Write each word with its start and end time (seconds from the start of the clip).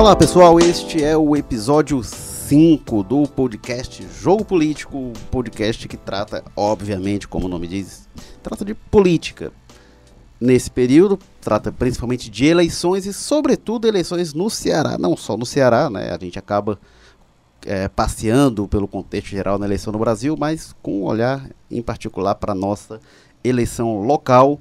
Olá 0.00 0.16
pessoal, 0.16 0.58
este 0.58 1.04
é 1.04 1.14
o 1.14 1.36
episódio 1.36 2.02
5 2.02 3.02
do 3.02 3.24
podcast 3.28 4.02
Jogo 4.18 4.46
Político, 4.46 5.12
podcast 5.30 5.86
que 5.86 5.96
trata, 5.98 6.42
obviamente, 6.56 7.28
como 7.28 7.44
o 7.44 7.48
nome 7.50 7.66
diz, 7.66 8.08
trata 8.42 8.64
de 8.64 8.72
política. 8.72 9.52
Nesse 10.40 10.70
período, 10.70 11.18
trata 11.38 11.70
principalmente 11.70 12.30
de 12.30 12.46
eleições 12.46 13.04
e, 13.04 13.12
sobretudo, 13.12 13.86
eleições 13.86 14.32
no 14.32 14.48
Ceará, 14.48 14.96
não 14.96 15.14
só 15.18 15.36
no 15.36 15.44
Ceará, 15.44 15.90
né? 15.90 16.10
A 16.10 16.18
gente 16.18 16.38
acaba 16.38 16.78
é, 17.66 17.86
passeando 17.86 18.66
pelo 18.66 18.88
contexto 18.88 19.28
geral 19.28 19.58
na 19.58 19.66
eleição 19.66 19.92
no 19.92 19.98
Brasil, 19.98 20.34
mas 20.34 20.74
com 20.80 21.02
um 21.02 21.04
olhar 21.04 21.46
em 21.70 21.82
particular 21.82 22.36
para 22.36 22.52
a 22.52 22.56
nossa 22.56 23.00
eleição 23.44 24.00
local. 24.00 24.58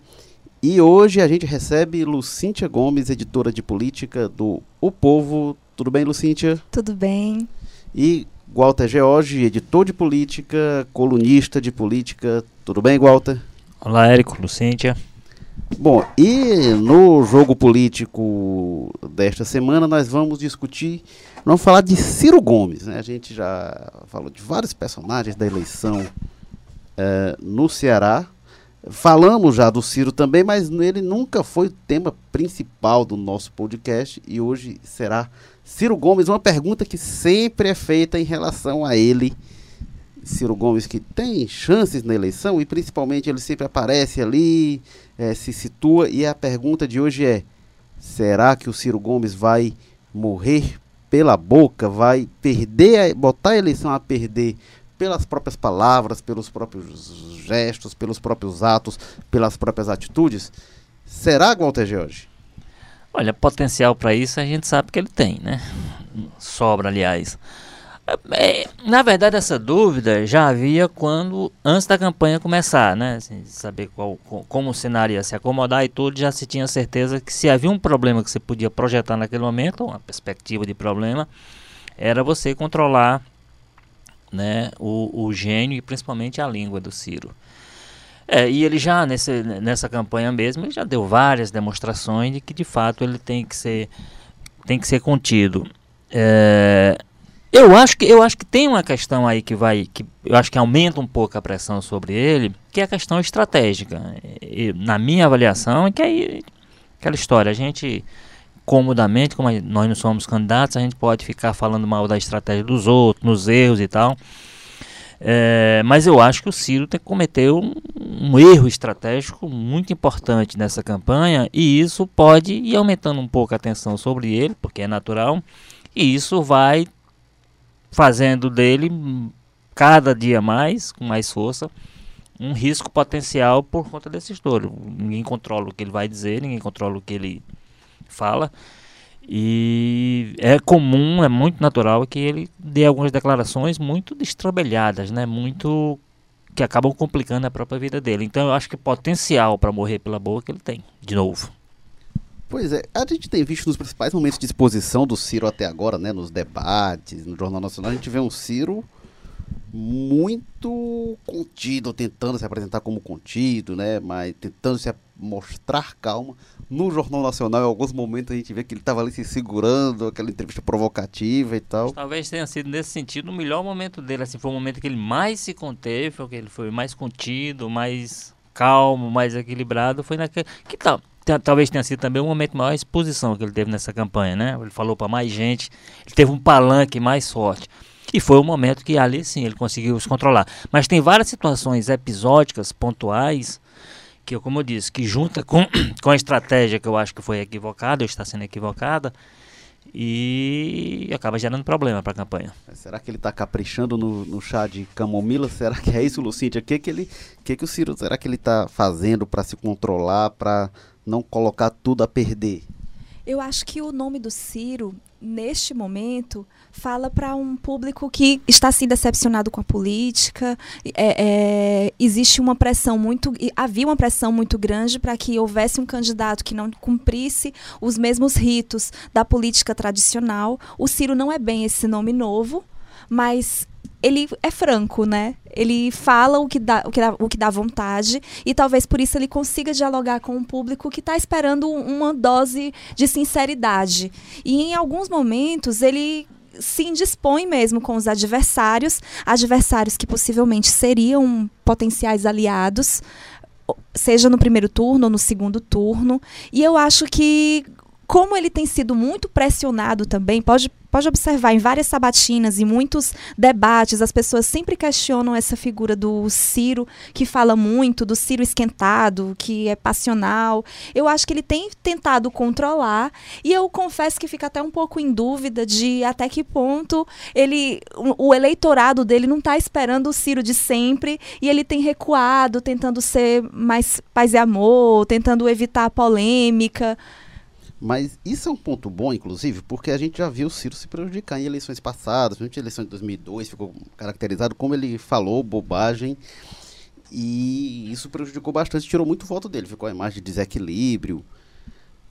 E 0.62 0.82
hoje 0.82 1.22
a 1.22 1.28
gente 1.28 1.46
recebe 1.46 2.04
Lucíntia 2.04 2.68
Gomes, 2.68 3.10
editora 3.10 3.50
de 3.50 3.64
política 3.64 4.28
do 4.28 4.62
O 4.82 4.92
Povo. 4.92 5.56
Tudo 5.74 5.90
bem, 5.90 6.04
Lucíntia? 6.04 6.62
Tudo 6.70 6.94
bem. 6.94 7.48
E 7.96 8.28
Walter 8.54 8.86
George, 8.86 9.46
editor 9.46 9.86
de 9.86 9.94
política, 9.94 10.86
colunista 10.92 11.62
de 11.62 11.72
política. 11.72 12.44
Tudo 12.66 12.82
bem, 12.82 13.00
Walter? 13.00 13.40
Olá, 13.80 14.08
Érico, 14.08 14.38
Lucíntia. 14.42 14.98
Bom, 15.78 16.04
e 16.18 16.74
no 16.74 17.24
jogo 17.24 17.56
político 17.56 18.92
desta 19.12 19.46
semana 19.46 19.88
nós 19.88 20.10
vamos 20.10 20.40
discutir, 20.40 21.02
vamos 21.46 21.62
falar 21.62 21.80
de 21.80 21.96
Ciro 21.96 22.42
Gomes. 22.42 22.86
Né? 22.86 23.00
A 23.00 23.02
gente 23.02 23.34
já 23.34 23.94
falou 24.08 24.30
de 24.30 24.42
vários 24.42 24.74
personagens 24.74 25.38
da 25.38 25.48
eleição 25.48 26.06
é, 26.98 27.38
no 27.42 27.70
Ceará. 27.70 28.26
Falamos 28.88 29.56
já 29.56 29.70
do 29.70 29.82
Ciro 29.82 30.12
também, 30.12 30.42
mas 30.44 30.70
ele 30.70 31.02
nunca 31.02 31.44
foi 31.44 31.68
o 31.68 31.74
tema 31.86 32.16
principal 32.32 33.04
do 33.04 33.18
nosso 33.18 33.52
podcast 33.52 34.22
e 34.26 34.40
hoje 34.40 34.80
será 34.82 35.30
Ciro 35.66 35.98
Gomes. 35.98 36.30
Uma 36.30 36.40
pergunta 36.40 36.86
que 36.86 36.98
sempre 36.98 37.70
é 37.70 37.76
feita 37.76 38.18
em 38.18 38.24
relação 38.24 38.86
a 38.86 38.96
ele. 38.96 39.34
Ciro 40.24 40.56
Gomes 40.56 40.88
que 40.88 41.00
tem 41.00 41.46
chances 41.46 42.04
na 42.04 42.16
eleição 42.16 42.62
e 42.62 42.66
principalmente 42.66 43.30
ele 43.30 43.40
sempre 43.40 43.66
aparece 43.66 44.22
ali, 44.22 44.82
é, 45.18 45.34
se 45.34 45.52
situa. 45.52 46.10
E 46.10 46.26
a 46.26 46.34
pergunta 46.34 46.88
de 46.88 47.02
hoje 47.02 47.26
é: 47.26 47.44
será 48.00 48.56
que 48.56 48.70
o 48.70 48.74
Ciro 48.74 49.00
Gomes 49.00 49.34
vai 49.34 49.74
morrer 50.14 50.80
pela 51.10 51.36
boca, 51.36 51.90
vai 51.90 52.30
perder, 52.42 53.14
botar 53.14 53.52
a 53.52 53.58
eleição 53.58 53.92
a 53.92 54.00
perder 54.00 54.56
pelas 55.00 55.26
próprias 55.26 55.56
palavras, 55.56 56.20
pelos 56.20 56.50
próprios 56.50 57.08
gestos, 57.46 57.94
pelos 57.94 58.20
próprios 58.20 58.62
atos, 58.62 59.00
pelas 59.32 59.56
próprias 59.56 59.88
atitudes? 59.88 60.52
Será, 61.06 61.56
Walter 61.56 61.86
George? 61.86 62.30
Olha, 63.12 63.34
potencial 63.34 63.96
para 63.96 64.14
isso 64.14 64.40
a 64.40 64.46
gente 64.46 64.68
sabe 64.68 64.92
que 64.92 65.00
ele 65.00 65.08
tem, 65.08 65.40
né? 65.42 65.60
Sobra, 66.38 66.90
aliás. 66.90 67.40
É, 68.32 68.68
na 68.86 69.02
verdade, 69.02 69.38
essa 69.38 69.58
dúvida 69.58 70.26
já 70.26 70.50
havia 70.50 70.90
quando, 70.90 71.52
antes 71.64 71.88
da 71.88 71.98
campanha 71.98 72.40
começar, 72.40 72.96
né? 72.96 73.16
Assim, 73.16 73.46
saber 73.46 73.88
qual, 73.96 74.18
como 74.50 74.70
o 74.70 74.74
cenário 74.74 75.14
ia 75.14 75.24
se 75.24 75.36
acomodar 75.36 75.86
e 75.86 75.90
tudo, 75.90 76.20
já 76.20 76.32
se 76.32 76.46
tinha 76.46 76.68
certeza 76.68 77.22
que 77.22 77.32
se 77.32 77.50
havia 77.50 77.70
um 77.70 77.80
problema 77.80 78.24
que 78.24 78.30
você 78.30 78.40
podia 78.40 78.70
projetar 78.70 79.16
naquele 79.16 79.44
momento, 79.44 79.86
uma 79.86 80.00
perspectiva 80.00 80.66
de 80.66 80.74
problema, 80.74 81.28
era 81.98 82.24
você 82.24 82.54
controlar 82.54 83.22
né, 84.32 84.72
o, 84.80 85.26
o 85.26 85.34
gênio 85.34 85.78
e 85.78 85.82
principalmente 85.82 86.42
a 86.42 86.48
língua 86.48 86.80
do 86.80 86.92
Ciro. 86.92 87.32
É, 88.28 88.50
e 88.50 88.64
ele 88.64 88.78
já, 88.78 89.06
nesse, 89.06 89.42
nessa 89.42 89.90
campanha 89.90 90.32
mesmo, 90.32 90.64
ele 90.64 90.72
já 90.72 90.84
deu 90.84 91.08
várias 91.08 91.50
demonstrações 91.50 92.32
de 92.32 92.40
que 92.40 92.54
de 92.54 92.64
fato 92.64 93.04
ele 93.04 93.18
tem 93.18 93.44
que 93.44 93.56
ser, 93.56 93.90
tem 94.66 94.78
que 94.78 94.88
ser 94.88 95.00
contido. 95.00 95.66
É, 96.12 96.96
eu 97.52 97.76
acho 97.76 97.98
que 97.98 98.06
eu 98.06 98.22
acho 98.22 98.38
que 98.38 98.46
tem 98.46 98.68
uma 98.68 98.84
questão 98.84 99.28
aí 99.28 99.42
que 99.42 99.56
vai 99.56 99.88
que 99.92 100.06
eu 100.24 100.36
acho 100.36 100.52
que 100.52 100.58
aumenta 100.60 101.00
um 101.00 101.08
pouco 101.08 101.38
a 101.38 101.42
pressão 101.42 101.82
sobre 101.82 102.14
ele, 102.14 102.54
que 102.72 102.80
é 102.80 102.84
a 102.84 102.88
questão 102.88 103.20
estratégica. 103.20 104.16
E, 104.42 104.72
na 104.74 105.00
minha 105.00 105.26
avaliação 105.26 105.88
é 105.88 105.92
que 105.92 106.02
aí 106.02 106.42
aquela 107.00 107.16
história, 107.16 107.50
a 107.50 107.54
gente 107.54 108.06
comodamente, 108.70 109.36
como 109.36 109.50
nós 109.62 109.88
não 109.88 109.96
somos 109.96 110.28
candidatos, 110.28 110.78
a 110.78 110.80
gente 110.80 110.96
pode 110.96 111.26
ficar 111.26 111.56
falando 111.56 111.88
mal 111.88 112.08
da 112.08 112.16
estratégia 112.16 112.64
dos 112.64 112.86
outros, 112.86 113.26
nos 113.26 113.48
erros 113.48 113.80
e 113.80 113.88
tal. 113.88 114.16
É, 115.20 115.82
mas 115.84 116.06
eu 116.06 116.20
acho 116.20 116.44
que 116.44 116.50
o 116.50 116.52
Ciro 116.52 116.88
cometeu 117.04 117.58
um, 117.58 117.74
um, 118.00 118.38
erro 118.38 118.68
estratégico 118.68 119.50
muito 119.50 119.92
importante 119.92 120.56
nessa 120.56 120.84
campanha 120.84 121.50
e 121.52 121.80
isso 121.80 122.06
pode 122.06 122.54
ir 122.54 122.76
aumentando 122.76 123.20
um 123.20 123.28
pouco 123.28 123.56
a 123.56 123.58
atenção 123.58 123.98
sobre 123.98 124.36
ele, 124.36 124.56
porque 124.62 124.84
é 124.84 124.88
natural, 124.88 125.42
e 125.96 126.14
isso 126.14 126.44
vai 126.44 126.86
fazendo 127.90 128.52
dele 128.52 128.92
cada 129.74 130.14
dia 130.14 130.44
mais, 130.44 130.92
com 130.92 131.06
mais 131.06 131.32
força, 131.32 131.72
um 132.40 132.54
risco 132.54 132.88
potencial 132.92 133.64
por 133.64 133.90
conta 133.90 134.12
desse 134.12 134.32
estouro. 134.32 134.72
Ninguém 134.96 135.24
controla 135.24 135.70
o 135.70 135.74
que 135.74 135.84
ele 135.84 135.92
vai 135.92 136.08
dizer, 136.08 136.40
ninguém 136.40 136.60
controla 136.60 137.00
o 137.00 137.02
que 137.02 137.16
ele 137.16 137.42
fala. 138.10 138.52
E 139.32 140.36
é 140.40 140.58
comum, 140.60 141.24
é 141.24 141.30
muito 141.30 141.62
natural 141.62 142.06
que 142.08 142.18
ele 142.18 142.50
dê 142.58 142.86
algumas 142.86 143.12
declarações 143.12 143.78
muito 143.78 144.16
destrambelhadas, 144.16 145.12
né? 145.12 145.26
Muito 145.26 146.00
que 146.56 146.64
acabam 146.64 146.92
complicando 146.92 147.46
a 147.46 147.52
própria 147.52 147.80
vida 147.80 148.02
dele. 148.02 148.26
Então 148.26 148.48
eu 148.48 148.54
acho 148.54 148.70
que 148.70 148.76
potencial 148.76 149.58
para 149.58 149.72
morrer 149.72 150.00
pela 150.00 150.20
boca 150.20 150.52
ele 150.52 150.60
tem, 150.60 150.84
de 151.02 151.16
novo. 151.16 151.52
Pois 152.50 152.74
é, 152.74 152.82
a 152.92 153.06
gente 153.08 153.30
tem 153.30 153.44
visto 153.44 153.68
nos 153.68 153.78
principais 153.78 154.12
momentos 154.12 154.40
de 154.40 154.48
exposição 154.48 155.06
do 155.06 155.16
Ciro 155.16 155.46
até 155.46 155.66
agora, 155.66 156.00
né, 156.00 156.12
nos 156.12 156.32
debates, 156.32 157.24
no 157.24 157.38
Jornal 157.38 157.62
Nacional, 157.62 157.92
a 157.92 157.94
gente 157.94 158.10
vê 158.10 158.20
um 158.20 158.32
Ciro 158.32 158.84
muito 159.72 161.16
contido, 161.28 161.94
tentando 161.94 162.40
se 162.40 162.46
apresentar 162.46 162.80
como 162.80 163.00
contido, 163.00 163.76
né, 163.76 164.00
mas 164.00 164.34
tentando 164.40 164.80
se 164.80 164.90
mostrar 165.20 165.96
calma. 166.00 166.36
No 166.70 166.90
Jornal 166.92 167.22
Nacional, 167.22 167.62
em 167.62 167.66
alguns 167.66 167.92
momentos 167.92 168.34
a 168.34 168.38
gente 168.38 168.54
vê 168.54 168.64
que 168.64 168.74
ele 168.74 168.82
estava 168.82 169.02
ali 169.02 169.12
se 169.12 169.24
segurando, 169.24 170.08
aquela 170.08 170.30
entrevista 170.30 170.62
provocativa 170.62 171.56
e 171.56 171.60
tal. 171.60 171.92
Talvez 171.92 172.30
tenha 172.30 172.48
sido 172.48 172.70
nesse 172.70 172.92
sentido 172.92 173.30
o 173.30 173.34
melhor 173.34 173.64
momento 173.64 174.02
dele, 174.02 174.24
assim, 174.24 174.38
foi 174.38 174.50
o 174.52 174.54
momento 174.54 174.80
que 174.80 174.88
ele 174.88 174.96
mais 174.96 175.40
se 175.40 175.54
conteve, 175.54 176.28
que 176.28 176.36
ele 176.36 176.50
foi 176.50 176.72
mais 176.72 176.94
contido, 176.94 177.70
mais 177.70 178.34
calmo, 178.54 179.10
mais 179.10 179.36
equilibrado, 179.36 180.04
foi 180.04 180.18
naquele 180.18 180.46
que 180.68 180.78
tal 180.78 181.02
talvez 181.44 181.70
tenha 181.70 181.84
sido 181.84 182.00
também 182.00 182.20
o 182.20 182.26
momento 182.26 182.58
maior 182.58 182.74
exposição 182.74 183.36
que 183.36 183.44
ele 183.44 183.52
teve 183.52 183.70
nessa 183.70 183.94
campanha, 183.94 184.36
né? 184.36 184.58
Ele 184.60 184.72
falou 184.72 184.96
para 184.96 185.08
mais 185.08 185.32
gente, 185.32 185.70
ele 186.04 186.16
teve 186.16 186.32
um 186.32 186.40
palanque 186.40 187.00
mais 187.00 187.32
forte. 187.32 187.68
E 188.12 188.20
foi 188.20 188.40
o 188.40 188.44
momento 188.44 188.84
que 188.84 188.98
ali 188.98 189.24
sim 189.24 189.46
ele 189.46 189.54
conseguiu 189.54 190.00
se 190.00 190.08
controlar. 190.08 190.48
Mas 190.72 190.88
tem 190.88 191.00
várias 191.00 191.28
situações 191.28 191.90
episódicas, 191.90 192.72
pontuais, 192.72 193.62
que 194.30 194.40
como 194.40 194.60
eu 194.60 194.64
disse, 194.64 194.92
que 194.92 195.04
junta 195.04 195.44
com, 195.44 195.66
com 196.04 196.12
a 196.12 196.16
estratégia 196.16 196.80
que 196.80 196.88
eu 196.88 196.96
acho 196.96 197.16
que 197.16 197.22
foi 197.22 197.40
equivocada, 197.40 198.04
ou 198.04 198.06
está 198.06 198.24
sendo 198.24 198.44
equivocada, 198.44 199.12
e 199.92 201.10
acaba 201.12 201.40
gerando 201.40 201.64
problema 201.64 202.04
para 202.04 202.12
a 202.12 202.16
campanha. 202.16 202.54
Será 202.76 203.00
que 203.00 203.10
ele 203.10 203.18
está 203.18 203.32
caprichando 203.32 203.98
no, 203.98 204.24
no, 204.26 204.40
chá 204.40 204.68
de 204.68 204.88
camomila? 204.94 205.50
Será 205.50 205.76
que 205.76 205.90
é 205.90 206.04
isso, 206.04 206.22
Lucíntia? 206.22 206.60
O 206.60 206.64
que, 206.64 206.78
que, 206.78 206.90
ele, 206.92 207.10
que, 207.44 207.56
que 207.56 207.64
o 207.64 207.68
Ciro, 207.68 207.98
será 207.98 208.20
que 208.20 208.28
ele 208.28 208.36
está 208.36 208.68
fazendo 208.68 209.26
para 209.26 209.44
se 209.44 209.56
controlar, 209.56 210.30
para 210.30 210.70
não 211.04 211.24
colocar 211.24 211.72
tudo 211.72 212.04
a 212.04 212.08
perder? 212.08 212.62
Eu 213.26 213.42
acho 213.42 213.66
que 213.66 213.82
o 213.82 213.92
nome 213.92 214.20
do 214.20 214.30
Ciro, 214.30 214.94
neste 215.22 215.74
momento, 215.74 216.48
fala 216.72 217.10
para 217.10 217.36
um 217.36 217.56
público 217.56 218.10
que 218.10 218.42
está 218.48 218.70
assim 218.70 218.88
decepcionado 218.88 219.52
com 219.52 219.62
a 219.62 219.64
política. 219.64 220.58
É, 220.96 221.88
é, 221.88 221.94
existe 222.00 222.40
uma 222.40 222.56
pressão 222.56 222.98
muito. 222.98 223.34
Havia 223.56 223.88
uma 223.88 223.96
pressão 223.96 224.32
muito 224.32 224.58
grande 224.58 225.00
para 225.00 225.18
que 225.18 225.40
houvesse 225.40 225.80
um 225.80 225.86
candidato 225.86 226.44
que 226.44 226.56
não 226.56 226.72
cumprisse 226.72 227.54
os 227.82 227.98
mesmos 227.98 228.36
ritos 228.36 228.92
da 229.14 229.26
política 229.26 229.76
tradicional. 229.76 230.60
O 230.78 230.88
Ciro 230.88 231.16
não 231.16 231.32
é 231.32 231.38
bem 231.38 231.66
esse 231.66 231.88
nome 231.88 232.14
novo, 232.14 232.64
mas 233.10 233.68
ele 234.02 234.30
é 234.42 234.50
franco, 234.50 235.06
né? 235.06 235.36
Ele 235.52 235.92
fala 235.92 236.40
o 236.40 236.48
que, 236.48 236.60
dá, 236.60 236.84
o, 236.86 236.92
que 236.92 237.00
dá, 237.00 237.16
o 237.20 237.28
que 237.28 237.38
dá 237.38 237.50
vontade 237.50 238.22
e 238.46 238.54
talvez 238.54 238.86
por 238.86 239.02
isso 239.02 239.18
ele 239.18 239.28
consiga 239.28 239.74
dialogar 239.74 240.20
com 240.20 240.36
um 240.36 240.44
público 240.44 240.90
que 240.90 241.02
está 241.02 241.18
esperando 241.18 241.70
uma 241.70 242.14
dose 242.14 242.74
de 242.96 243.08
sinceridade. 243.08 244.12
E 244.46 244.62
em 244.62 244.74
alguns 244.74 245.10
momentos 245.10 245.82
ele 245.82 246.28
se 246.60 246.84
indispõe 246.84 247.46
mesmo 247.46 247.80
com 247.82 247.96
os 247.96 248.08
adversários, 248.08 249.02
adversários 249.26 249.98
que 249.98 250.08
possivelmente 250.08 250.70
seriam 250.70 251.50
potenciais 251.64 252.26
aliados, 252.26 253.02
seja 253.94 254.30
no 254.30 254.38
primeiro 254.38 254.70
turno 254.70 255.06
ou 255.06 255.10
no 255.10 255.18
segundo 255.18 255.60
turno. 255.60 256.22
E 256.52 256.64
eu 256.64 256.78
acho 256.78 257.06
que 257.06 257.66
como 258.08 258.36
ele 258.36 258.50
tem 258.50 258.66
sido 258.66 258.96
muito 258.96 259.30
pressionado 259.30 260.06
também, 260.06 260.42
pode 260.42 260.72
pode 260.92 261.08
observar 261.08 261.54
em 261.54 261.60
várias 261.60 261.88
sabatinas 261.88 262.60
e 262.60 262.66
muitos 262.66 263.14
debates, 263.38 264.02
as 264.02 264.12
pessoas 264.12 264.46
sempre 264.46 264.76
questionam 264.76 265.36
essa 265.36 265.56
figura 265.56 265.96
do 265.96 266.30
Ciro, 266.30 266.88
que 267.14 267.26
fala 267.26 267.56
muito, 267.56 268.06
do 268.06 268.16
Ciro 268.16 268.42
esquentado, 268.42 269.36
que 269.38 269.68
é 269.68 269.76
passional. 269.76 270.64
Eu 270.94 271.08
acho 271.08 271.26
que 271.26 271.34
ele 271.34 271.44
tem 271.44 271.70
tentado 271.82 272.32
controlar 272.32 273.12
e 273.44 273.54
eu 273.54 273.70
confesso 273.70 274.20
que 274.20 274.28
fico 274.28 274.46
até 274.46 274.62
um 274.62 274.72
pouco 274.72 275.00
em 275.00 275.12
dúvida 275.12 275.66
de 275.66 276.04
até 276.04 276.28
que 276.28 276.44
ponto 276.44 277.08
ele, 277.36 277.80
o 278.18 278.34
eleitorado 278.34 279.06
dele 279.06 279.28
não 279.28 279.38
está 279.38 279.58
esperando 279.58 280.08
o 280.08 280.14
Ciro 280.14 280.42
de 280.42 280.54
sempre 280.54 281.20
e 281.42 281.50
ele 281.50 281.64
tem 281.64 281.82
recuado, 281.82 282.62
tentando 282.62 283.02
ser 283.02 283.44
mais 283.52 284.02
paz 284.14 284.34
e 284.34 284.38
amor, 284.38 285.06
tentando 285.06 285.48
evitar 285.48 285.86
a 285.86 285.90
polêmica. 285.90 286.98
Mas 287.80 288.20
isso 288.26 288.50
é 288.50 288.52
um 288.52 288.58
ponto 288.58 288.90
bom, 288.90 289.14
inclusive, 289.14 289.62
porque 289.62 289.92
a 289.92 289.98
gente 289.98 290.18
já 290.18 290.30
viu 290.30 290.48
o 290.48 290.52
Ciro 290.52 290.76
se 290.76 290.88
prejudicar 290.88 291.40
em 291.40 291.46
eleições 291.46 291.80
passadas, 291.80 292.42
a 292.42 292.60
eleição 292.60 292.84
de 292.84 292.90
2002, 292.90 293.50
ficou 293.50 293.74
caracterizado 293.96 294.54
como 294.54 294.74
ele 294.74 294.98
falou 294.98 295.42
bobagem. 295.42 296.18
E 297.12 297.92
isso 297.92 298.10
prejudicou 298.10 298.52
bastante, 298.52 298.88
tirou 298.88 299.06
muito 299.06 299.26
voto 299.26 299.48
dele, 299.48 299.66
ficou 299.66 299.88
a 299.88 299.92
imagem 299.92 300.16
de 300.16 300.22
desequilíbrio. 300.22 301.26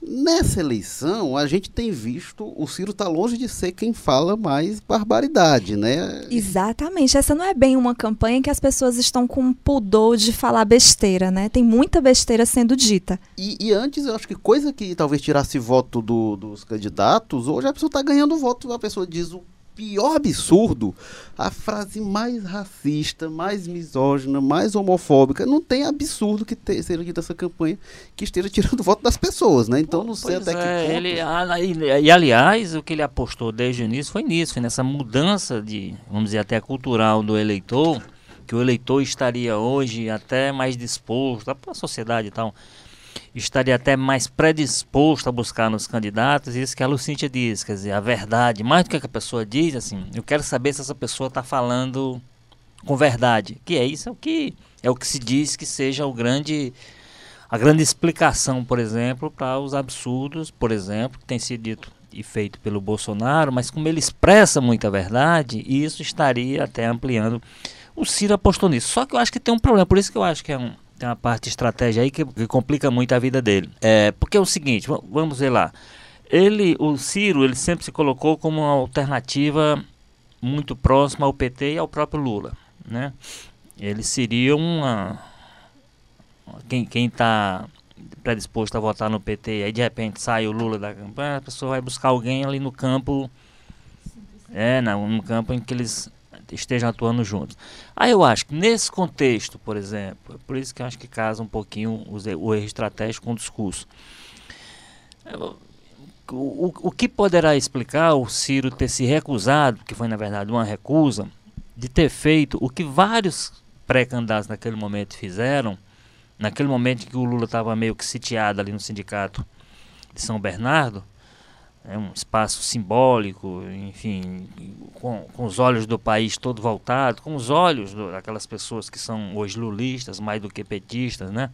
Nessa 0.01 0.61
eleição, 0.61 1.35
a 1.35 1.45
gente 1.45 1.69
tem 1.69 1.91
visto 1.91 2.53
o 2.55 2.65
Ciro 2.67 2.91
está 2.91 3.07
longe 3.07 3.37
de 3.37 3.49
ser 3.49 3.73
quem 3.73 3.93
fala 3.93 4.37
mais 4.37 4.79
barbaridade, 4.79 5.75
né? 5.75 6.25
Exatamente. 6.31 7.17
Essa 7.17 7.35
não 7.35 7.43
é 7.43 7.53
bem 7.53 7.75
uma 7.75 7.93
campanha 7.93 8.41
que 8.41 8.49
as 8.49 8.59
pessoas 8.59 8.97
estão 8.97 9.27
com 9.27 9.53
pudor 9.53 10.15
de 10.15 10.31
falar 10.31 10.63
besteira, 10.63 11.29
né? 11.29 11.49
Tem 11.49 11.63
muita 11.63 11.99
besteira 11.99 12.45
sendo 12.45 12.75
dita. 12.75 13.19
E, 13.37 13.57
e 13.59 13.73
antes, 13.73 14.05
eu 14.05 14.15
acho 14.15 14.27
que 14.27 14.35
coisa 14.35 14.71
que 14.71 14.95
talvez 14.95 15.21
tirasse 15.21 15.59
voto 15.59 16.01
do, 16.01 16.37
dos 16.37 16.63
candidatos, 16.63 17.47
hoje 17.47 17.67
a 17.67 17.73
pessoa 17.73 17.89
está 17.89 18.01
ganhando 18.01 18.37
voto, 18.37 18.71
a 18.71 18.79
pessoa 18.79 19.05
diz 19.05 19.33
o 19.33 19.43
pior 19.79 20.17
absurdo, 20.17 20.93
a 21.37 21.49
frase 21.49 22.01
mais 22.01 22.43
racista, 22.43 23.29
mais 23.29 23.65
misógina, 23.65 24.41
mais 24.41 24.75
homofóbica, 24.75 25.45
não 25.45 25.61
tem 25.61 25.85
absurdo 25.85 26.43
que 26.43 26.53
te, 26.53 26.83
seja 26.83 27.01
dita 27.01 27.21
essa 27.21 27.33
campanha 27.33 27.79
que 28.13 28.25
esteja 28.25 28.49
tirando 28.49 28.83
voto 28.83 29.01
das 29.01 29.15
pessoas, 29.15 29.69
né? 29.69 29.79
Então 29.79 30.03
não 30.03 30.15
sei 30.15 30.35
até 30.35 30.51
que 30.51 30.59
é, 30.59 30.81
ponto. 30.81 30.91
ele, 30.91 31.21
ah, 31.21 31.57
e, 31.61 32.01
e, 32.03 32.11
aliás, 32.11 32.75
o 32.75 32.83
que 32.83 32.91
ele 32.91 33.01
apostou 33.01 33.53
desde 33.53 33.83
o 33.83 33.85
início 33.85 34.11
foi 34.11 34.21
nisso, 34.21 34.51
foi 34.51 34.61
nessa 34.61 34.83
mudança 34.83 35.61
de, 35.61 35.95
vamos 36.09 36.25
dizer, 36.25 36.39
até 36.39 36.59
cultural 36.59 37.23
do 37.23 37.37
eleitor, 37.37 38.03
que 38.45 38.53
o 38.53 38.61
eleitor 38.61 39.01
estaria 39.01 39.57
hoje 39.57 40.09
até 40.09 40.51
mais 40.51 40.75
disposto, 40.75 41.49
a 41.49 41.73
sociedade 41.73 42.27
e 42.27 42.31
tal, 42.31 42.53
estaria 43.33 43.75
até 43.75 43.95
mais 43.95 44.27
predisposto 44.27 45.29
a 45.29 45.31
buscar 45.31 45.69
nos 45.69 45.87
candidatos, 45.87 46.55
isso 46.55 46.75
que 46.75 46.83
a 46.83 46.87
Lucíntia 46.87 47.29
diz, 47.29 47.63
quer 47.63 47.73
dizer, 47.73 47.91
a 47.91 47.99
verdade, 47.99 48.63
mais 48.63 48.83
do 48.83 48.89
que 48.89 48.97
a 48.97 49.09
pessoa 49.09 49.45
diz, 49.45 49.75
assim, 49.75 50.05
eu 50.13 50.23
quero 50.23 50.43
saber 50.43 50.73
se 50.73 50.81
essa 50.81 50.95
pessoa 50.95 51.27
está 51.27 51.43
falando 51.43 52.21
com 52.85 52.95
verdade, 52.95 53.57
que 53.65 53.77
é 53.77 53.85
isso, 53.85 54.09
é 54.09 54.11
o 54.11 54.15
que 54.15 54.53
é 54.81 54.89
o 54.89 54.95
que 54.95 55.07
se 55.07 55.19
diz 55.19 55.55
que 55.55 55.65
seja 55.65 56.05
o 56.05 56.13
grande 56.13 56.73
a 57.49 57.57
grande 57.57 57.81
explicação, 57.81 58.63
por 58.63 58.77
exemplo, 58.77 59.31
para 59.31 59.59
os 59.59 59.73
absurdos, 59.73 60.51
por 60.51 60.71
exemplo, 60.71 61.19
que 61.19 61.25
tem 61.25 61.39
sido 61.39 61.63
dito 61.63 61.91
e 62.13 62.23
feito 62.23 62.59
pelo 62.59 62.79
Bolsonaro, 62.79 63.51
mas 63.51 63.71
como 63.71 63.87
ele 63.87 63.99
expressa 63.99 64.61
muita 64.61 64.89
verdade, 64.89 65.63
isso 65.67 66.01
estaria 66.01 66.63
até 66.63 66.85
ampliando. 66.85 67.41
O 67.95 68.05
Ciro 68.05 68.33
apostou 68.33 68.69
nisso. 68.69 68.89
Só 68.89 69.05
que 69.05 69.15
eu 69.15 69.19
acho 69.19 69.31
que 69.31 69.39
tem 69.39 69.53
um 69.53 69.59
problema, 69.59 69.85
por 69.85 69.97
isso 69.97 70.11
que 70.11 70.17
eu 70.17 70.23
acho 70.23 70.43
que 70.43 70.51
é 70.51 70.57
um, 70.57 70.73
tem 70.99 71.07
uma 71.09 71.15
parte 71.15 71.43
de 71.43 71.49
estratégia 71.49 72.03
aí 72.03 72.11
que, 72.11 72.25
que 72.25 72.45
complica 72.45 72.91
muito 72.91 73.13
a 73.13 73.19
vida 73.19 73.41
dele. 73.41 73.71
É, 73.81 74.11
porque 74.11 74.37
é 74.37 74.39
o 74.39 74.45
seguinte, 74.45 74.87
va- 74.87 75.01
vamos 75.09 75.39
ver 75.39 75.49
lá. 75.49 75.71
Ele, 76.29 76.75
o 76.77 76.97
Ciro, 76.97 77.43
ele 77.43 77.55
sempre 77.55 77.85
se 77.85 77.91
colocou 77.91 78.37
como 78.37 78.59
uma 78.61 78.69
alternativa 78.69 79.83
muito 80.41 80.75
próxima 80.75 81.25
ao 81.25 81.33
PT 81.33 81.73
e 81.73 81.77
ao 81.77 81.87
próprio 81.87 82.21
Lula, 82.21 82.53
né? 82.85 83.13
Ele 83.79 84.03
seria 84.03 84.55
uma 84.55 85.19
quem 86.67 86.85
quem 86.85 87.05
está 87.05 87.65
predisposto 88.23 88.77
a 88.77 88.79
votar 88.79 89.09
no 89.09 89.19
PT, 89.19 89.63
aí 89.63 89.71
de 89.71 89.81
repente 89.81 90.21
sai 90.21 90.47
o 90.47 90.51
Lula 90.51 90.77
da 90.77 90.93
campanha, 90.93 91.37
a 91.37 91.41
pessoa 91.41 91.71
vai 91.71 91.81
buscar 91.81 92.09
alguém 92.09 92.45
ali 92.45 92.59
no 92.59 92.71
campo, 92.71 93.29
é, 94.53 94.81
no 94.81 95.23
campo 95.23 95.53
em 95.53 95.59
que 95.59 95.73
eles 95.73 96.09
estejam 96.55 96.89
atuando 96.89 97.23
juntos. 97.23 97.57
Aí 97.95 98.11
eu 98.11 98.23
acho 98.23 98.45
que 98.45 98.55
nesse 98.55 98.91
contexto, 98.91 99.57
por 99.59 99.77
exemplo, 99.77 100.35
é 100.35 100.37
por 100.45 100.57
isso 100.57 100.73
que 100.73 100.81
eu 100.81 100.85
acho 100.85 100.97
que 100.97 101.07
casa 101.07 101.43
um 101.43 101.47
pouquinho 101.47 102.05
o 102.07 102.53
erro 102.53 102.65
estratégico 102.65 103.25
com 103.25 103.33
o 103.33 103.35
discurso. 103.35 103.87
O, 106.31 106.35
o, 106.35 106.73
o 106.83 106.91
que 106.91 107.07
poderá 107.07 107.55
explicar 107.55 108.13
o 108.13 108.27
Ciro 108.27 108.69
ter 108.69 108.87
se 108.87 109.05
recusado, 109.05 109.83
que 109.85 109.95
foi 109.95 110.07
na 110.07 110.17
verdade 110.17 110.51
uma 110.51 110.63
recusa, 110.63 111.27
de 111.75 111.87
ter 111.87 112.09
feito 112.09 112.57
o 112.61 112.69
que 112.69 112.83
vários 112.83 113.53
pré-candidatos 113.87 114.47
naquele 114.47 114.75
momento 114.75 115.15
fizeram, 115.15 115.77
naquele 116.37 116.69
momento 116.69 117.07
que 117.07 117.17
o 117.17 117.23
Lula 117.23 117.45
estava 117.45 117.75
meio 117.75 117.95
que 117.95 118.05
sitiado 118.05 118.61
ali 118.61 118.71
no 118.71 118.79
sindicato 118.79 119.45
de 120.13 120.21
São 120.21 120.39
Bernardo, 120.39 121.03
é 121.85 121.97
um 121.97 122.11
espaço 122.13 122.61
simbólico, 122.61 123.63
enfim, 123.87 124.47
com, 124.95 125.25
com 125.33 125.45
os 125.45 125.59
olhos 125.59 125.85
do 125.85 125.97
país 125.97 126.37
todo 126.37 126.61
voltado, 126.61 127.21
com 127.21 127.35
os 127.35 127.49
olhos 127.49 127.93
do- 127.93 128.11
daquelas 128.11 128.45
pessoas 128.45 128.89
que 128.89 128.99
são 128.99 129.35
hoje 129.35 129.57
lulistas, 129.59 130.19
mais 130.19 130.41
do 130.41 130.49
que 130.49 130.63
petistas, 130.63 131.31
né? 131.31 131.49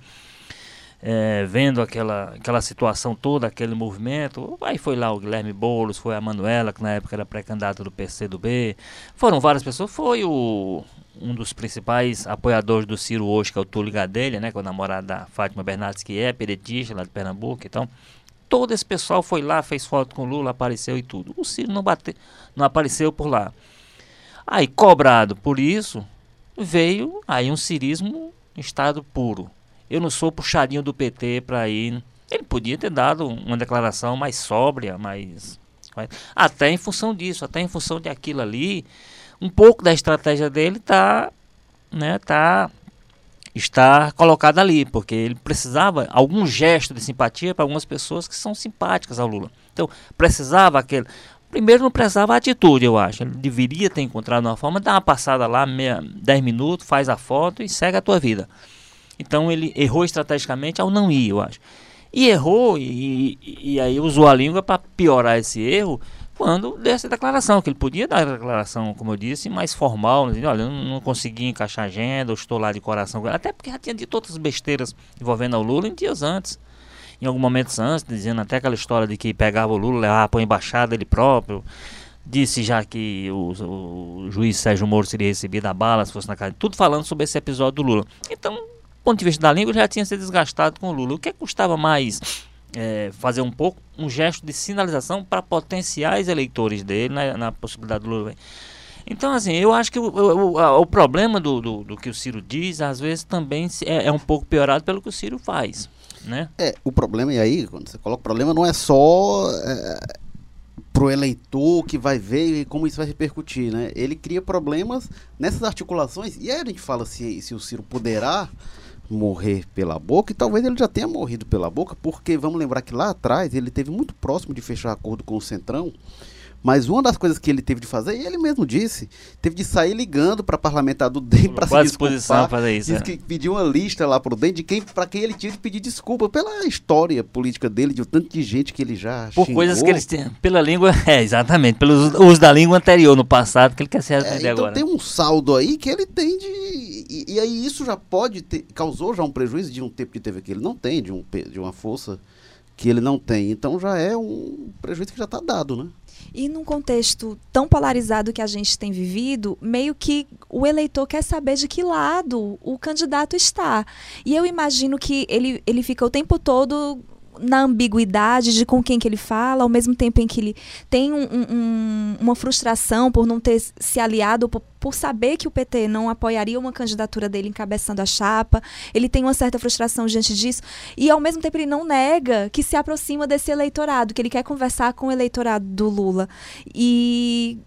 É, 1.08 1.46
vendo 1.46 1.82
aquela, 1.82 2.34
aquela 2.36 2.62
situação 2.62 3.14
toda, 3.14 3.46
aquele 3.46 3.76
movimento, 3.76 4.58
aí 4.62 4.78
foi 4.78 4.96
lá 4.96 5.12
o 5.12 5.20
Guilherme 5.20 5.54
Boulos, 5.54 5.98
foi 6.00 6.16
a 6.16 6.22
Manuela, 6.22 6.74
que 6.74 6.82
na 6.82 6.94
época 6.94 7.16
era 7.16 7.26
pré-candidata 7.26 7.84
do 7.84 7.92
PCdoB, 7.92 8.76
foram 9.14 9.40
várias 9.40 9.62
pessoas, 9.62 9.92
foi 9.92 10.24
o, 10.24 10.84
um 11.22 11.36
dos 11.36 11.54
principais 11.54 12.26
apoiadores 12.26 12.88
do 12.88 12.98
Ciro 12.98 13.26
hoje, 13.28 13.52
que 13.52 13.58
é 13.60 13.62
o 13.62 13.66
Túlio 13.66 13.92
Gadelha, 13.92 14.40
né, 14.40 14.52
que 14.52 14.58
é 14.58 14.62
o 14.62 15.02
da 15.04 15.28
Fátima 15.28 15.62
Bernardes, 15.64 16.02
que 16.02 16.18
é 16.18 16.34
peretista 16.34 16.96
lá 16.96 17.04
de 17.04 17.10
Pernambuco, 17.10 17.62
então 17.66 17.88
todo 18.50 18.74
esse 18.74 18.86
pessoal 18.86 19.22
foi 19.24 19.42
lá, 19.42 19.62
fez 19.62 19.86
foto 19.86 20.16
com 20.16 20.24
o 20.24 20.26
Lula, 20.26 20.52
apareceu 20.52 20.98
e 20.98 21.04
tudo. 21.04 21.34
O 21.36 21.44
Ciro 21.44 21.72
não, 21.72 21.82
bate, 21.84 22.16
não 22.56 22.66
apareceu 22.66 23.12
por 23.12 23.28
lá. 23.28 23.54
Aí, 24.46 24.68
cobrado 24.68 25.36
por 25.36 25.60
isso, 25.60 26.06
veio 26.58 27.22
aí 27.28 27.52
um 27.52 27.58
cirismo 27.58 28.32
estado 28.56 29.04
puro. 29.04 29.50
Eu 29.90 30.00
não 30.00 30.10
sou 30.10 30.32
puxadinho 30.32 30.82
do 30.84 30.94
PT 30.94 31.42
para 31.42 31.68
ir. 31.70 32.04
Ele 32.30 32.44
podia 32.44 32.78
ter 32.78 32.90
dado 32.90 33.28
uma 33.28 33.58
declaração 33.58 34.16
mais 34.16 34.36
sóbria, 34.36 34.98
mais- 34.98 35.60
Até 36.36 36.70
em 36.70 36.78
função 36.78 37.14
disso, 37.14 37.46
até 37.46 37.62
em 37.62 37.68
função 37.68 38.00
de 38.00 38.10
aquilo 38.10 38.42
ali, 38.42 38.86
um 39.40 39.50
pouco 39.50 39.84
da 39.84 39.94
estratégia 39.94 40.50
dele 40.50 40.80
tá, 40.80 41.32
né, 41.92 42.20
tá 42.20 42.70
está 43.56 44.12
colocada 44.12 44.60
ali, 44.60 44.86
porque 44.86 45.16
ele 45.16 45.36
precisava 45.36 46.08
algum 46.12 46.46
gesto 46.46 46.94
de 46.94 47.00
simpatia 47.02 47.56
para 47.56 47.64
algumas 47.64 47.86
pessoas 47.86 48.28
que 48.28 48.36
são 48.36 48.54
simpáticas 48.54 49.18
ao 49.18 49.28
Lula. 49.28 49.50
Então, 49.72 49.90
precisava 50.18 50.78
aquele. 50.78 51.08
Primeiro, 51.50 51.84
não 51.84 51.92
precisava 51.92 52.34
a 52.34 52.38
atitude, 52.38 52.84
eu 52.84 52.98
acho. 52.98 53.24
Ele 53.24 53.32
deveria 53.32 53.90
ter 53.90 54.02
encontrado 54.02 54.46
uma 54.46 54.58
forma, 54.58 54.82
dá 54.82 54.92
uma 54.92 55.02
passada 55.02 55.48
lá, 55.48 55.66
meia, 55.66 56.04
10 56.04 56.42
minutos, 56.42 56.86
faz 56.86 57.08
a 57.08 57.16
foto 57.16 57.64
e 57.64 57.70
segue 57.70 57.96
a 57.96 58.02
tua 58.02 58.20
vida. 58.20 58.50
Então, 59.18 59.50
ele 59.50 59.72
errou 59.74 60.04
estrategicamente 60.04 60.82
ao 60.82 60.92
não 60.92 61.10
ir, 61.10 61.30
eu 61.30 61.40
acho. 61.40 61.60
E 62.12 62.28
errou, 62.28 62.78
e, 62.78 63.38
e, 63.42 63.74
e 63.76 63.80
aí 63.80 64.00
usou 64.02 64.28
a 64.28 64.34
língua 64.34 64.62
para 64.62 64.82
piorar 64.98 65.38
esse 65.38 65.62
erro 65.62 66.02
quando 66.38 66.78
deu 66.78 66.94
essa 66.94 67.08
declaração, 67.08 67.62
que 67.62 67.70
ele 67.70 67.78
podia 67.78 68.08
dar 68.08 68.28
a 68.28 68.34
declaração, 68.34 68.94
como 68.94 69.14
eu 69.14 69.18
disse, 69.18 69.50
mais 69.50 69.74
formal, 69.74 70.28
dizendo, 70.28 70.48
olha, 70.48 70.64
eu 70.64 70.70
não, 70.70 71.00
consegui 71.00 71.46
encaixar 71.46 71.86
agenda, 71.86 72.32
eu 72.32 72.34
estou 72.34 72.58
lá 72.58 72.72
de 72.72 72.82
coração, 72.82 73.26
até 73.28 73.54
porque 73.54 73.72
já 73.72 73.80
tinha 73.80 73.96
dito 73.96 74.14
outras 74.14 74.38
besteiras 74.38 74.94
envolvendo 75.20 75.58
o 75.58 75.62
Lula 75.62 75.88
em 75.88 75.96
dias 75.96 76.22
antes, 76.22 76.60
em 77.22 77.26
alguns 77.26 77.42
momentos 77.42 77.80
antes, 77.80 78.04
dizendo 78.04 78.42
até 78.42 78.58
aquela 78.58 78.76
história 78.76 79.08
de 79.08 79.16
que 79.16 79.34
pegava 79.34 79.72
o 79.72 79.78
Lula, 79.78 80.00
levava 80.02 80.28
para 80.28 80.42
a 80.42 80.44
embaixada 80.44 80.94
ele 80.94 81.06
próprio, 81.06 81.64
disse 82.26 82.64
já 82.64 82.84
que 82.84 83.30
o, 83.32 84.26
o 84.26 84.32
juiz 84.32 84.58
Sérgio 84.58 84.86
Moro 84.86 85.08
seria 85.08 85.30
recebido 85.30 85.68
a 85.68 85.74
bala 85.74 86.06
se 86.06 86.12
fosse 86.12 86.28
na 86.28 86.36
casa, 86.36 86.54
tudo 86.60 86.76
falando 86.76 87.06
sobre 87.06 87.24
esse 87.24 87.38
episódio 87.38 87.76
do 87.76 87.82
Lula. 87.84 88.06
Então, 88.30 88.56
do 88.56 89.04
ponto 89.04 89.20
de 89.20 89.26
vista 89.26 89.42
da 89.42 89.54
língua, 89.54 89.74
já 89.74 89.88
tinha 89.88 90.04
se 90.04 90.18
desgastado 90.18 90.82
com 90.82 90.90
o 90.90 90.92
Lula. 90.92 91.14
O 91.14 91.20
que 91.20 91.32
custava 91.32 91.78
mais 91.78 92.20
é, 92.76 93.10
fazer 93.14 93.42
um 93.42 93.52
pouco 93.52 93.80
um 93.98 94.10
gesto 94.10 94.46
de 94.46 94.54
sinalização 94.54 95.24
para 95.24 95.42
potenciais 95.42 96.28
eleitores 96.28 96.84
dele 96.84 97.14
na, 97.14 97.38
na 97.38 97.52
possibilidade 97.52 98.04
do 98.04 98.10
Lula. 98.10 98.34
Então, 99.08 99.32
assim, 99.34 99.54
eu 99.54 99.72
acho 99.72 99.92
que 99.92 100.00
o, 100.00 100.08
o, 100.08 100.80
o 100.82 100.86
problema 100.86 101.40
do, 101.40 101.62
do, 101.62 101.84
do 101.84 101.96
que 101.96 102.10
o 102.10 102.14
Ciro 102.14 102.42
diz, 102.42 102.82
às 102.82 103.00
vezes, 103.00 103.24
também 103.24 103.70
é, 103.86 104.08
é 104.08 104.12
um 104.12 104.20
pouco 104.20 104.46
piorado 104.46 104.84
pelo 104.84 105.02
que 105.02 105.10
o 105.10 105.12
Ciro 105.12 105.38
faz, 105.38 105.88
né? 106.24 106.50
É, 106.58 106.74
o 106.84 106.92
problema, 106.92 107.32
e 107.32 107.40
aí, 107.40 107.68
quando 107.68 107.88
você 107.88 108.00
coloca 108.00 108.22
o 108.22 108.24
problema, 108.24 108.54
não 108.54 108.66
é 108.66 108.74
só 108.74 109.48
é, 109.64 110.00
pro 110.92 111.12
eleitor 111.12 111.86
que 111.86 112.00
vai 112.00 112.18
ver 112.18 112.62
e 112.62 112.66
como 112.66 112.88
isso 112.88 112.98
vai 112.98 113.06
repercutir, 113.06 113.72
né? 113.72 113.92
Ele 113.96 114.16
cria 114.16 114.42
problemas 114.42 115.08
nessas 115.38 115.62
articulações, 115.62 116.36
e 116.40 116.50
aí 116.50 116.62
a 116.62 116.66
gente 116.66 116.82
fala 116.82 117.06
se, 117.06 117.42
se 117.44 117.54
o 117.54 117.60
Ciro 117.60 117.84
poderá 117.84 118.50
morrer 119.10 119.66
pela 119.74 120.00
boca, 120.00 120.32
e 120.32 120.36
talvez 120.36 120.66
ele 120.66 120.78
já 120.78 120.88
tenha 120.88 121.08
morrido 121.08 121.46
pela 121.46 121.70
boca, 121.70 121.96
porque 122.02 122.38
vamos 122.38 122.60
lembrar 122.60 122.82
que 122.82 122.94
lá 122.94 123.10
atrás 123.10 123.54
ele 123.54 123.70
teve 123.70 123.92
muito 123.92 124.14
próximo 124.16 124.54
de 124.54 124.62
fechar 124.62 124.92
acordo 124.92 125.24
com 125.24 125.36
o 125.38 125.42
Centrão, 125.42 125.94
Mas 126.66 126.90
uma 126.90 127.04
das 127.04 127.16
coisas 127.16 127.38
que 127.38 127.48
ele 127.48 127.62
teve 127.62 127.80
de 127.80 127.86
fazer, 127.86 128.18
e 128.18 128.26
ele 128.26 128.40
mesmo 128.40 128.66
disse, 128.66 129.08
teve 129.40 129.56
de 129.56 129.64
sair 129.64 129.94
ligando 129.94 130.44
para 130.44 130.58
parlamentar 130.58 131.12
do 131.12 131.22
DEM 131.22 131.50
para 131.54 131.68
se 131.68 131.84
desculpar. 131.84 132.50
fazer 132.50 132.76
isso. 132.76 132.92
Disse 132.92 133.04
é. 133.04 133.06
que 133.06 133.24
pediu 133.24 133.52
uma 133.52 133.62
lista 133.62 134.08
lá 134.08 134.20
pro 134.20 134.36
DEM 134.36 134.52
de 134.52 134.64
quem, 134.64 134.82
para 134.82 135.06
quem 135.06 135.22
ele 135.22 135.36
tinha 135.36 135.52
de 135.52 135.60
pedir 135.60 135.80
desculpa 135.80 136.28
pela 136.28 136.66
história 136.66 137.24
política 137.24 137.70
dele, 137.70 137.94
de 137.94 138.02
o 138.02 138.06
tanto 138.06 138.30
de 138.30 138.42
gente 138.42 138.74
que 138.74 138.82
ele 138.82 138.96
já 138.96 139.30
Por 139.36 139.46
xingou. 139.46 139.62
coisas 139.62 139.84
que 139.84 139.90
eles 139.92 140.08
têm. 140.08 140.28
Pela 140.42 140.60
língua. 140.60 140.92
É, 141.06 141.22
exatamente. 141.22 141.78
Pelo 141.78 141.94
uso- 142.28 142.40
da 142.42 142.52
língua 142.52 142.78
anterior, 142.78 143.16
no 143.16 143.24
passado, 143.24 143.76
que 143.76 143.84
ele 143.84 143.90
quer 143.90 144.02
se 144.02 144.12
É, 144.12 144.18
arrepender 144.18 144.40
então 144.52 144.66
agora. 144.66 144.74
tem 144.74 144.84
um 144.84 144.98
saldo 144.98 145.56
aí 145.56 145.78
que 145.78 145.88
ele 145.88 146.08
tem 146.08 146.36
de. 146.36 146.48
E, 146.48 147.26
e 147.36 147.40
aí 147.40 147.64
isso 147.64 147.86
já 147.86 147.96
pode 147.96 148.42
ter. 148.42 148.66
causou 148.74 149.14
já 149.14 149.22
um 149.22 149.30
prejuízo 149.30 149.72
de 149.72 149.84
um 149.84 149.90
tempo 149.90 150.14
de 150.14 150.20
TV 150.20 150.42
que 150.42 150.52
ele 150.52 150.62
não 150.62 150.76
tem, 150.76 151.04
de, 151.04 151.12
um, 151.12 151.24
de 151.52 151.60
uma 151.60 151.72
força 151.72 152.20
que 152.76 152.90
ele 152.90 153.02
não 153.02 153.18
tem. 153.18 153.52
Então 153.52 153.80
já 153.80 153.98
é 153.98 154.16
um 154.16 154.70
prejuízo 154.82 155.14
que 155.14 155.18
já 155.18 155.26
está 155.26 155.40
dado, 155.40 155.76
né? 155.76 155.90
E 156.34 156.50
num 156.50 156.64
contexto 156.64 157.38
tão 157.52 157.68
polarizado 157.68 158.34
que 158.34 158.42
a 158.42 158.48
gente 158.48 158.78
tem 158.78 158.92
vivido, 158.92 159.58
meio 159.62 159.96
que 159.96 160.28
o 160.50 160.66
eleitor 160.68 161.08
quer 161.08 161.24
saber 161.24 161.56
de 161.56 161.68
que 161.68 161.84
lado 161.84 162.58
o 162.62 162.78
candidato 162.78 163.36
está. 163.36 163.86
E 164.26 164.36
eu 164.36 164.46
imagino 164.46 164.98
que 164.98 165.26
ele, 165.30 165.62
ele 165.66 165.82
fica 165.82 166.06
o 166.06 166.10
tempo 166.10 166.38
todo 166.38 167.00
na 167.40 167.62
ambiguidade 167.64 168.54
de 168.54 168.66
com 168.66 168.82
quem 168.82 169.00
que 169.00 169.08
ele 169.08 169.18
fala, 169.18 169.64
ao 169.64 169.70
mesmo 169.70 169.96
tempo 169.96 170.22
em 170.22 170.28
que 170.28 170.40
ele 170.42 170.56
tem 170.90 171.12
um- 171.14 171.24
um- 171.24 171.46
um- 171.50 172.18
uma 172.22 172.36
frustração 172.36 173.12
por 173.12 173.26
não 173.26 173.40
ter 173.40 173.62
se 173.80 174.00
aliado, 174.00 174.48
por, 174.50 174.62
por 174.80 174.94
saber 174.94 175.38
que 175.38 175.48
o 175.48 175.52
PT 175.52 175.88
não 175.88 176.10
apoiaria 176.10 176.60
uma 176.60 176.72
candidatura 176.72 177.28
dele 177.28 177.50
encabeçando 177.50 178.02
a 178.02 178.06
chapa. 178.06 178.62
Ele 178.94 179.10
tem 179.10 179.24
uma 179.24 179.34
certa 179.34 179.58
frustração 179.60 180.06
diante 180.06 180.34
disso. 180.34 180.62
E 180.98 181.10
ao 181.10 181.20
mesmo 181.20 181.42
tempo 181.42 181.58
ele 181.58 181.66
não 181.66 181.84
nega 181.86 182.50
que 182.52 182.62
se 182.64 182.76
aproxima 182.76 183.26
desse 183.28 183.52
eleitorado, 183.52 184.14
que 184.14 184.22
ele 184.22 184.30
quer 184.30 184.44
conversar 184.44 184.94
com 184.94 185.08
o 185.08 185.12
eleitorado 185.12 185.66
do 185.66 185.90
Lula. 185.90 186.28
E 186.74 187.58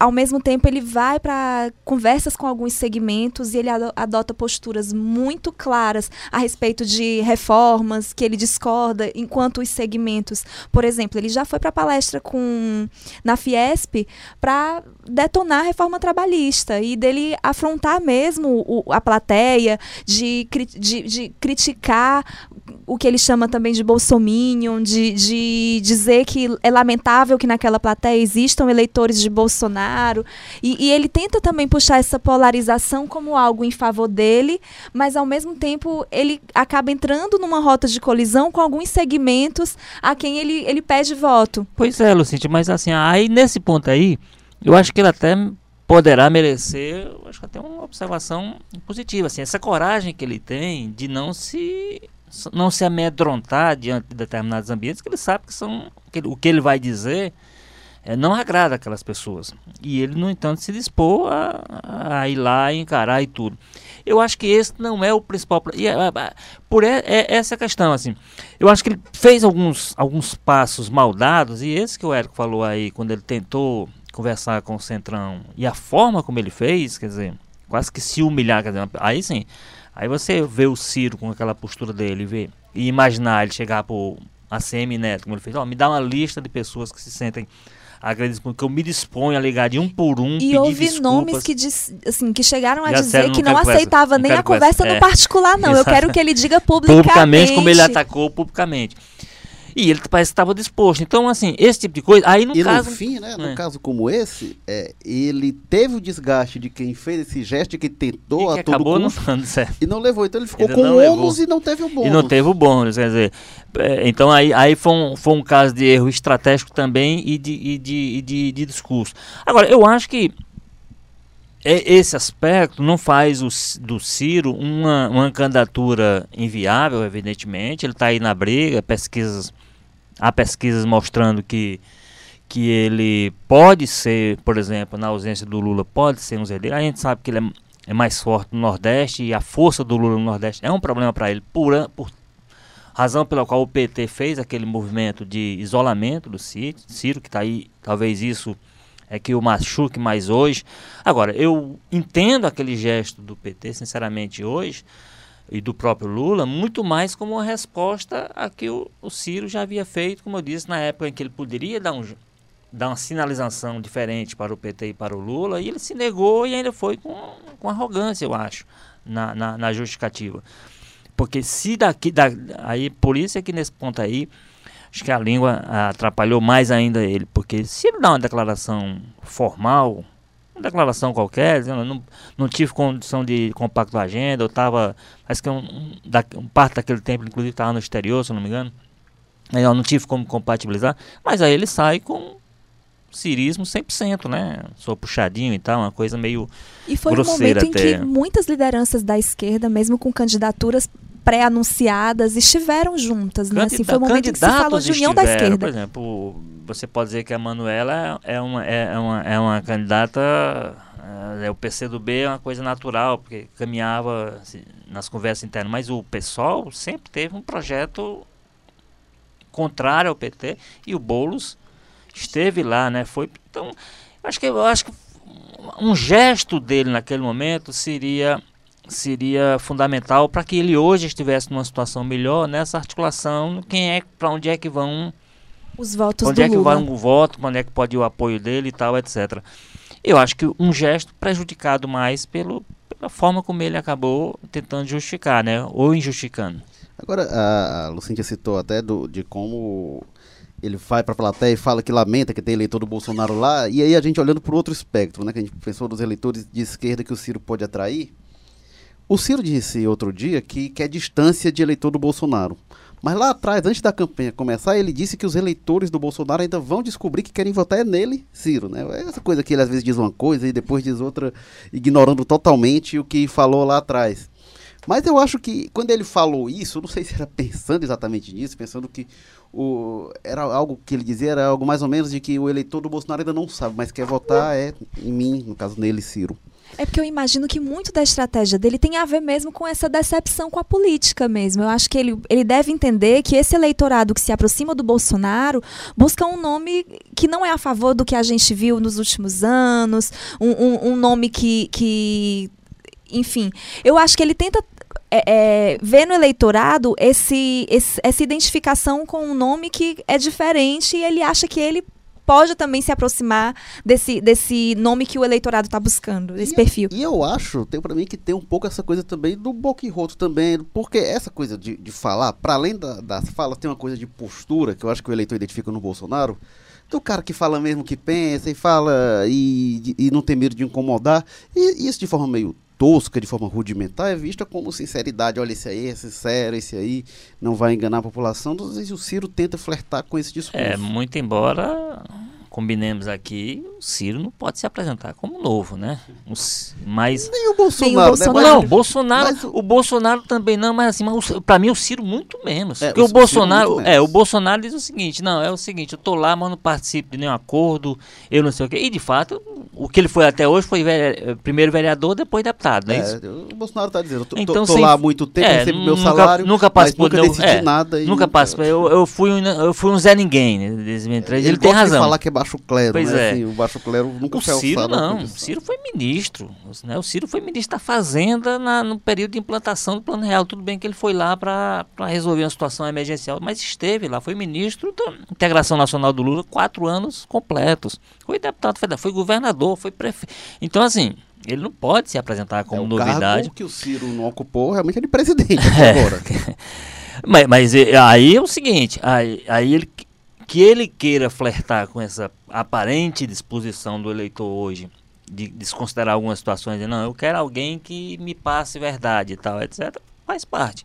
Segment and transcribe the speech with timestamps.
[0.00, 4.94] ao mesmo tempo ele vai para conversas com alguns segmentos e ele ado- adota posturas
[4.94, 10.42] muito claras a respeito de reformas que ele discorda, enquanto os segmentos,
[10.72, 12.88] por exemplo, ele já foi para palestra com
[13.22, 14.06] na Fiesp
[14.40, 20.46] para detonar a reforma trabalhista e dele afrontar mesmo o- a plateia, de,
[20.78, 22.24] de, de criticar
[22.86, 27.78] o que ele chama também de bolsominion, de, de dizer que é lamentável que naquela
[27.80, 30.24] plateia existam eleitores de Bolsonaro.
[30.62, 34.60] E, e ele tenta também puxar essa polarização como algo em favor dele,
[34.92, 40.14] mas ao mesmo tempo ele acaba entrando numa rota de colisão com alguns segmentos a
[40.14, 41.66] quem ele, ele pede voto.
[41.76, 44.18] Pois é, Lucinte, mas assim, aí nesse ponto aí,
[44.64, 45.34] eu acho que ele até
[45.86, 51.08] poderá merecer, acho que até uma observação positiva, assim, essa coragem que ele tem de
[51.08, 52.00] não se
[52.52, 56.36] não se amedrontar diante de determinados ambientes que ele sabe que são que ele- o
[56.36, 57.32] que ele vai dizer
[58.02, 59.52] é, não agrada aquelas pessoas.
[59.82, 63.58] E ele, no entanto, se dispor a, a ir lá e encarar e tudo.
[64.06, 65.62] Eu acho que esse não é o principal.
[65.74, 66.32] E, é, é,
[66.68, 68.16] por essa questão, assim.
[68.58, 72.34] Eu acho que ele fez alguns, alguns passos mal dados, e esse que o Érico
[72.34, 76.98] falou aí, quando ele tentou conversar com o Centrão, e a forma como ele fez,
[76.98, 77.34] quer dizer,
[77.68, 79.44] quase que se humilhar, quer dizer, aí sim.
[79.94, 84.16] Aí você vê o Ciro com aquela postura dele, vê, e imaginar ele chegar pro
[84.50, 87.46] ACM Neto, como ele fez, ó, me dá uma lista de pessoas que se sentem
[88.02, 91.00] agredidas, porque eu me disponho a ligar de um por um, E houve desculpas.
[91.02, 94.16] nomes que, dis- assim, que chegaram a Já dizer disseram, que não não conversa, aceitava
[94.16, 94.84] não nem a conversa conversa.
[95.00, 95.10] no É.
[95.10, 95.68] particular, não.
[95.68, 95.90] Eu Exato.
[95.90, 97.02] quero que ele diga publicamente.
[97.08, 98.96] publicamente como ele atacou publicamente.
[99.74, 101.02] E ele parece que estava disposto.
[101.02, 102.28] Então, assim, esse tipo de coisa.
[102.28, 102.90] Aí no e caso.
[102.90, 103.54] no fim, né, no é.
[103.54, 107.90] caso como esse, é, ele teve o desgaste de quem fez esse gesto, de quem
[107.90, 109.76] tentou e que a todo acabou não custo dando certo.
[109.80, 110.26] e não levou.
[110.26, 112.06] Então ele ficou Ele com não o ônus e não teve o bônus.
[112.06, 113.32] E não teve o bônus, quer dizer.
[113.78, 117.52] é, Então aí, aí foi, um, foi um caso de erro estratégico também e de,
[117.52, 119.14] e de, e de, de discurso.
[119.44, 120.30] Agora, eu acho que
[121.64, 123.48] esse aspecto não faz o
[123.80, 127.84] do Ciro uma, uma candidatura inviável, evidentemente.
[127.84, 129.52] Ele está aí na briga, pesquisas,
[130.18, 131.78] há pesquisas mostrando que,
[132.48, 136.76] que ele pode ser, por exemplo, na ausência do Lula, pode ser um herdeiro.
[136.76, 137.50] A gente sabe que ele é,
[137.88, 141.12] é mais forte no Nordeste e a força do Lula no Nordeste é um problema
[141.12, 142.10] para ele, por, por
[142.94, 147.40] razão pela qual o PT fez aquele movimento de isolamento do Ciro, Ciro que está
[147.40, 148.56] aí, talvez isso
[149.10, 150.62] é que o machuque mais hoje.
[151.04, 154.84] Agora, eu entendo aquele gesto do PT, sinceramente, hoje,
[155.50, 159.62] e do próprio Lula, muito mais como uma resposta a que o, o Ciro já
[159.62, 162.04] havia feito, como eu disse, na época em que ele poderia dar, um,
[162.72, 166.46] dar uma sinalização diferente para o PT e para o Lula, e ele se negou
[166.46, 168.64] e ainda foi com, com arrogância, eu acho,
[169.04, 170.40] na, na, na justificativa.
[171.16, 174.28] Porque se daqui, da, aí, por isso é que nesse ponto aí,
[174.92, 180.04] acho que a língua atrapalhou mais ainda ele, porque se ele dá uma declaração formal,
[180.54, 182.02] uma declaração qualquer, dizendo, não,
[182.36, 186.48] não tive condição de compactar a agenda, eu estava, parece que um, um, da, um
[186.48, 188.72] parte daquele tempo, inclusive, estava no exterior, se eu não me engano,
[189.52, 192.40] aí eu não tive como compatibilizar, mas aí ele sai com
[193.12, 194.62] cirismo 100%, né?
[194.76, 196.48] Sou puxadinho e tal, uma coisa meio
[196.86, 198.04] E foi um grosseira momento em que até.
[198.04, 200.88] muitas lideranças da esquerda, mesmo com candidaturas
[201.24, 203.50] pré-anunciadas, estiveram juntas.
[203.50, 203.64] Né?
[203.64, 205.58] Assim, foi um momento que se falou de união da esquerda.
[205.58, 210.76] Por exemplo, você pode dizer que a Manuela é uma, é uma, é uma candidata.
[211.42, 216.02] É, o PCdoB é uma coisa natural, porque caminhava assim, nas conversas internas, mas o
[216.04, 218.24] PSOL sempre teve um projeto
[219.50, 221.58] contrário ao PT e o Boulos
[222.14, 223.04] esteve lá, né?
[223.04, 223.72] Foi, então,
[224.22, 224.92] acho que eu acho que
[225.80, 228.42] um gesto dele naquele momento seria
[228.94, 234.30] seria fundamental para que ele hoje estivesse numa situação melhor nessa articulação, quem é para
[234.30, 235.12] onde é que vão
[235.76, 236.74] Os votos onde do é que Lula.
[236.74, 239.42] vai um voto, onde é que pode ir o apoio dele e tal, etc.
[240.02, 245.44] Eu acho que um gesto prejudicado mais pelo, pela forma como ele acabou tentando justificar,
[245.44, 245.62] né?
[245.70, 246.62] Ou injustificando.
[246.98, 250.02] Agora, a, a Lucinha citou até do, de como
[250.62, 253.68] ele vai para a plateia e fala que lamenta que tem eleitor do Bolsonaro lá,
[253.68, 256.46] e aí a gente olhando para outro espectro, né, que a gente pensou dos eleitores
[256.52, 258.12] de esquerda que o Ciro pode atrair.
[259.12, 262.56] O Ciro disse outro dia que quer distância de eleitor do Bolsonaro.
[263.02, 266.60] Mas lá atrás, antes da campanha começar, ele disse que os eleitores do Bolsonaro ainda
[266.60, 268.86] vão descobrir que querem votar é nele, Ciro, né?
[269.00, 271.34] Essa coisa que ele às vezes diz uma coisa e depois diz outra,
[271.72, 274.30] ignorando totalmente o que falou lá atrás.
[274.86, 278.56] Mas eu acho que quando ele falou isso, não sei se era pensando exatamente nisso,
[278.56, 279.08] pensando que
[279.52, 282.80] o, era algo que ele dizia, era algo mais ou menos de que o eleitor
[282.80, 286.38] do Bolsonaro ainda não sabe, mas quer votar é em mim, no caso nele, Ciro.
[286.78, 289.88] É porque eu imagino que muito da estratégia dele tem a ver mesmo com essa
[289.88, 291.62] decepção com a política mesmo.
[291.62, 295.62] Eu acho que ele, ele deve entender que esse eleitorado que se aproxima do Bolsonaro
[295.96, 299.44] busca um nome que não é a favor do que a gente viu nos últimos
[299.44, 302.50] anos, um, um, um nome que, que.
[303.12, 303.50] Enfim,
[303.84, 304.64] eu acho que ele tenta
[305.10, 310.96] é, é, ver no eleitorado esse, esse, essa identificação com um nome que é diferente
[310.96, 311.84] e ele acha que ele
[312.30, 316.88] pode também se aproximar desse, desse nome que o eleitorado está buscando, desse e perfil.
[316.92, 319.52] Eu, e eu acho, tem para mim que tem um pouco essa coisa também do
[319.52, 323.76] boquirroto também, porque essa coisa de, de falar, para além da, das falas, tem uma
[323.76, 326.38] coisa de postura que eu acho que o eleitor identifica no Bolsonaro,
[326.88, 330.62] do cara que fala mesmo que pensa e fala e, e não tem medo de
[330.62, 335.38] incomodar, e, e isso de forma meio tosca, de forma rudimentar, é vista como sinceridade.
[335.38, 337.04] Olha, esse aí é sincero, esse aí
[337.38, 338.56] não vai enganar a população.
[338.58, 340.66] Às vezes o Ciro tenta flertar com esse discurso.
[340.66, 342.02] É, muito embora
[342.50, 345.98] combinemos aqui, o Ciro não pode se apresentar como novo, né?
[346.84, 348.42] Mas nem o Bolsonaro, nem o Bolsonaro.
[348.44, 348.50] Né?
[348.52, 349.50] Não, o Bolsonaro, mas o...
[349.58, 352.82] o Bolsonaro também não, mas assim, mas para mim o Ciro muito menos.
[352.82, 353.88] É, porque o o, Bolsonaro, menos.
[353.90, 356.56] é, o Bolsonaro diz o seguinte, não, é o seguinte, eu tô lá, mas não
[356.56, 357.98] participo de nenhum acordo,
[358.30, 358.78] eu não sei o quê.
[358.78, 359.40] E de fato,
[359.74, 361.36] o que ele foi até hoje foi vere...
[361.44, 363.20] primeiro vereador, depois deputado, não é, isso?
[363.52, 365.78] o Bolsonaro tá dizendo, eu tô, Então, tô sem- lá há muito tempo, é, recebo
[365.84, 368.02] meu nunca- salário, nunca mas participou nunca de- decidi é, nada.
[368.02, 368.64] e Nunca participou.
[368.64, 371.46] Eu, eu, fui um, eu fui um Zé Ninguém, né, 2003.
[371.46, 372.00] Ele, tem razão.
[372.02, 373.28] falar que é baixo clero, Pois né?
[373.28, 373.30] é.
[373.32, 375.36] Assim, o baixo clero nunca O foi Ciro alçado não, o condição.
[375.38, 376.50] Ciro foi ministro.
[376.84, 376.98] Né?
[376.98, 380.44] O Ciro foi ministro da Fazenda na- no período de implantação do Plano Real.
[380.44, 384.34] Tudo bem que ele foi lá para resolver uma situação emergencial, mas esteve lá, foi
[384.34, 388.00] ministro da Integração Nacional do Lula quatro anos completos.
[388.26, 390.32] Foi deputado federal, foi governador, foi prefeito.
[390.62, 391.14] Então, assim,
[391.46, 393.20] ele não pode se apresentar como é, o novidade.
[393.20, 396.20] cargo que o Ciro não ocupou realmente é de presidente até agora.
[397.26, 399.90] Mas, mas e- aí é o seguinte, aí, aí ele,
[400.50, 404.90] que ele queira flertar com essa aparente disposição do eleitor hoje
[405.30, 409.62] de desconsiderar algumas situações, de, não, eu quero alguém que me passe verdade e tal,
[409.62, 410.84] etc., faz parte.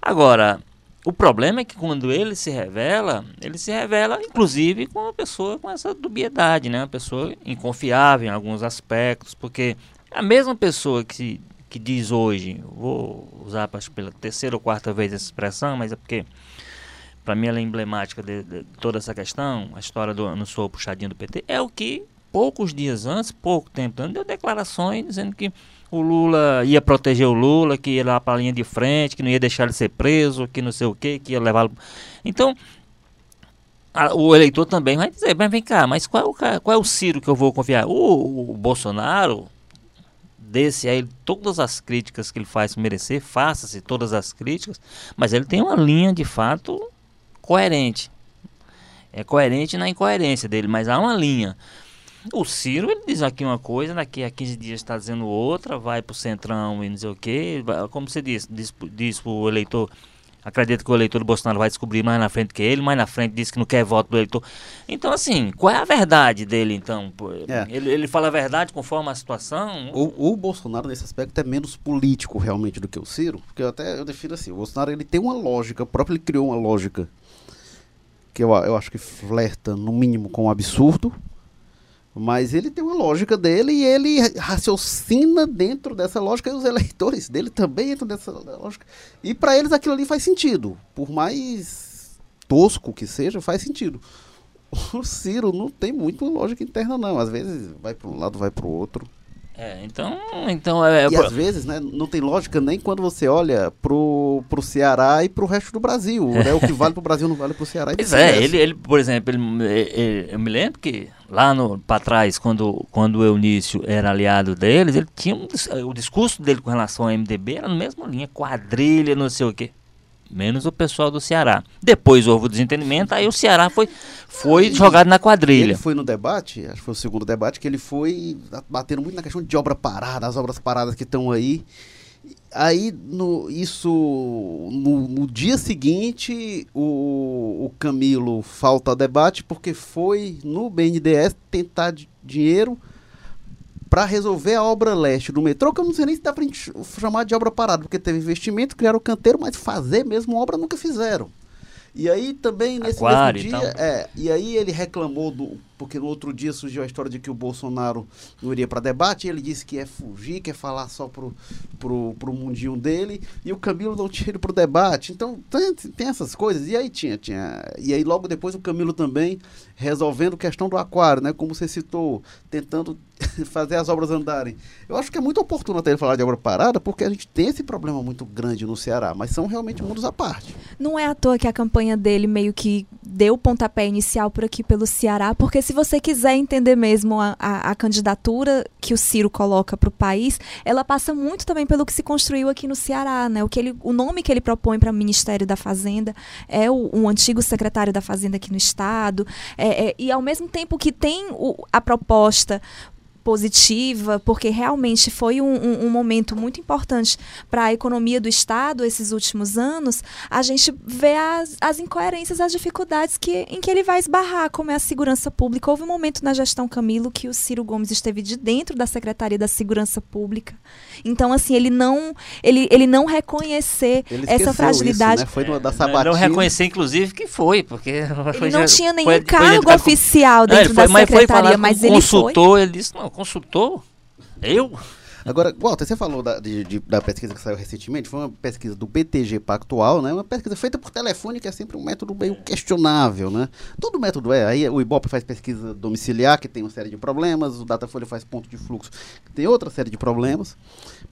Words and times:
Agora, 0.00 0.62
o 1.04 1.12
problema 1.12 1.60
é 1.60 1.64
que 1.66 1.76
quando 1.76 2.10
ele 2.10 2.34
se 2.34 2.48
revela, 2.48 3.22
ele 3.42 3.58
se 3.58 3.70
revela 3.70 4.18
inclusive 4.18 4.86
com 4.86 5.00
uma 5.00 5.12
pessoa 5.12 5.58
com 5.58 5.68
essa 5.68 5.92
dubiedade, 5.92 6.70
né? 6.70 6.80
Uma 6.80 6.88
pessoa 6.88 7.34
inconfiável 7.44 8.28
em 8.28 8.32
alguns 8.32 8.62
aspectos, 8.62 9.34
porque 9.34 9.76
a 10.10 10.22
mesma 10.22 10.56
pessoa 10.56 11.04
que, 11.04 11.38
que 11.68 11.78
diz 11.78 12.10
hoje, 12.10 12.64
vou 12.64 13.28
usar 13.44 13.68
acho, 13.74 13.90
pela 13.90 14.10
terceira 14.10 14.56
ou 14.56 14.60
quarta 14.60 14.90
vez 14.90 15.12
essa 15.12 15.26
expressão, 15.26 15.76
mas 15.76 15.92
é 15.92 15.96
porque 15.96 16.24
para 17.30 17.36
mim 17.36 17.46
ela 17.46 17.60
é 17.60 17.62
emblemática 17.62 18.20
de, 18.24 18.42
de 18.42 18.64
toda 18.80 18.98
essa 18.98 19.14
questão, 19.14 19.70
a 19.76 19.78
história 19.78 20.12
do 20.12 20.34
não 20.34 20.44
sou 20.44 20.68
puxadinho 20.68 21.10
do 21.10 21.14
PT, 21.14 21.44
é 21.46 21.60
o 21.60 21.68
que 21.68 22.02
poucos 22.32 22.74
dias 22.74 23.06
antes, 23.06 23.30
pouco 23.30 23.70
tempo 23.70 24.02
antes, 24.02 24.14
deu 24.14 24.24
declarações 24.24 25.06
dizendo 25.06 25.36
que 25.36 25.52
o 25.92 26.00
Lula 26.00 26.64
ia 26.64 26.82
proteger 26.82 27.28
o 27.28 27.32
Lula, 27.32 27.78
que 27.78 27.90
ia 27.90 28.04
lá 28.04 28.18
para 28.20 28.34
a 28.34 28.36
linha 28.38 28.52
de 28.52 28.64
frente, 28.64 29.14
que 29.14 29.22
não 29.22 29.30
ia 29.30 29.38
deixar 29.38 29.62
ele 29.62 29.72
ser 29.72 29.90
preso, 29.90 30.48
que 30.48 30.60
não 30.60 30.72
sei 30.72 30.88
o 30.88 30.94
quê, 30.94 31.20
que 31.22 31.30
ia 31.30 31.40
levá-lo. 31.40 31.70
Então, 32.24 32.52
a- 33.94 34.12
o 34.12 34.34
eleitor 34.34 34.66
também 34.66 34.96
vai 34.96 35.08
dizer, 35.08 35.36
mas 35.36 35.48
vem 35.48 35.62
cá, 35.62 35.86
mas 35.86 36.08
qual 36.08 36.24
é 36.24 36.26
o, 36.26 36.60
qual 36.60 36.74
é 36.74 36.78
o 36.80 36.82
Ciro 36.84 37.20
que 37.20 37.28
eu 37.28 37.36
vou 37.36 37.52
confiar? 37.52 37.86
O, 37.86 38.50
o 38.50 38.56
Bolsonaro, 38.56 39.46
desse 40.36 40.88
aí, 40.88 41.06
todas 41.24 41.60
as 41.60 41.78
críticas 41.80 42.32
que 42.32 42.40
ele 42.40 42.46
faz 42.46 42.74
merecer, 42.74 43.20
faça-se 43.20 43.80
todas 43.80 44.12
as 44.12 44.32
críticas, 44.32 44.80
mas 45.16 45.32
ele 45.32 45.44
tem 45.44 45.62
uma 45.62 45.76
linha 45.76 46.12
de 46.12 46.24
fato 46.24 46.89
coerente. 47.50 48.12
É 49.12 49.24
coerente 49.24 49.76
na 49.76 49.88
incoerência 49.88 50.48
dele, 50.48 50.68
mas 50.68 50.86
há 50.86 51.00
uma 51.00 51.16
linha. 51.16 51.56
O 52.32 52.44
Ciro, 52.44 52.88
ele 52.88 53.02
diz 53.08 53.22
aqui 53.24 53.44
uma 53.44 53.58
coisa, 53.58 53.92
daqui 53.92 54.22
a 54.22 54.30
15 54.30 54.56
dias 54.56 54.78
está 54.78 54.96
dizendo 54.96 55.26
outra, 55.26 55.76
vai 55.76 56.00
pro 56.00 56.14
Centrão 56.14 56.84
e 56.84 56.88
não 56.88 56.96
sei 56.96 57.10
o 57.10 57.16
quê. 57.16 57.64
Como 57.90 58.08
você 58.08 58.22
disse, 58.22 58.46
diz, 58.48 58.72
diz 58.92 59.18
pro 59.18 59.48
eleitor, 59.48 59.90
acredito 60.44 60.84
que 60.84 60.90
o 60.92 60.94
eleitor 60.94 61.18
do 61.18 61.24
Bolsonaro 61.24 61.58
vai 61.58 61.68
descobrir 61.68 62.04
mais 62.04 62.20
na 62.20 62.28
frente 62.28 62.54
que 62.54 62.62
ele, 62.62 62.82
mais 62.82 62.96
na 62.96 63.08
frente 63.08 63.32
diz 63.32 63.50
que 63.50 63.58
não 63.58 63.66
quer 63.66 63.82
voto 63.82 64.10
do 64.10 64.18
eleitor. 64.18 64.44
Então, 64.86 65.12
assim, 65.12 65.50
qual 65.56 65.74
é 65.74 65.78
a 65.78 65.84
verdade 65.84 66.46
dele, 66.46 66.74
então? 66.74 67.12
É. 67.48 67.66
Ele, 67.68 67.90
ele 67.90 68.06
fala 68.06 68.28
a 68.28 68.30
verdade 68.30 68.72
conforme 68.72 69.10
a 69.10 69.14
situação? 69.16 69.90
O, 69.92 70.30
o 70.30 70.36
Bolsonaro, 70.36 70.86
nesse 70.86 71.02
aspecto, 71.02 71.36
é 71.36 71.42
menos 71.42 71.76
político 71.76 72.38
realmente 72.38 72.78
do 72.78 72.86
que 72.86 73.00
o 73.00 73.04
Ciro, 73.04 73.42
porque 73.44 73.60
eu 73.60 73.68
até 73.70 73.98
eu 73.98 74.04
defino 74.04 74.34
assim, 74.34 74.52
o 74.52 74.56
Bolsonaro 74.56 74.92
ele 74.92 75.02
tem 75.02 75.20
uma 75.20 75.34
lógica, 75.34 75.82
o 75.82 75.86
próprio 75.86 76.14
ele 76.14 76.22
criou 76.22 76.46
uma 76.46 76.56
lógica 76.56 77.08
que 78.32 78.42
eu, 78.42 78.50
eu 78.50 78.76
acho 78.76 78.90
que 78.90 78.98
flerta, 78.98 79.76
no 79.76 79.92
mínimo, 79.92 80.30
com 80.30 80.44
o 80.44 80.50
absurdo, 80.50 81.12
mas 82.14 82.54
ele 82.54 82.70
tem 82.70 82.82
uma 82.82 82.94
lógica 82.94 83.36
dele 83.36 83.72
e 83.72 83.84
ele 83.84 84.20
raciocina 84.36 85.46
dentro 85.46 85.94
dessa 85.94 86.20
lógica 86.20 86.50
e 86.50 86.52
os 86.52 86.64
eleitores 86.64 87.28
dele 87.28 87.50
também 87.50 87.92
entram 87.92 88.08
nessa 88.08 88.30
lógica. 88.30 88.86
E 89.22 89.34
para 89.34 89.56
eles 89.56 89.72
aquilo 89.72 89.94
ali 89.94 90.04
faz 90.04 90.22
sentido, 90.22 90.76
por 90.94 91.10
mais 91.10 92.18
tosco 92.48 92.92
que 92.92 93.06
seja, 93.06 93.40
faz 93.40 93.62
sentido. 93.62 94.00
O 94.94 95.02
Ciro 95.02 95.52
não 95.52 95.68
tem 95.68 95.92
muito 95.92 96.24
lógica 96.24 96.62
interna 96.62 96.96
não, 96.96 97.18
às 97.18 97.28
vezes 97.28 97.72
vai 97.82 97.92
para 97.92 98.08
um 98.08 98.16
lado, 98.16 98.38
vai 98.38 98.50
para 98.52 98.66
o 98.66 98.70
outro. 98.70 99.04
É, 99.62 99.80
então, 99.84 100.18
então 100.48 100.82
é, 100.86 101.06
E 101.10 101.16
às 101.16 101.32
vezes, 101.32 101.66
né, 101.66 101.78
não 101.80 102.06
tem 102.06 102.18
lógica 102.22 102.62
nem 102.62 102.80
quando 102.80 103.02
você 103.02 103.28
olha 103.28 103.70
pro, 103.82 104.42
pro 104.48 104.62
Ceará 104.62 105.22
e 105.22 105.28
pro 105.28 105.44
resto 105.44 105.70
do 105.70 105.78
Brasil. 105.78 106.26
Né? 106.30 106.54
O 106.54 106.60
que 106.60 106.72
vale 106.72 106.94
pro 106.94 107.02
Brasil 107.02 107.28
não 107.28 107.36
vale 107.36 107.52
pro 107.52 107.66
Ceará 107.66 107.92
e 107.92 107.96
Pois 107.96 108.12
é, 108.14 108.42
ele, 108.42 108.56
ele, 108.56 108.74
por 108.74 108.98
exemplo, 108.98 109.34
ele, 109.34 109.42
ele- 109.92 110.28
eu 110.32 110.38
me 110.38 110.48
lembro 110.48 110.78
que 110.80 111.08
lá 111.28 111.52
no 111.52 111.78
para 111.78 112.00
trás, 112.00 112.38
quando, 112.38 112.86
quando 112.90 113.16
o 113.16 113.24
Eunício 113.24 113.84
era 113.86 114.08
aliado 114.10 114.54
deles, 114.54 114.96
ele 114.96 115.06
tinha 115.14 115.34
um 115.34 115.46
o 115.86 115.92
discurso 115.92 116.40
dele 116.40 116.62
com 116.62 116.70
relação 116.70 117.04
ao 117.06 117.12
MDB 117.12 117.56
era 117.56 117.68
na 117.68 117.74
mesma 117.74 118.06
linha, 118.06 118.26
quadrilha, 118.28 119.14
não 119.14 119.28
sei 119.28 119.46
o 119.46 119.52
quê. 119.52 119.72
Menos 120.30 120.66
o 120.66 120.72
pessoal 120.72 121.10
do 121.10 121.20
Ceará. 121.20 121.62
Depois 121.82 122.26
houve 122.26 122.46
o 122.46 122.48
desentendimento, 122.48 123.14
aí 123.14 123.26
o 123.26 123.32
Ceará 123.32 123.68
foi, 123.68 123.88
foi 124.28 124.72
jogado 124.72 125.08
na 125.08 125.18
quadrilha. 125.18 125.64
Ele 125.64 125.74
foi 125.74 125.94
no 125.94 126.04
debate, 126.04 126.64
acho 126.66 126.76
que 126.76 126.82
foi 126.82 126.92
o 126.92 126.96
segundo 126.96 127.24
debate, 127.24 127.58
que 127.58 127.66
ele 127.66 127.78
foi 127.78 128.38
batendo 128.68 129.02
muito 129.02 129.16
na 129.16 129.22
questão 129.22 129.42
de 129.42 129.56
obra 129.56 129.74
parada, 129.74 130.26
as 130.26 130.36
obras 130.36 130.58
paradas 130.58 130.94
que 130.94 131.02
estão 131.02 131.30
aí. 131.30 131.64
Aí, 132.52 132.92
no, 132.92 133.48
isso, 133.48 133.88
no, 133.88 135.08
no, 135.08 135.26
dia 135.26 135.56
seguinte, 135.56 136.66
o, 136.74 137.66
o 137.66 137.72
Camilo 137.78 138.42
falta 138.42 138.94
debate 138.94 139.42
porque 139.44 139.72
foi 139.72 140.38
no 140.44 140.68
BNDES 140.68 141.34
tentar 141.50 141.94
dinheiro 142.22 142.78
para 143.90 144.04
resolver 144.04 144.54
a 144.54 144.62
obra 144.62 144.94
leste 144.94 145.32
do 145.32 145.42
metrô, 145.42 145.72
que 145.72 145.80
eu 145.80 145.84
não 145.84 145.92
sei 145.92 146.06
nem 146.06 146.14
se 146.14 146.22
dá 146.22 146.32
para 146.32 146.44
chamar 146.98 147.24
de 147.24 147.34
obra 147.34 147.50
parada, 147.50 147.82
porque 147.82 147.98
teve 147.98 148.18
investimento, 148.18 148.76
criaram 148.76 148.98
o 148.98 149.02
canteiro, 149.02 149.38
mas 149.40 149.56
fazer 149.56 150.04
mesmo 150.04 150.36
obra 150.36 150.56
nunca 150.56 150.76
fizeram. 150.76 151.28
E 151.92 152.08
aí 152.08 152.32
também 152.32 152.78
nesse 152.78 152.98
Aquário, 152.98 153.42
mesmo 153.42 153.58
dia, 153.58 153.74
é, 153.76 154.08
e 154.14 154.30
aí 154.30 154.56
ele 154.56 154.70
reclamou 154.70 155.32
do, 155.32 155.58
porque 155.80 155.98
no 155.98 156.04
outro 156.04 156.30
dia 156.30 156.52
surgiu 156.52 156.82
a 156.82 156.86
história 156.86 157.10
de 157.10 157.18
que 157.18 157.30
o 157.30 157.34
Bolsonaro 157.34 158.06
não 158.42 158.52
iria 158.52 158.68
para 158.68 158.80
debate, 158.80 159.26
ele 159.26 159.40
disse 159.40 159.64
que 159.64 159.76
ia 159.76 159.86
fugir, 159.86 160.42
que 160.42 160.50
ia 160.50 160.54
falar 160.54 160.90
só 160.90 161.08
pro, 161.08 161.34
pro, 161.78 162.14
pro 162.18 162.34
mundinho 162.34 162.76
dele, 162.76 163.22
e 163.42 163.50
o 163.50 163.56
Camilo 163.56 163.96
não 163.96 164.06
tinha 164.06 164.28
ido 164.28 164.38
pro 164.38 164.52
debate. 164.52 165.10
Então 165.10 165.40
tem, 165.48 165.74
tem 165.74 166.08
essas 166.08 166.34
coisas. 166.34 166.68
E 166.68 166.76
aí 166.76 166.90
tinha, 166.90 167.16
tinha. 167.16 167.64
E 167.78 167.94
aí 167.94 168.04
logo 168.04 168.28
depois 168.28 168.54
o 168.54 168.58
Camilo 168.58 168.92
também 168.92 169.38
resolvendo 169.74 170.34
a 170.34 170.36
questão 170.36 170.68
do 170.68 170.76
aquário, 170.76 171.22
né? 171.22 171.32
Como 171.32 171.54
você 171.54 171.66
citou, 171.66 172.22
tentando 172.50 172.98
fazer 173.46 173.76
as 173.76 173.88
obras 173.88 174.10
andarem. 174.10 174.56
Eu 174.86 174.96
acho 174.96 175.10
que 175.10 175.16
é 175.16 175.20
muito 175.20 175.40
oportuno 175.40 175.78
até 175.78 175.90
ele 175.90 175.98
falar 175.98 176.16
de 176.16 176.22
obra 176.22 176.36
parada, 176.36 176.78
porque 176.78 177.04
a 177.04 177.08
gente 177.08 177.26
tem 177.28 177.48
esse 177.48 177.62
problema 177.62 178.02
muito 178.02 178.24
grande 178.24 178.66
no 178.66 178.76
Ceará, 178.76 179.14
mas 179.14 179.30
são 179.30 179.46
realmente 179.46 179.82
mundos 179.82 180.04
à 180.04 180.12
parte. 180.12 180.54
Não 180.78 180.98
é 180.98 181.06
à 181.06 181.14
toa 181.14 181.38
que 181.38 181.48
a 181.48 181.52
campanha 181.52 181.96
dele 181.96 182.26
meio 182.26 182.52
que 182.52 182.86
deu 183.02 183.34
o 183.34 183.38
pontapé 183.38 183.86
inicial 183.86 184.30
por 184.30 184.44
aqui 184.44 184.62
pelo 184.62 184.86
Ceará, 184.86 185.34
porque 185.34 185.62
se 185.62 185.69
você 185.72 186.00
quiser 186.00 186.34
entender 186.34 186.76
mesmo 186.76 187.20
a, 187.20 187.36
a, 187.38 187.70
a 187.70 187.74
candidatura 187.74 188.64
que 188.80 188.94
o 188.94 188.98
Ciro 188.98 189.28
coloca 189.28 189.76
para 189.76 189.88
o 189.88 189.92
país, 189.92 190.38
ela 190.64 190.84
passa 190.84 191.14
muito 191.14 191.44
também 191.46 191.66
pelo 191.66 191.84
que 191.84 191.92
se 191.92 192.02
construiu 192.02 192.48
aqui 192.48 192.66
no 192.66 192.74
Ceará, 192.74 193.28
né? 193.28 193.42
O, 193.44 193.48
que 193.48 193.58
ele, 193.58 193.76
o 193.82 193.92
nome 193.92 194.22
que 194.22 194.32
ele 194.32 194.40
propõe 194.40 194.78
para 194.78 194.90
o 194.90 194.94
Ministério 194.94 195.46
da 195.46 195.56
Fazenda 195.56 196.14
é 196.48 196.70
o, 196.70 196.90
um 196.92 197.08
antigo 197.08 197.42
secretário 197.42 197.92
da 197.92 198.00
Fazenda 198.00 198.36
aqui 198.36 198.50
no 198.50 198.56
Estado, 198.56 199.26
é, 199.56 199.88
é, 199.88 199.94
e 199.98 200.10
ao 200.10 200.22
mesmo 200.22 200.48
tempo 200.48 200.78
que 200.78 200.92
tem 200.92 201.28
o, 201.32 201.64
a 201.72 201.80
proposta 201.80 202.60
positiva, 203.22 204.20
porque 204.20 204.48
realmente 204.48 205.10
foi 205.10 205.40
um, 205.40 205.54
um, 205.54 205.86
um 205.86 205.90
momento 205.90 206.34
muito 206.34 206.60
importante 206.60 207.18
para 207.50 207.64
a 207.64 207.72
economia 207.72 208.20
do 208.20 208.28
Estado 208.28 208.84
esses 208.84 209.12
últimos 209.12 209.58
anos, 209.58 210.02
a 210.28 210.42
gente 210.42 210.74
vê 210.84 211.14
as, 211.14 211.56
as 211.60 211.78
incoerências, 211.78 212.40
as 212.40 212.52
dificuldades 212.52 213.16
que, 213.16 213.46
em 213.48 213.60
que 213.60 213.70
ele 213.70 213.82
vai 213.82 213.98
esbarrar, 213.98 214.50
como 214.50 214.70
é 214.70 214.74
a 214.74 214.78
segurança 214.78 215.30
pública. 215.30 215.70
Houve 215.70 215.82
um 215.82 215.86
momento 215.86 216.22
na 216.22 216.32
gestão 216.34 216.66
Camilo 216.66 217.10
que 217.10 217.28
o 217.28 217.34
Ciro 217.34 217.64
Gomes 217.64 217.90
esteve 217.90 218.22
de 218.22 218.36
dentro 218.36 218.76
da 218.76 218.86
Secretaria 218.86 219.38
da 219.38 219.48
Segurança 219.48 220.00
Pública. 220.00 220.54
Então, 221.04 221.32
assim, 221.32 221.54
ele 221.54 221.70
não, 221.70 222.14
ele, 222.42 222.68
ele 222.70 222.86
não 222.86 223.04
reconhecer 223.04 224.04
ele 224.10 224.24
essa 224.26 224.52
fragilidade. 224.52 225.22
Isso, 225.22 225.26
né? 225.26 225.30
Foi 225.32 225.44
no, 225.44 225.60
da 225.60 225.72
sabatina. 225.72 226.04
Não 226.04 226.18
reconhecer, 226.18 226.64
inclusive, 226.64 227.12
que 227.12 227.26
foi, 227.26 227.62
porque... 227.62 227.90
Ele 228.40 228.50
não 228.50 228.66
tinha 228.66 228.92
nenhum 228.92 229.10
foi, 229.10 229.20
cargo 229.22 229.62
foi 229.64 229.74
oficial 229.74 230.46
dentro 230.46 230.74
não, 230.74 230.88
foi, 230.88 230.88
da 230.88 231.06
Secretaria, 231.06 231.58
mas, 231.58 231.76
mas 231.76 231.84
ele 231.84 231.94
consultor, 231.94 232.60
ele 232.60 232.72
disse, 232.72 232.94
não, 232.94 233.09
consultor? 233.10 233.82
Eu? 234.42 234.78
Agora, 235.24 235.54
Walter, 235.58 235.86
você 235.86 235.96
falou 235.96 236.22
da, 236.22 236.38
de, 236.38 236.64
de, 236.64 236.78
da 236.80 237.00
pesquisa 237.00 237.34
que 237.34 237.40
saiu 237.40 237.56
recentemente, 237.56 238.08
foi 238.08 238.20
uma 238.20 238.28
pesquisa 238.30 238.74
do 238.74 238.86
BTG 238.86 239.40
Pactual, 239.40 240.00
né? 240.00 240.12
Uma 240.12 240.24
pesquisa 240.24 240.56
feita 240.56 240.78
por 240.78 240.90
telefone, 240.90 241.40
que 241.40 241.48
é 241.48 241.52
sempre 241.52 241.76
um 241.76 241.84
método 241.84 242.14
meio 242.14 242.36
questionável, 242.42 243.30
né? 243.30 243.48
Todo 243.80 243.98
método 243.98 244.32
é. 244.32 244.46
Aí 244.46 244.68
o 244.68 244.80
Ibope 244.80 245.08
faz 245.08 245.22
pesquisa 245.24 245.74
domiciliar, 245.74 246.40
que 246.40 246.48
tem 246.48 246.62
uma 246.62 246.70
série 246.70 246.90
de 246.90 246.96
problemas, 246.96 247.60
o 247.60 247.64
Datafolha 247.64 248.06
faz 248.06 248.24
ponto 248.24 248.48
de 248.48 248.56
fluxo, 248.56 248.90
que 249.24 249.32
tem 249.32 249.46
outra 249.46 249.70
série 249.70 249.90
de 249.90 249.96
problemas. 249.96 250.56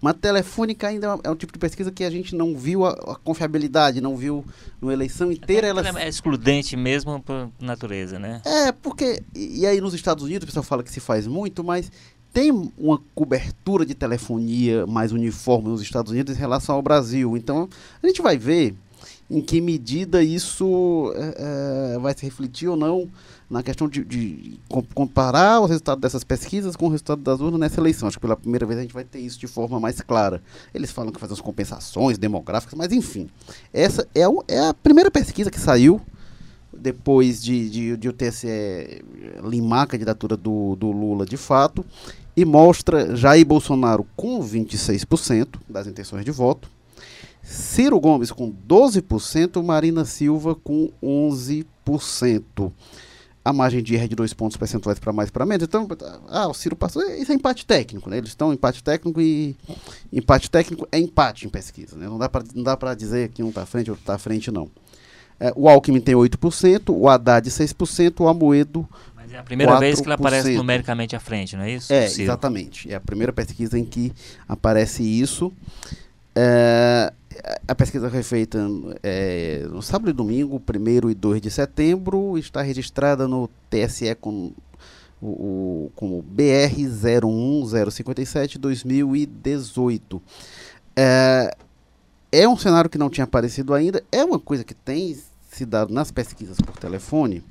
Mas 0.00 0.14
telefônica 0.20 0.86
ainda 0.86 1.18
é 1.24 1.30
um, 1.30 1.32
é 1.32 1.36
tipo 1.36 1.52
de 1.52 1.58
pesquisa 1.58 1.90
que 1.90 2.04
a 2.04 2.10
gente 2.10 2.34
não 2.34 2.56
viu 2.56 2.84
a, 2.84 2.90
a 2.90 3.16
confiabilidade, 3.16 4.00
não 4.00 4.16
viu 4.16 4.44
na 4.80 4.92
eleição 4.92 5.30
inteira. 5.32 5.66
Ela 5.66 5.82
é 6.00 6.08
excludente 6.08 6.76
mesmo 6.76 7.20
por 7.22 7.50
natureza, 7.60 8.18
né? 8.18 8.40
É, 8.44 8.72
porque. 8.72 9.22
E 9.34 9.66
aí 9.66 9.80
nos 9.80 9.94
Estados 9.94 10.24
Unidos 10.24 10.44
o 10.44 10.46
pessoal 10.46 10.62
fala 10.62 10.82
que 10.82 10.90
se 10.90 11.00
faz 11.00 11.26
muito, 11.26 11.64
mas 11.64 11.90
tem 12.32 12.50
uma 12.76 13.00
cobertura 13.14 13.84
de 13.84 13.94
telefonia 13.94 14.86
mais 14.86 15.12
uniforme 15.12 15.68
nos 15.68 15.82
Estados 15.82 16.12
Unidos 16.12 16.36
em 16.36 16.38
relação 16.38 16.76
ao 16.76 16.82
Brasil. 16.82 17.36
Então, 17.36 17.68
a 18.02 18.06
gente 18.06 18.22
vai 18.22 18.36
ver 18.36 18.74
em 19.30 19.40
que 19.40 19.60
medida 19.60 20.22
isso 20.22 21.12
é, 21.16 21.94
é 21.94 21.98
vai 21.98 22.14
se 22.16 22.24
refletir 22.24 22.68
ou 22.68 22.76
não 22.76 23.08
na 23.50 23.62
questão 23.62 23.88
de, 23.88 24.04
de, 24.04 24.60
comparar 24.94 25.60
o 25.60 25.66
resultado 25.66 26.00
dessas 26.00 26.22
pesquisas 26.22 26.76
com 26.76 26.86
o 26.86 26.90
resultado 26.90 27.22
das 27.22 27.40
urnas 27.40 27.58
nessa 27.58 27.80
eleição. 27.80 28.06
Acho 28.06 28.18
que 28.18 28.22
pela 28.22 28.36
primeira 28.36 28.66
vez 28.66 28.78
a 28.78 28.82
gente 28.82 28.92
vai 28.92 29.04
ter 29.04 29.20
isso 29.20 29.38
de 29.38 29.46
forma 29.46 29.80
mais 29.80 30.00
clara. 30.00 30.42
Eles 30.74 30.90
falam 30.90 31.10
que 31.10 31.18
fazem 31.18 31.34
as 31.34 31.40
compensações 31.40 32.18
demográficas, 32.18 32.74
mas 32.74 32.92
enfim. 32.92 33.28
Essa 33.72 34.06
é, 34.14 34.22
é 34.48 34.68
a 34.68 34.74
primeira 34.74 35.10
pesquisa 35.10 35.50
que 35.50 35.60
saiu 35.60 36.00
depois 36.72 37.42
de, 37.42 37.70
de, 37.70 37.96
de 37.96 38.08
o 38.08 38.12
TSE 38.12 39.02
limar 39.42 39.84
a 39.84 39.86
candidatura 39.86 40.36
do, 40.36 40.76
do 40.76 40.90
Lula 40.90 41.24
de 41.24 41.36
fato, 41.36 41.84
e 42.36 42.44
mostra 42.44 43.16
Jair 43.16 43.44
Bolsonaro 43.44 44.06
com 44.16 44.40
26% 44.40 45.56
das 45.68 45.86
intenções 45.86 46.24
de 46.24 46.30
voto, 46.30 46.68
Ciro 47.42 47.98
Gomes 47.98 48.30
com 48.30 48.52
12%, 48.52 49.62
Marina 49.62 50.04
Silva 50.04 50.54
com 50.54 50.92
11%. 51.02 52.72
A 53.44 53.52
margem 53.52 53.82
de 53.82 53.94
erro 53.94 54.04
é 54.04 54.08
de 54.08 54.14
dois 54.14 54.34
pontos 54.34 54.58
percentuais 54.58 54.98
para 54.98 55.12
mais 55.12 55.30
para 55.30 55.46
menos. 55.46 55.64
Então, 55.64 55.88
ah, 56.28 56.46
o 56.48 56.52
Ciro 56.52 56.76
passou. 56.76 57.02
Isso 57.10 57.32
é 57.32 57.34
empate 57.34 57.64
técnico, 57.64 58.10
né? 58.10 58.18
Eles 58.18 58.28
estão 58.28 58.52
em 58.52 58.54
empate 58.54 58.84
técnico 58.84 59.18
e 59.20 59.56
empate 60.12 60.50
técnico 60.50 60.86
é 60.92 60.98
empate 60.98 61.46
em 61.46 61.48
pesquisa. 61.48 61.96
Né? 61.96 62.06
Não 62.06 62.62
dá 62.62 62.76
para 62.76 62.94
dizer 62.94 63.30
que 63.30 63.42
um 63.42 63.48
está 63.48 63.62
à 63.62 63.66
frente, 63.66 63.90
outro 63.90 64.02
está 64.02 64.16
à 64.16 64.18
frente, 64.18 64.50
não. 64.50 64.70
É, 65.40 65.52
o 65.54 65.68
Alckmin 65.68 66.00
tem 66.00 66.14
8%, 66.14 66.90
o 66.90 67.08
Haddad 67.08 67.48
6%, 67.48 68.20
o 68.20 68.28
Amoedo. 68.28 68.88
Mas 69.14 69.32
é 69.32 69.38
a 69.38 69.42
primeira 69.42 69.72
4%. 69.72 69.80
vez 69.80 70.00
que 70.00 70.06
ele 70.06 70.14
aparece 70.14 70.54
numericamente 70.54 71.14
à 71.14 71.20
frente, 71.20 71.56
não 71.56 71.62
é 71.62 71.72
isso? 71.72 71.92
É, 71.92 72.06
exatamente. 72.06 72.90
É 72.90 72.96
a 72.96 73.00
primeira 73.00 73.32
pesquisa 73.32 73.78
em 73.78 73.84
que 73.84 74.12
aparece 74.48 75.02
isso. 75.02 75.52
É, 76.34 77.12
a 77.66 77.74
pesquisa 77.74 78.10
foi 78.10 78.22
feita 78.22 78.58
é, 79.02 79.66
no 79.70 79.82
sábado 79.82 80.10
e 80.10 80.12
domingo, 80.12 80.60
1 80.60 81.10
e 81.10 81.14
2 81.14 81.40
de 81.40 81.50
setembro, 81.50 82.36
está 82.36 82.62
registrada 82.62 83.28
no 83.28 83.48
TSE 83.70 84.14
com 84.16 84.52
o, 85.22 85.90
como 85.94 86.22
BR 86.22 86.74
01057 86.76 88.58
2018. 88.58 90.22
É, 90.96 91.56
é 92.30 92.48
um 92.48 92.56
cenário 92.56 92.90
que 92.90 92.98
não 92.98 93.10
tinha 93.10 93.24
aparecido 93.24 93.74
ainda, 93.74 94.02
é 94.10 94.24
uma 94.24 94.38
coisa 94.38 94.64
que 94.64 94.74
tem 94.74 95.16
se 95.58 95.66
dado 95.66 95.92
nas 95.92 96.10
pesquisas 96.10 96.56
por 96.58 96.76
telefone, 96.76 97.44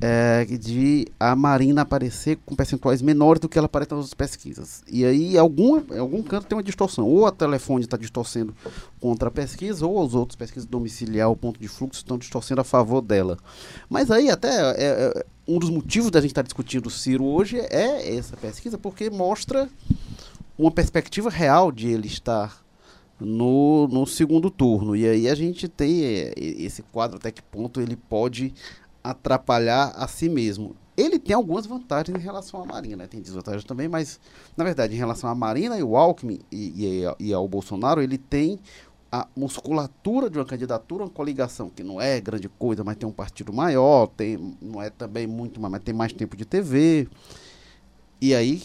é, 0.00 0.44
de 0.44 1.06
a 1.18 1.36
Marina 1.36 1.82
aparecer 1.82 2.36
com 2.44 2.56
percentuais 2.56 3.00
menores 3.00 3.40
do 3.40 3.48
que 3.48 3.56
ela 3.56 3.66
aparece 3.66 3.94
nas 3.94 4.12
pesquisas. 4.12 4.82
E 4.90 5.04
aí, 5.04 5.38
algum, 5.38 5.80
algum 5.96 6.22
canto 6.24 6.48
tem 6.48 6.56
uma 6.56 6.62
distorção. 6.62 7.06
Ou 7.06 7.24
a 7.24 7.30
telefone 7.30 7.84
está 7.84 7.96
distorcendo 7.96 8.52
contra 9.00 9.28
a 9.28 9.30
pesquisa, 9.30 9.86
ou 9.86 10.04
os 10.04 10.14
outros 10.14 10.34
pesquisas 10.34 10.68
domiciliar, 10.68 11.30
o 11.30 11.36
ponto 11.36 11.60
de 11.60 11.68
fluxo, 11.68 12.00
estão 12.00 12.18
distorcendo 12.18 12.60
a 12.60 12.64
favor 12.64 13.00
dela. 13.00 13.38
Mas 13.88 14.10
aí, 14.10 14.28
até, 14.28 14.48
é, 14.48 14.74
é, 14.76 15.24
um 15.46 15.60
dos 15.60 15.70
motivos 15.70 16.10
da 16.10 16.20
gente 16.20 16.32
estar 16.32 16.42
tá 16.42 16.46
discutindo 16.46 16.86
o 16.86 16.90
Ciro 16.90 17.24
hoje 17.24 17.58
é 17.58 18.16
essa 18.16 18.36
pesquisa, 18.36 18.76
porque 18.76 19.08
mostra 19.08 19.68
uma 20.58 20.70
perspectiva 20.72 21.30
real 21.30 21.70
de 21.70 21.88
ele 21.88 22.08
estar 22.08 22.61
no, 23.20 23.88
no 23.88 24.06
segundo 24.06 24.50
turno. 24.50 24.96
E 24.96 25.06
aí 25.06 25.28
a 25.28 25.34
gente 25.34 25.68
tem 25.68 26.04
é, 26.04 26.32
esse 26.36 26.82
quadro 26.82 27.16
até 27.16 27.30
que 27.30 27.42
ponto 27.42 27.80
ele 27.80 27.96
pode 27.96 28.54
atrapalhar 29.02 29.92
a 29.96 30.06
si 30.06 30.28
mesmo. 30.28 30.76
Ele 30.96 31.18
tem 31.18 31.34
algumas 31.34 31.64
vantagens 31.64 32.16
em 32.16 32.20
relação 32.20 32.62
à 32.62 32.66
Marina, 32.66 32.96
né? 32.96 33.06
tem 33.06 33.20
desvantagens 33.20 33.64
também, 33.64 33.88
mas 33.88 34.20
na 34.56 34.62
verdade 34.62 34.94
em 34.94 34.98
relação 34.98 35.30
à 35.30 35.34
Marina 35.34 35.78
e 35.78 35.82
o 35.82 35.96
Alckmin 35.96 36.40
e, 36.50 37.02
e, 37.18 37.28
e 37.28 37.32
ao 37.32 37.48
Bolsonaro, 37.48 38.02
ele 38.02 38.18
tem 38.18 38.60
a 39.10 39.26
musculatura 39.36 40.30
de 40.30 40.38
uma 40.38 40.44
candidatura, 40.44 41.04
uma 41.04 41.10
coligação 41.10 41.68
que 41.68 41.82
não 41.82 42.00
é 42.00 42.18
grande 42.18 42.48
coisa, 42.48 42.82
mas 42.82 42.96
tem 42.96 43.06
um 43.06 43.12
partido 43.12 43.52
maior, 43.52 44.06
tem, 44.06 44.56
não 44.60 44.80
é 44.80 44.88
também 44.88 45.26
muito, 45.26 45.60
mas 45.60 45.82
tem 45.82 45.94
mais 45.94 46.14
tempo 46.14 46.34
de 46.34 46.46
TV. 46.46 47.06
E 48.18 48.34
aí, 48.34 48.62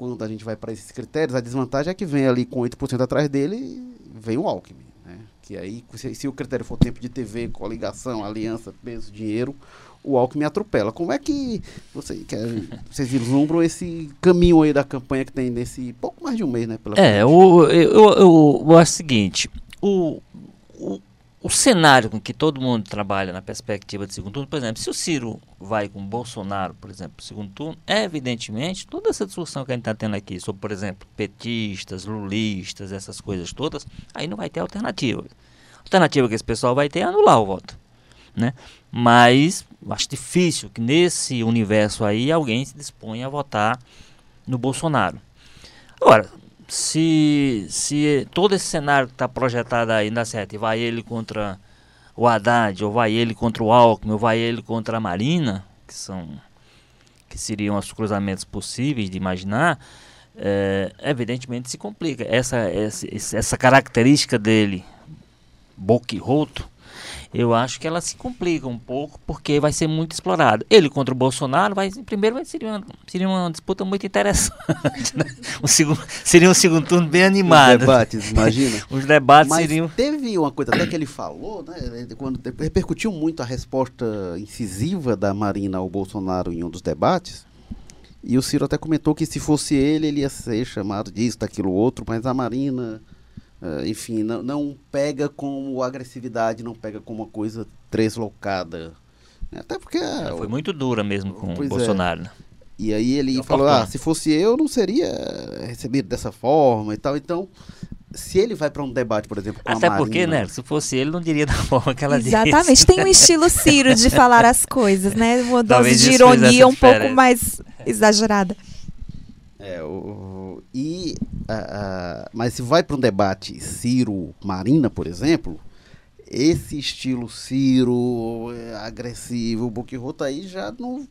quando 0.00 0.24
a 0.24 0.28
gente 0.28 0.42
vai 0.42 0.56
para 0.56 0.72
esses 0.72 0.90
critérios, 0.90 1.36
a 1.36 1.42
desvantagem 1.42 1.90
é 1.90 1.94
que 1.94 2.06
vem 2.06 2.26
ali 2.26 2.46
com 2.46 2.60
8% 2.60 3.02
atrás 3.02 3.28
dele, 3.28 3.82
vem 4.14 4.38
o 4.38 4.48
Alckmin. 4.48 4.80
Né? 5.04 5.18
Que 5.42 5.58
aí, 5.58 5.84
se, 5.94 6.14
se, 6.14 6.26
o 6.26 6.32
critério 6.32 6.64
for 6.64 6.78
tempo 6.78 6.98
de 6.98 7.10
TV, 7.10 7.48
coligação, 7.48 8.24
aliança, 8.24 8.72
peso, 8.82 9.12
dinheiro, 9.12 9.54
o 10.02 10.16
Alckmin 10.16 10.44
atropela. 10.44 10.90
Como 10.90 11.12
é 11.12 11.18
que, 11.18 11.60
você, 11.92 12.16
que 12.16 12.34
vocês 12.90 13.10
vislumbram 13.10 13.62
esse 13.62 14.08
caminho 14.22 14.62
aí 14.62 14.72
da 14.72 14.84
campanha 14.84 15.22
que 15.22 15.32
tem 15.32 15.50
nesse 15.50 15.92
pouco 16.00 16.24
mais 16.24 16.34
de 16.34 16.44
um 16.44 16.50
mês, 16.50 16.66
né? 16.66 16.78
é, 16.96 17.22
o, 17.22 17.64
eu, 17.66 17.92
eu, 17.92 18.64
eu, 18.70 18.78
acho 18.78 18.92
o 18.92 18.96
seguinte, 18.96 19.50
o, 19.82 20.22
o 20.78 20.98
o 21.42 21.48
cenário 21.48 22.10
com 22.10 22.20
que 22.20 22.34
todo 22.34 22.60
mundo 22.60 22.88
trabalha 22.88 23.32
na 23.32 23.40
perspectiva 23.40 24.06
de 24.06 24.12
segundo 24.12 24.34
turno, 24.34 24.46
por 24.46 24.58
exemplo, 24.58 24.82
se 24.82 24.90
o 24.90 24.94
Ciro 24.94 25.40
vai 25.58 25.88
com 25.88 25.98
o 25.98 26.04
Bolsonaro, 26.04 26.74
por 26.74 26.90
exemplo, 26.90 27.24
segundo 27.24 27.50
turno, 27.50 27.78
evidentemente, 27.86 28.86
toda 28.86 29.08
essa 29.08 29.24
discussão 29.24 29.64
que 29.64 29.72
a 29.72 29.74
gente 29.74 29.82
está 29.82 29.94
tendo 29.94 30.14
aqui 30.14 30.38
sobre, 30.38 30.60
por 30.60 30.70
exemplo, 30.70 31.08
petistas, 31.16 32.04
lulistas, 32.04 32.92
essas 32.92 33.22
coisas 33.22 33.54
todas, 33.54 33.86
aí 34.12 34.26
não 34.26 34.36
vai 34.36 34.50
ter 34.50 34.60
alternativa. 34.60 35.24
A 35.76 35.80
alternativa 35.80 36.28
que 36.28 36.34
esse 36.34 36.44
pessoal 36.44 36.74
vai 36.74 36.90
ter 36.90 37.00
é 37.00 37.04
anular 37.04 37.40
o 37.40 37.46
voto. 37.46 37.78
Né? 38.36 38.52
Mas 38.92 39.64
acho 39.88 40.08
difícil 40.08 40.68
que 40.68 40.80
nesse 40.80 41.42
universo 41.42 42.04
aí 42.04 42.30
alguém 42.30 42.64
se 42.64 42.76
disponha 42.76 43.26
a 43.26 43.30
votar 43.30 43.78
no 44.46 44.58
Bolsonaro. 44.58 45.18
Agora, 45.98 46.30
se, 46.74 47.66
se 47.68 48.26
todo 48.32 48.54
esse 48.54 48.66
cenário 48.66 49.08
que 49.08 49.14
está 49.14 49.28
projetado 49.28 49.92
aí 49.92 50.10
dá 50.10 50.24
certo, 50.24 50.54
e 50.54 50.58
vai 50.58 50.78
ele 50.78 51.02
contra 51.02 51.58
o 52.16 52.26
Haddad, 52.26 52.84
ou 52.84 52.92
vai 52.92 53.12
ele 53.12 53.34
contra 53.34 53.62
o 53.62 53.72
Alckmin, 53.72 54.12
ou 54.12 54.18
vai 54.18 54.38
ele 54.38 54.62
contra 54.62 54.96
a 54.96 55.00
Marina, 55.00 55.64
que 55.86 55.94
são 55.94 56.28
que 57.28 57.38
seriam 57.38 57.78
os 57.78 57.92
cruzamentos 57.92 58.44
possíveis 58.44 59.08
de 59.08 59.16
imaginar, 59.16 59.78
é, 60.36 60.92
evidentemente 61.00 61.70
se 61.70 61.78
complica. 61.78 62.24
Essa, 62.28 62.56
essa, 62.56 63.06
essa 63.36 63.56
característica 63.56 64.36
dele, 64.36 64.84
boquiroto, 65.76 66.68
eu 67.32 67.54
acho 67.54 67.78
que 67.78 67.86
ela 67.86 68.00
se 68.00 68.16
complica 68.16 68.66
um 68.66 68.78
pouco 68.78 69.20
porque 69.24 69.60
vai 69.60 69.72
ser 69.72 69.86
muito 69.86 70.12
explorado. 70.12 70.66
Ele 70.68 70.90
contra 70.90 71.14
o 71.14 71.16
Bolsonaro, 71.16 71.76
vai, 71.76 71.88
primeiro 72.04 72.34
vai 72.34 72.44
seria 72.44 72.68
uma, 72.68 72.84
seria 73.06 73.28
uma 73.28 73.50
disputa 73.50 73.84
muito 73.84 74.04
interessante. 74.04 74.60
Né? 75.14 75.24
Um 75.62 75.66
segundo, 75.66 76.00
seria 76.24 76.48
um 76.48 76.54
segundo 76.54 76.86
turno 76.86 77.08
bem 77.08 77.24
animado. 77.24 77.80
Os 77.80 77.86
debates, 77.86 78.30
imagina. 78.30 78.82
Os 78.90 79.04
debates 79.04 79.50
Mas 79.50 79.62
seriam. 79.62 79.88
Teve 79.88 80.38
uma 80.38 80.50
coisa 80.50 80.72
até 80.74 80.86
que 80.86 80.94
ele 80.94 81.06
falou, 81.06 81.64
né? 81.64 82.06
Quando 82.16 82.40
repercutiu 82.58 83.10
muito 83.10 83.42
a 83.42 83.44
resposta 83.44 84.36
incisiva 84.38 85.16
da 85.16 85.34
Marina 85.34 85.78
ao 85.78 85.88
Bolsonaro 85.88 86.52
em 86.52 86.62
um 86.62 86.70
dos 86.70 86.82
debates. 86.82 87.44
E 88.22 88.36
o 88.36 88.42
Ciro 88.42 88.66
até 88.66 88.76
comentou 88.76 89.14
que 89.14 89.26
se 89.26 89.40
fosse 89.40 89.74
ele, 89.74 90.06
ele 90.06 90.20
ia 90.20 90.28
ser 90.28 90.64
chamado 90.64 91.10
disso, 91.10 91.38
daquilo 91.38 91.72
outro, 91.72 92.04
mas 92.06 92.26
a 92.26 92.34
Marina 92.34 93.02
Uh, 93.60 93.86
enfim, 93.86 94.22
não, 94.22 94.42
não 94.42 94.76
pega 94.90 95.28
como 95.28 95.82
agressividade, 95.82 96.62
não 96.62 96.74
pega 96.74 97.00
como 97.00 97.22
uma 97.22 97.28
coisa 97.28 97.66
deslocada. 97.90 98.94
Até 99.54 99.78
porque. 99.78 99.98
Ela 99.98 100.36
foi 100.36 100.48
muito 100.48 100.72
dura 100.72 101.04
mesmo 101.04 101.34
com 101.34 101.54
o 101.54 101.64
é. 101.64 101.68
Bolsonaro. 101.68 102.22
É. 102.22 102.30
E 102.78 102.94
aí 102.94 103.12
ele 103.18 103.36
eu 103.36 103.44
falou: 103.44 103.68
ah, 103.68 103.86
se 103.86 103.98
fosse 103.98 104.30
eu, 104.30 104.56
não 104.56 104.66
seria 104.66 105.12
recebido 105.66 106.08
dessa 106.08 106.32
forma 106.32 106.94
e 106.94 106.96
tal. 106.96 107.14
Então, 107.16 107.46
se 108.12 108.38
ele 108.38 108.54
vai 108.54 108.70
para 108.70 108.82
um 108.82 108.90
debate, 108.90 109.28
por 109.28 109.36
exemplo, 109.36 109.62
com 109.62 109.70
Até 109.70 109.86
a 109.86 109.96
porque, 109.96 110.26
né, 110.26 110.46
se 110.48 110.62
fosse 110.62 110.96
ele, 110.96 111.10
não 111.10 111.20
diria 111.20 111.44
da 111.44 111.52
forma 111.68 111.94
que 111.94 112.02
ela 112.04 112.16
Exatamente. 112.18 112.70
disse. 112.70 112.86
Tem 112.86 113.04
um 113.04 113.06
estilo 113.06 113.48
Ciro 113.50 113.94
de 113.94 114.08
falar 114.08 114.46
as 114.46 114.64
coisas, 114.64 115.14
né? 115.14 115.42
Uma 115.42 115.62
dose 115.62 115.96
de 115.96 116.12
ironia 116.12 116.66
um 116.66 116.74
pouco 116.74 117.10
mais 117.10 117.60
exagerada. 117.84 118.56
É, 119.60 119.82
o, 119.82 120.62
e, 120.72 121.14
uh, 121.22 121.52
uh, 121.52 122.30
mas 122.32 122.54
se 122.54 122.62
vai 122.62 122.82
para 122.82 122.96
um 122.96 123.00
debate 123.00 123.60
Ciro-Marina, 123.60 124.88
por 124.88 125.06
exemplo, 125.06 125.60
esse 126.30 126.78
estilo 126.78 127.28
Ciro 127.28 128.52
é, 128.54 128.76
agressivo, 128.76 129.68
Boquirrota 129.68 130.24
aí 130.24 130.46
já 130.46 130.72
não. 130.78 131.06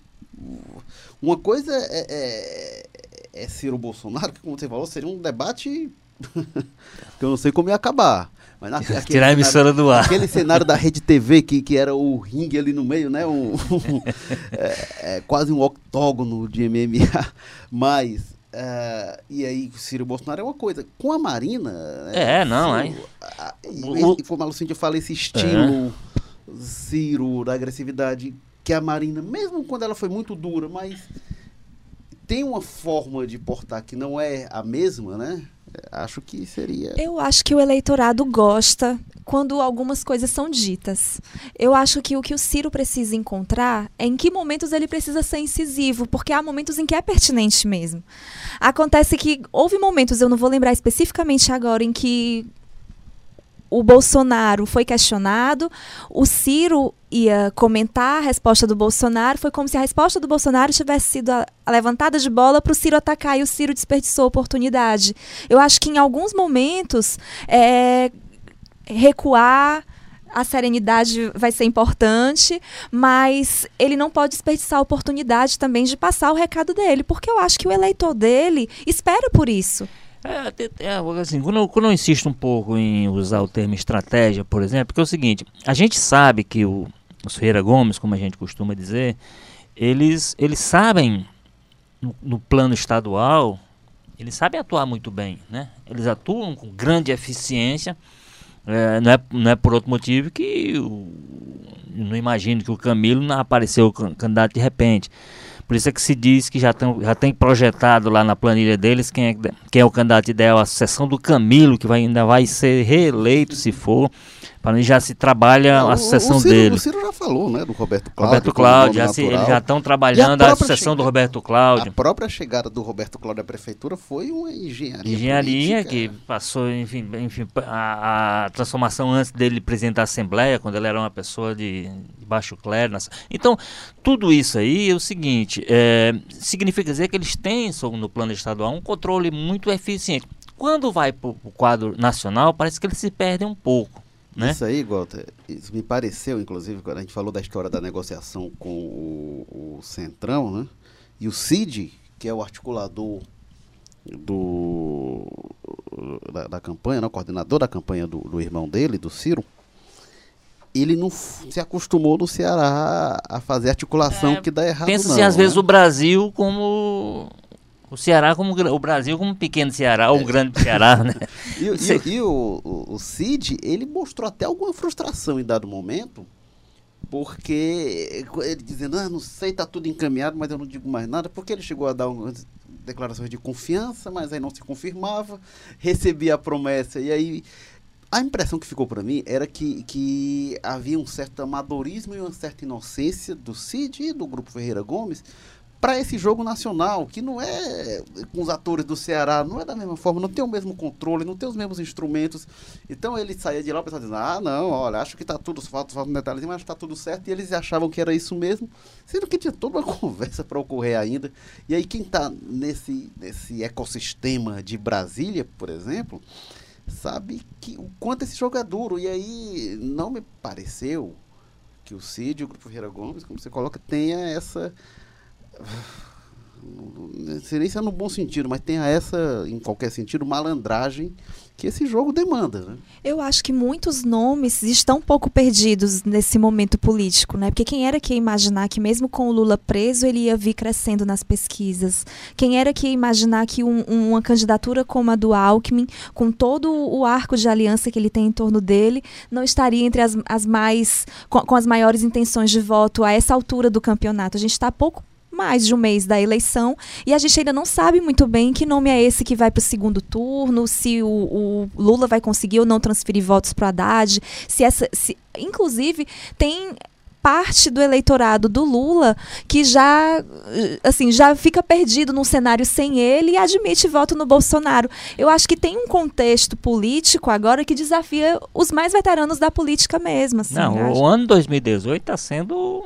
Uma 1.21 1.38
coisa 1.38 1.73
é, 1.73 2.05
é, 2.09 3.43
é 3.43 3.47
Ciro 3.47 3.77
Bolsonaro, 3.77 4.31
que 4.31 4.39
como 4.39 4.57
você 4.57 4.67
falou, 4.67 4.85
seria 4.85 5.09
um 5.09 5.21
debate 5.21 5.91
que 7.19 7.25
eu 7.25 7.29
não 7.29 7.38
sei 7.38 7.51
como 7.51 7.69
ia 7.69 7.75
acabar. 7.75 8.31
Mas 8.59 8.71
na, 8.71 8.81
Tirar 9.03 9.27
a 9.27 9.33
emissora 9.33 9.71
do 9.71 9.89
ar. 9.89 10.05
Aquele 10.05 10.27
cenário 10.27 10.65
da 10.65 10.75
Rede 10.75 11.01
TV, 11.01 11.41
que, 11.41 11.62
que 11.62 11.77
era 11.77 11.93
o 11.93 12.17
ringue 12.17 12.57
ali 12.57 12.73
no 12.73 12.83
meio, 12.83 13.09
né? 13.09 13.25
Um, 13.25 13.53
um 13.71 14.01
é, 14.51 14.88
é, 15.01 15.23
quase 15.27 15.51
um 15.51 15.62
octógono 15.62 16.47
de 16.47 16.67
MMA. 16.67 17.31
Mas 17.71 18.38
Uh, 18.51 19.21
e 19.29 19.45
aí, 19.45 19.71
Ciro 19.75 20.05
Bolsonaro 20.05 20.41
é 20.41 20.43
uma 20.43 20.53
coisa. 20.53 20.85
Com 20.97 21.12
a 21.12 21.19
Marina. 21.19 21.71
Né, 22.05 22.41
é, 22.41 22.45
não, 22.45 22.75
é. 22.75 22.93
E, 23.63 24.23
como 24.23 24.43
a 24.43 24.45
Lucindia 24.45 24.75
fala, 24.75 24.97
esse 24.97 25.13
estilo 25.13 25.93
é. 26.47 26.51
Ciro 26.59 27.43
da 27.43 27.53
agressividade 27.53 28.33
que 28.63 28.73
a 28.73 28.81
Marina, 28.81 29.21
mesmo 29.21 29.63
quando 29.63 29.83
ela 29.83 29.95
foi 29.95 30.09
muito 30.09 30.35
dura, 30.35 30.67
mas 30.67 30.99
tem 32.25 32.43
uma 32.43 32.62
forma 32.62 33.25
de 33.25 33.39
portar 33.39 33.83
que 33.83 33.95
não 33.95 34.19
é 34.19 34.47
a 34.51 34.62
mesma, 34.62 35.17
né? 35.17 35.43
Acho 35.91 36.21
que 36.21 36.45
seria. 36.45 36.93
Eu 36.97 37.19
acho 37.19 37.43
que 37.43 37.53
o 37.53 37.60
eleitorado 37.60 38.23
gosta 38.25 38.99
quando 39.23 39.62
algumas 39.62 40.03
coisas 40.03 40.29
são 40.32 40.49
ditas. 40.49 41.21
Eu 41.58 41.75
acho 41.75 42.01
que 42.01 42.17
o 42.17 42.21
que 42.21 42.34
o 42.34 42.38
Ciro 42.38 42.71
precisa 42.71 43.15
encontrar 43.15 43.91
é 43.97 44.05
em 44.05 44.17
que 44.17 44.32
momentos 44.32 44.71
ele 44.71 44.88
precisa 44.88 45.21
ser 45.21 45.38
incisivo, 45.38 46.08
porque 46.08 46.34
há 46.34 46.41
momentos 46.41 46.79
em 46.79 46.86
que 46.86 46.95
é 46.95 47.01
pertinente 47.01 47.67
mesmo. 47.67 48.03
Acontece 48.60 49.17
que 49.17 49.41
houve 49.51 49.77
momentos, 49.77 50.19
eu 50.19 50.29
não 50.29 50.38
vou 50.38 50.49
lembrar 50.49 50.73
especificamente 50.73 51.51
agora, 51.51 51.84
em 51.84 51.93
que 51.93 52.47
o 53.69 53.84
Bolsonaro 53.84 54.65
foi 54.65 54.84
questionado, 54.84 55.71
o 56.10 56.25
Ciro 56.25 56.93
ia 57.12 57.51
comentar 57.55 58.17
a 58.17 58.25
resposta 58.25 58.65
do 58.65 58.75
Bolsonaro, 58.75 59.38
foi 59.38 59.51
como 59.51 59.67
se 59.67 59.77
a 59.77 59.82
resposta 59.82 60.19
do 60.19 60.27
Bolsonaro 60.27 60.71
tivesse 60.71 61.08
sido 61.08 61.29
a, 61.29 61.45
a 61.65 61.71
levantada 61.71 62.17
de 62.19 62.29
bola 62.29 62.62
para 62.62 62.71
o 62.71 62.75
Ciro 62.75 62.95
atacar 62.95 63.38
e 63.38 63.43
o 63.43 63.47
Ciro 63.47 63.73
desperdiçou 63.73 64.23
a 64.23 64.27
oportunidade. 64.27 65.15
Eu 65.49 65.60
acho 65.60 65.79
que 65.79 65.89
em 65.89 65.97
alguns 65.97 66.34
momentos 66.34 67.17
é, 67.47 68.12
recuar 68.86 69.84
a 70.32 70.43
serenidade 70.43 71.32
vai 71.34 71.51
ser 71.51 71.63
importante, 71.63 72.62
mas 72.91 73.67
ele 73.77 73.95
não 73.95 74.10
pode 74.10 74.32
desperdiçar 74.32 74.79
a 74.79 74.82
oportunidade 74.82 75.58
também 75.58 75.84
de 75.84 75.97
passar 75.97 76.32
o 76.32 76.36
recado 76.36 76.73
dele, 76.73 77.03
porque 77.03 77.29
eu 77.29 77.39
acho 77.39 77.58
que 77.58 77.67
o 77.67 77.71
eleitor 77.71 78.13
dele 78.13 78.69
espera 78.86 79.29
por 79.32 79.49
isso. 79.49 79.88
É, 80.23 80.86
é, 80.86 81.21
assim, 81.21 81.41
quando, 81.41 81.67
quando 81.69 81.86
eu 81.86 81.93
insisto 81.93 82.27
um 82.27 82.34
pouco 82.34 82.77
em 82.77 83.08
usar 83.08 83.41
o 83.41 83.47
termo 83.47 83.73
estratégia, 83.73 84.43
por 84.43 84.62
exemplo, 84.62 84.88
porque 84.88 84.99
é 84.99 85.03
o 85.03 85.08
seguinte, 85.08 85.45
a 85.65 85.73
gente 85.73 85.97
sabe 85.97 86.43
que 86.43 86.65
o, 86.65 86.88
os 87.25 87.36
Ferreira 87.36 87.62
Gomes, 87.62 87.97
como 87.97 88.13
a 88.13 88.17
gente 88.17 88.38
costuma 88.38 88.73
dizer, 88.73 89.15
eles, 89.75 90.36
eles 90.38 90.60
sabem, 90.60 91.25
no, 92.01 92.13
no 92.21 92.39
plano 92.39 92.73
estadual, 92.73 93.58
eles 94.17 94.36
sabem 94.36 94.60
atuar 94.60 94.86
muito 94.86 95.10
bem, 95.10 95.39
né? 95.49 95.69
Eles 95.89 96.05
atuam 96.05 96.53
com 96.53 96.69
grande 96.69 97.12
eficiência, 97.12 97.95
é, 98.67 98.99
não, 98.99 99.12
é, 99.12 99.19
não 99.32 99.51
é 99.51 99.55
por 99.55 99.73
outro 99.73 99.89
motivo 99.89 100.29
que 100.29 100.73
eu 100.75 101.13
não 101.88 102.15
imagino 102.15 102.63
que 102.63 102.71
o 102.71 102.77
Camilo 102.77 103.21
não 103.21 103.39
apareceu 103.39 103.91
candidato 103.91 104.53
de 104.53 104.60
repente. 104.60 105.10
Por 105.69 105.75
isso 105.75 105.88
é 105.88 105.91
que 105.91 106.01
se 106.01 106.15
diz 106.15 106.49
que 106.49 106.58
já, 106.58 106.73
tão, 106.73 106.99
já 106.99 107.13
tem 107.13 107.32
projetado 107.32 108.10
lá 108.10 108.23
na 108.23 108.36
planilha 108.36 108.75
deles 108.75 109.12
quem 109.12 109.27
é, 109.27 109.36
quem 109.71 109.84
é 109.84 109.86
o 109.86 109.91
candidato 109.91 110.32
ideal, 110.32 110.58
a 110.58 110.65
sucessão 110.65 111.08
do 111.08 111.15
Camilo, 111.15 111.77
que 111.77 111.86
vai, 111.86 111.99
ainda 111.99 112.25
vai 112.25 112.47
ser 112.47 112.82
reeleito 112.82 113.55
se 113.55 113.71
for. 113.71 114.10
Para 114.61 114.73
mim 114.73 114.83
já 114.83 114.99
se 114.99 115.15
trabalha 115.15 115.83
a 115.83 115.95
sucessão 115.95 116.35
o 116.35 116.39
Ciro, 116.41 116.53
dele. 116.53 116.75
O 116.75 116.79
Ciro 116.79 116.99
já 116.99 117.13
falou, 117.13 117.49
né, 117.49 117.63
do 117.63 117.71
Roberto 117.71 118.11
Cláudio. 118.11 118.35
Roberto 118.35 118.53
Cláudio, 118.53 118.93
já 118.95 119.07
se, 119.07 119.23
eles 119.23 119.47
já 119.47 119.59
estão 119.59 119.81
trabalhando 119.81 120.41
a, 120.41 120.51
a 120.51 120.55
sucessão 120.55 120.97
do 120.97 121.03
Roberto 121.03 121.41
Cláudio. 121.41 121.89
A 121.89 121.93
própria 121.93 122.27
chegada 122.27 122.69
do 122.69 122.81
Roberto 122.81 123.17
Cláudio 123.17 123.41
à 123.41 123.45
prefeitura 123.45 123.95
foi 123.95 124.31
uma 124.31 124.51
engenharia. 124.51 125.13
Engenharia 125.13 125.83
política. 125.83 125.89
que 125.89 126.09
passou, 126.27 126.69
enfim, 126.69 127.09
enfim 127.21 127.47
a, 127.65 128.45
a, 128.45 128.49
transformação 128.49 129.11
antes 129.11 129.31
dele 129.31 129.61
presidente 129.61 129.95
da 129.95 130.03
Assembleia, 130.03 130.59
quando 130.59 130.75
ele 130.75 130.87
era 130.87 130.99
uma 130.99 131.09
pessoa 131.09 131.55
de, 131.55 131.89
de 132.17 132.25
baixo 132.25 132.57
clero. 132.57 132.97
Então, 133.31 133.57
tudo 134.03 134.31
isso 134.31 134.57
aí 134.57 134.89
é 134.89 134.93
o 134.93 134.99
seguinte, 134.99 135.65
é, 135.69 136.13
significa 136.31 136.91
dizer 136.91 137.07
que 137.07 137.15
eles 137.15 137.33
têm, 137.33 137.71
no 137.93 138.09
plano 138.09 138.33
estadual, 138.33 138.73
um 138.73 138.81
controle 138.81 139.31
muito 139.31 139.71
eficiente. 139.71 140.27
Quando 140.57 140.91
vai 140.91 141.13
para 141.13 141.29
o 141.29 141.51
quadro 141.55 141.95
nacional, 141.97 142.53
parece 142.53 142.77
que 142.77 142.85
eles 142.85 142.97
se 142.97 143.09
perdem 143.09 143.47
um 143.47 143.55
pouco. 143.55 144.08
Né? 144.35 144.51
Isso 144.51 144.63
aí, 144.63 144.83
Walter, 144.83 145.25
isso 145.47 145.73
me 145.73 145.81
pareceu, 145.81 146.39
inclusive, 146.39 146.81
quando 146.81 146.97
a 146.97 147.01
gente 147.01 147.13
falou 147.13 147.31
da 147.31 147.41
história 147.41 147.69
da 147.69 147.81
negociação 147.81 148.51
com 148.59 148.69
o, 148.69 149.77
o 149.77 149.81
Centrão, 149.81 150.51
né? 150.51 150.67
E 151.19 151.27
o 151.27 151.31
CID, 151.31 151.91
que 152.17 152.27
é 152.27 152.33
o 152.33 152.41
articulador 152.41 153.21
do, 154.05 155.25
da, 156.31 156.47
da 156.47 156.59
campanha, 156.59 157.01
né? 157.01 157.07
o 157.07 157.09
coordenador 157.09 157.59
da 157.59 157.67
campanha 157.67 158.07
do, 158.07 158.19
do, 158.19 158.39
irmão 158.39 158.67
dele, 158.69 158.97
do 158.97 159.09
Ciro, 159.09 159.43
ele 160.73 160.95
não 160.95 161.09
se 161.09 161.59
acostumou 161.59 162.17
no 162.17 162.27
Ceará 162.27 163.19
a 163.27 163.41
fazer 163.41 163.69
articulação 163.69 164.33
é, 164.33 164.41
que 164.41 164.51
dá 164.51 164.65
errado. 164.65 164.87
Pensa-se 164.87 165.21
às 165.21 165.35
né? 165.35 165.43
vezes 165.43 165.57
o 165.57 165.63
Brasil 165.63 166.31
como 166.33 167.29
o 167.89 167.97
Ceará 167.97 168.36
como 168.36 168.54
o 168.54 168.80
Brasil 168.80 169.17
como 169.17 169.32
um 169.32 169.36
pequeno 169.36 169.71
Ceará, 169.71 170.12
ou 170.12 170.19
um 170.19 170.23
grande 170.23 170.60
Ceará, 170.62 171.04
né? 171.04 171.13
e, 171.60 171.65
e, 171.65 172.15
e 172.15 172.21
o, 172.21 172.62
o, 172.63 172.93
o, 172.93 172.99
Cid, 172.99 173.58
ele 173.63 173.86
mostrou 173.86 174.28
até 174.28 174.45
alguma 174.45 174.73
frustração 174.73 175.39
em 175.39 175.43
dado 175.43 175.67
momento, 175.67 176.25
porque 177.10 178.25
ele 178.43 178.62
dizendo, 178.63 178.97
ah, 178.97 179.10
não 179.10 179.19
sei, 179.19 179.52
tá 179.52 179.65
tudo 179.65 179.88
encaminhado, 179.88 180.38
mas 180.38 180.52
eu 180.52 180.58
não 180.58 180.65
digo 180.65 180.88
mais 180.88 181.08
nada, 181.08 181.30
porque 181.30 181.54
ele 181.54 181.62
chegou 181.62 181.88
a 181.88 181.93
dar 181.93 182.10
umas 182.10 182.45
declarações 182.86 183.30
de 183.30 183.38
confiança, 183.38 184.12
mas 184.12 184.32
aí 184.32 184.39
não 184.39 184.49
se 184.49 184.62
confirmava, 184.62 185.39
recebia 185.78 186.36
a 186.36 186.38
promessa, 186.38 186.99
e 186.99 187.12
aí 187.12 187.43
a 188.12 188.19
impressão 188.21 188.58
que 188.58 188.65
ficou 188.65 188.88
para 188.88 189.04
mim 189.04 189.21
era 189.25 189.45
que, 189.45 189.84
que 189.84 190.60
havia 190.63 190.97
um 190.97 191.06
certo 191.06 191.41
amadorismo 191.41 192.15
e 192.15 192.19
uma 192.19 192.32
certa 192.32 192.65
inocência 192.65 193.36
do 193.36 193.54
Cid 193.54 194.02
e 194.02 194.13
do 194.13 194.25
Grupo 194.25 194.52
Ferreira 194.52 194.82
Gomes 194.82 195.23
para 195.79 195.97
esse 195.97 196.17
jogo 196.17 196.43
nacional, 196.43 197.07
que 197.07 197.21
não 197.21 197.41
é 197.41 198.03
com 198.33 198.41
os 198.41 198.49
atores 198.49 198.83
do 198.83 198.95
Ceará, 198.95 199.43
não 199.43 199.61
é 199.61 199.65
da 199.65 199.75
mesma 199.75 199.95
forma, 199.95 200.19
não 200.19 200.27
tem 200.27 200.43
o 200.43 200.47
mesmo 200.47 200.75
controle, 200.75 201.23
não 201.23 201.37
tem 201.37 201.47
os 201.47 201.55
mesmos 201.55 201.79
instrumentos. 201.79 202.47
Então 202.89 203.17
ele 203.17 203.33
saía 203.33 203.63
de 203.63 203.71
lá 203.71 203.81
pensando, 203.81 204.01
dizendo, 204.01 204.17
ah, 204.17 204.41
não, 204.41 204.69
olha, 204.69 204.99
acho 204.99 205.15
que 205.15 205.23
está 205.23 205.37
tudo, 205.37 205.61
falta, 205.61 205.93
falta 205.93 206.09
um 206.09 206.13
detalhezinho, 206.13 206.51
mas 206.51 206.61
está 206.61 206.75
tudo 206.75 206.95
certo, 206.95 207.27
e 207.27 207.31
eles 207.31 207.53
achavam 207.53 207.89
que 207.89 208.01
era 208.01 208.13
isso 208.13 208.35
mesmo, 208.35 208.69
sendo 209.05 209.25
que 209.25 209.37
tinha 209.37 209.53
toda 209.53 209.79
uma 209.79 209.83
conversa 209.99 210.43
para 210.43 210.59
ocorrer 210.59 210.99
ainda. 210.99 211.31
E 211.67 211.73
aí 211.73 211.85
quem 211.85 212.01
está 212.01 212.29
nesse, 212.29 213.09
nesse 213.17 213.63
ecossistema 213.63 214.61
de 214.61 214.77
Brasília, 214.77 215.47
por 215.57 215.69
exemplo, 215.69 216.21
sabe 216.89 217.41
que 217.61 217.77
o 217.77 217.89
quanto 217.99 218.23
esse 218.23 218.35
jogo 218.35 218.57
é 218.57 218.63
duro. 218.63 218.99
E 218.99 219.07
aí 219.07 219.77
não 219.81 220.09
me 220.09 220.21
pareceu 220.41 221.15
que 221.85 221.95
o 221.95 222.01
Cid 222.01 222.43
o 222.43 222.47
Grupo 222.47 222.63
Ferreira 222.65 222.89
Gomes, 222.89 223.23
como 223.23 223.39
você 223.39 223.49
coloca, 223.49 223.79
tenha 223.87 224.19
essa 224.19 224.73
nem 227.59 227.69
se 227.69 227.77
é 227.77 227.81
no 227.81 227.91
bom 227.91 228.09
sentido, 228.09 228.49
mas 228.49 228.61
tenha 228.61 228.85
essa, 228.85 229.45
em 229.47 229.59
qualquer 229.59 229.89
sentido, 229.89 230.25
malandragem 230.25 231.15
que 231.57 231.67
esse 231.67 231.85
jogo 231.85 232.13
demanda. 232.13 232.61
Né? 232.61 232.77
Eu 233.03 233.19
acho 233.19 233.43
que 233.43 233.51
muitos 233.51 234.03
nomes 234.03 234.63
estão 234.63 234.97
um 234.97 235.01
pouco 235.01 235.29
perdidos 235.29 236.03
nesse 236.03 236.39
momento 236.39 236.77
político, 236.77 237.37
né? 237.37 237.51
Porque 237.51 237.65
quem 237.65 237.85
era 237.85 237.99
que 237.99 238.13
ia 238.13 238.17
imaginar 238.17 238.69
que 238.69 238.79
mesmo 238.79 239.09
com 239.09 239.27
o 239.27 239.31
Lula 239.31 239.57
preso 239.57 240.05
ele 240.05 240.19
ia 240.19 240.37
vir 240.37 240.53
crescendo 240.53 241.05
nas 241.05 241.21
pesquisas? 241.21 242.05
Quem 242.37 242.57
era 242.57 242.73
que 242.73 242.87
ia 242.87 242.93
imaginar 242.93 243.45
que 243.45 243.61
um, 243.61 243.81
uma 243.81 244.21
candidatura 244.21 244.85
como 244.85 245.11
a 245.11 245.17
do 245.17 245.33
Alckmin, 245.33 245.85
com 246.13 246.31
todo 246.31 246.71
o 246.71 247.03
arco 247.03 247.35
de 247.35 247.49
aliança 247.49 247.91
que 247.91 247.99
ele 247.99 248.09
tem 248.09 248.27
em 248.27 248.31
torno 248.31 248.61
dele, 248.61 249.03
não 249.29 249.43
estaria 249.43 249.85
entre 249.85 250.01
as, 250.01 250.15
as 250.25 250.45
mais 250.45 251.05
com, 251.29 251.41
com 251.41 251.55
as 251.55 251.65
maiores 251.65 252.03
intenções 252.03 252.49
de 252.49 252.61
voto 252.61 253.03
a 253.03 253.11
essa 253.11 253.33
altura 253.33 253.69
do 253.69 253.81
campeonato? 253.81 254.37
A 254.37 254.39
gente 254.39 254.53
está 254.53 254.71
pouco 254.71 255.03
mais 255.39 255.65
de 255.65 255.73
um 255.73 255.78
mês 255.78 256.06
da 256.06 256.19
eleição 256.19 256.75
e 257.08 257.13
a 257.13 257.17
gente 257.17 257.39
ainda 257.39 257.54
não 257.54 257.65
sabe 257.65 258.02
muito 258.02 258.28
bem 258.28 258.52
que 258.52 258.65
nome 258.65 258.89
é 258.89 259.02
esse 259.02 259.23
que 259.23 259.38
vai 259.38 259.49
para 259.49 259.60
o 259.60 259.63
segundo 259.63 260.02
turno, 260.02 260.67
se 260.67 261.02
o, 261.02 261.08
o, 261.08 261.71
Lula 261.78 262.08
vai 262.08 262.19
conseguir 262.19 262.60
ou 262.60 262.65
não 262.65 262.78
transferir 262.78 263.23
votos 263.23 263.54
para 263.54 263.67
o 263.67 263.69
Haddad, 263.69 264.19
se 264.49 264.65
essa, 264.65 264.89
se, 264.91 265.15
inclusive 265.38 266.06
tem 266.38 266.71
parte 267.21 267.69
do 267.69 267.82
eleitorado 267.82 268.47
do 268.49 268.63
Lula 268.63 269.15
que 269.47 269.63
já 269.63 270.23
assim 270.84 271.12
já 271.12 271.36
fica 271.36 271.62
perdido 271.62 272.13
num 272.13 272.23
cenário 272.23 272.65
sem 272.65 272.99
ele 272.99 273.32
e 273.32 273.38
admite 273.38 273.88
voto 273.88 274.15
no 274.15 274.25
Bolsonaro. 274.25 274.89
Eu 275.17 275.30
acho 275.30 275.47
que 275.47 275.58
tem 275.58 275.78
um 275.78 275.88
contexto 275.88 276.58
político 276.58 277.30
agora 277.30 277.65
que 277.65 277.75
desafia 277.75 278.39
os 278.54 278.71
mais 278.71 278.93
veteranos 278.93 279.38
da 279.38 279.52
política 279.52 279.99
mesmo. 279.99 280.41
Assim, 280.41 280.56
Não, 280.56 280.93
o 280.93 281.06
ano 281.06 281.28
2018 281.28 282.02
está 282.02 282.17
sendo 282.17 282.86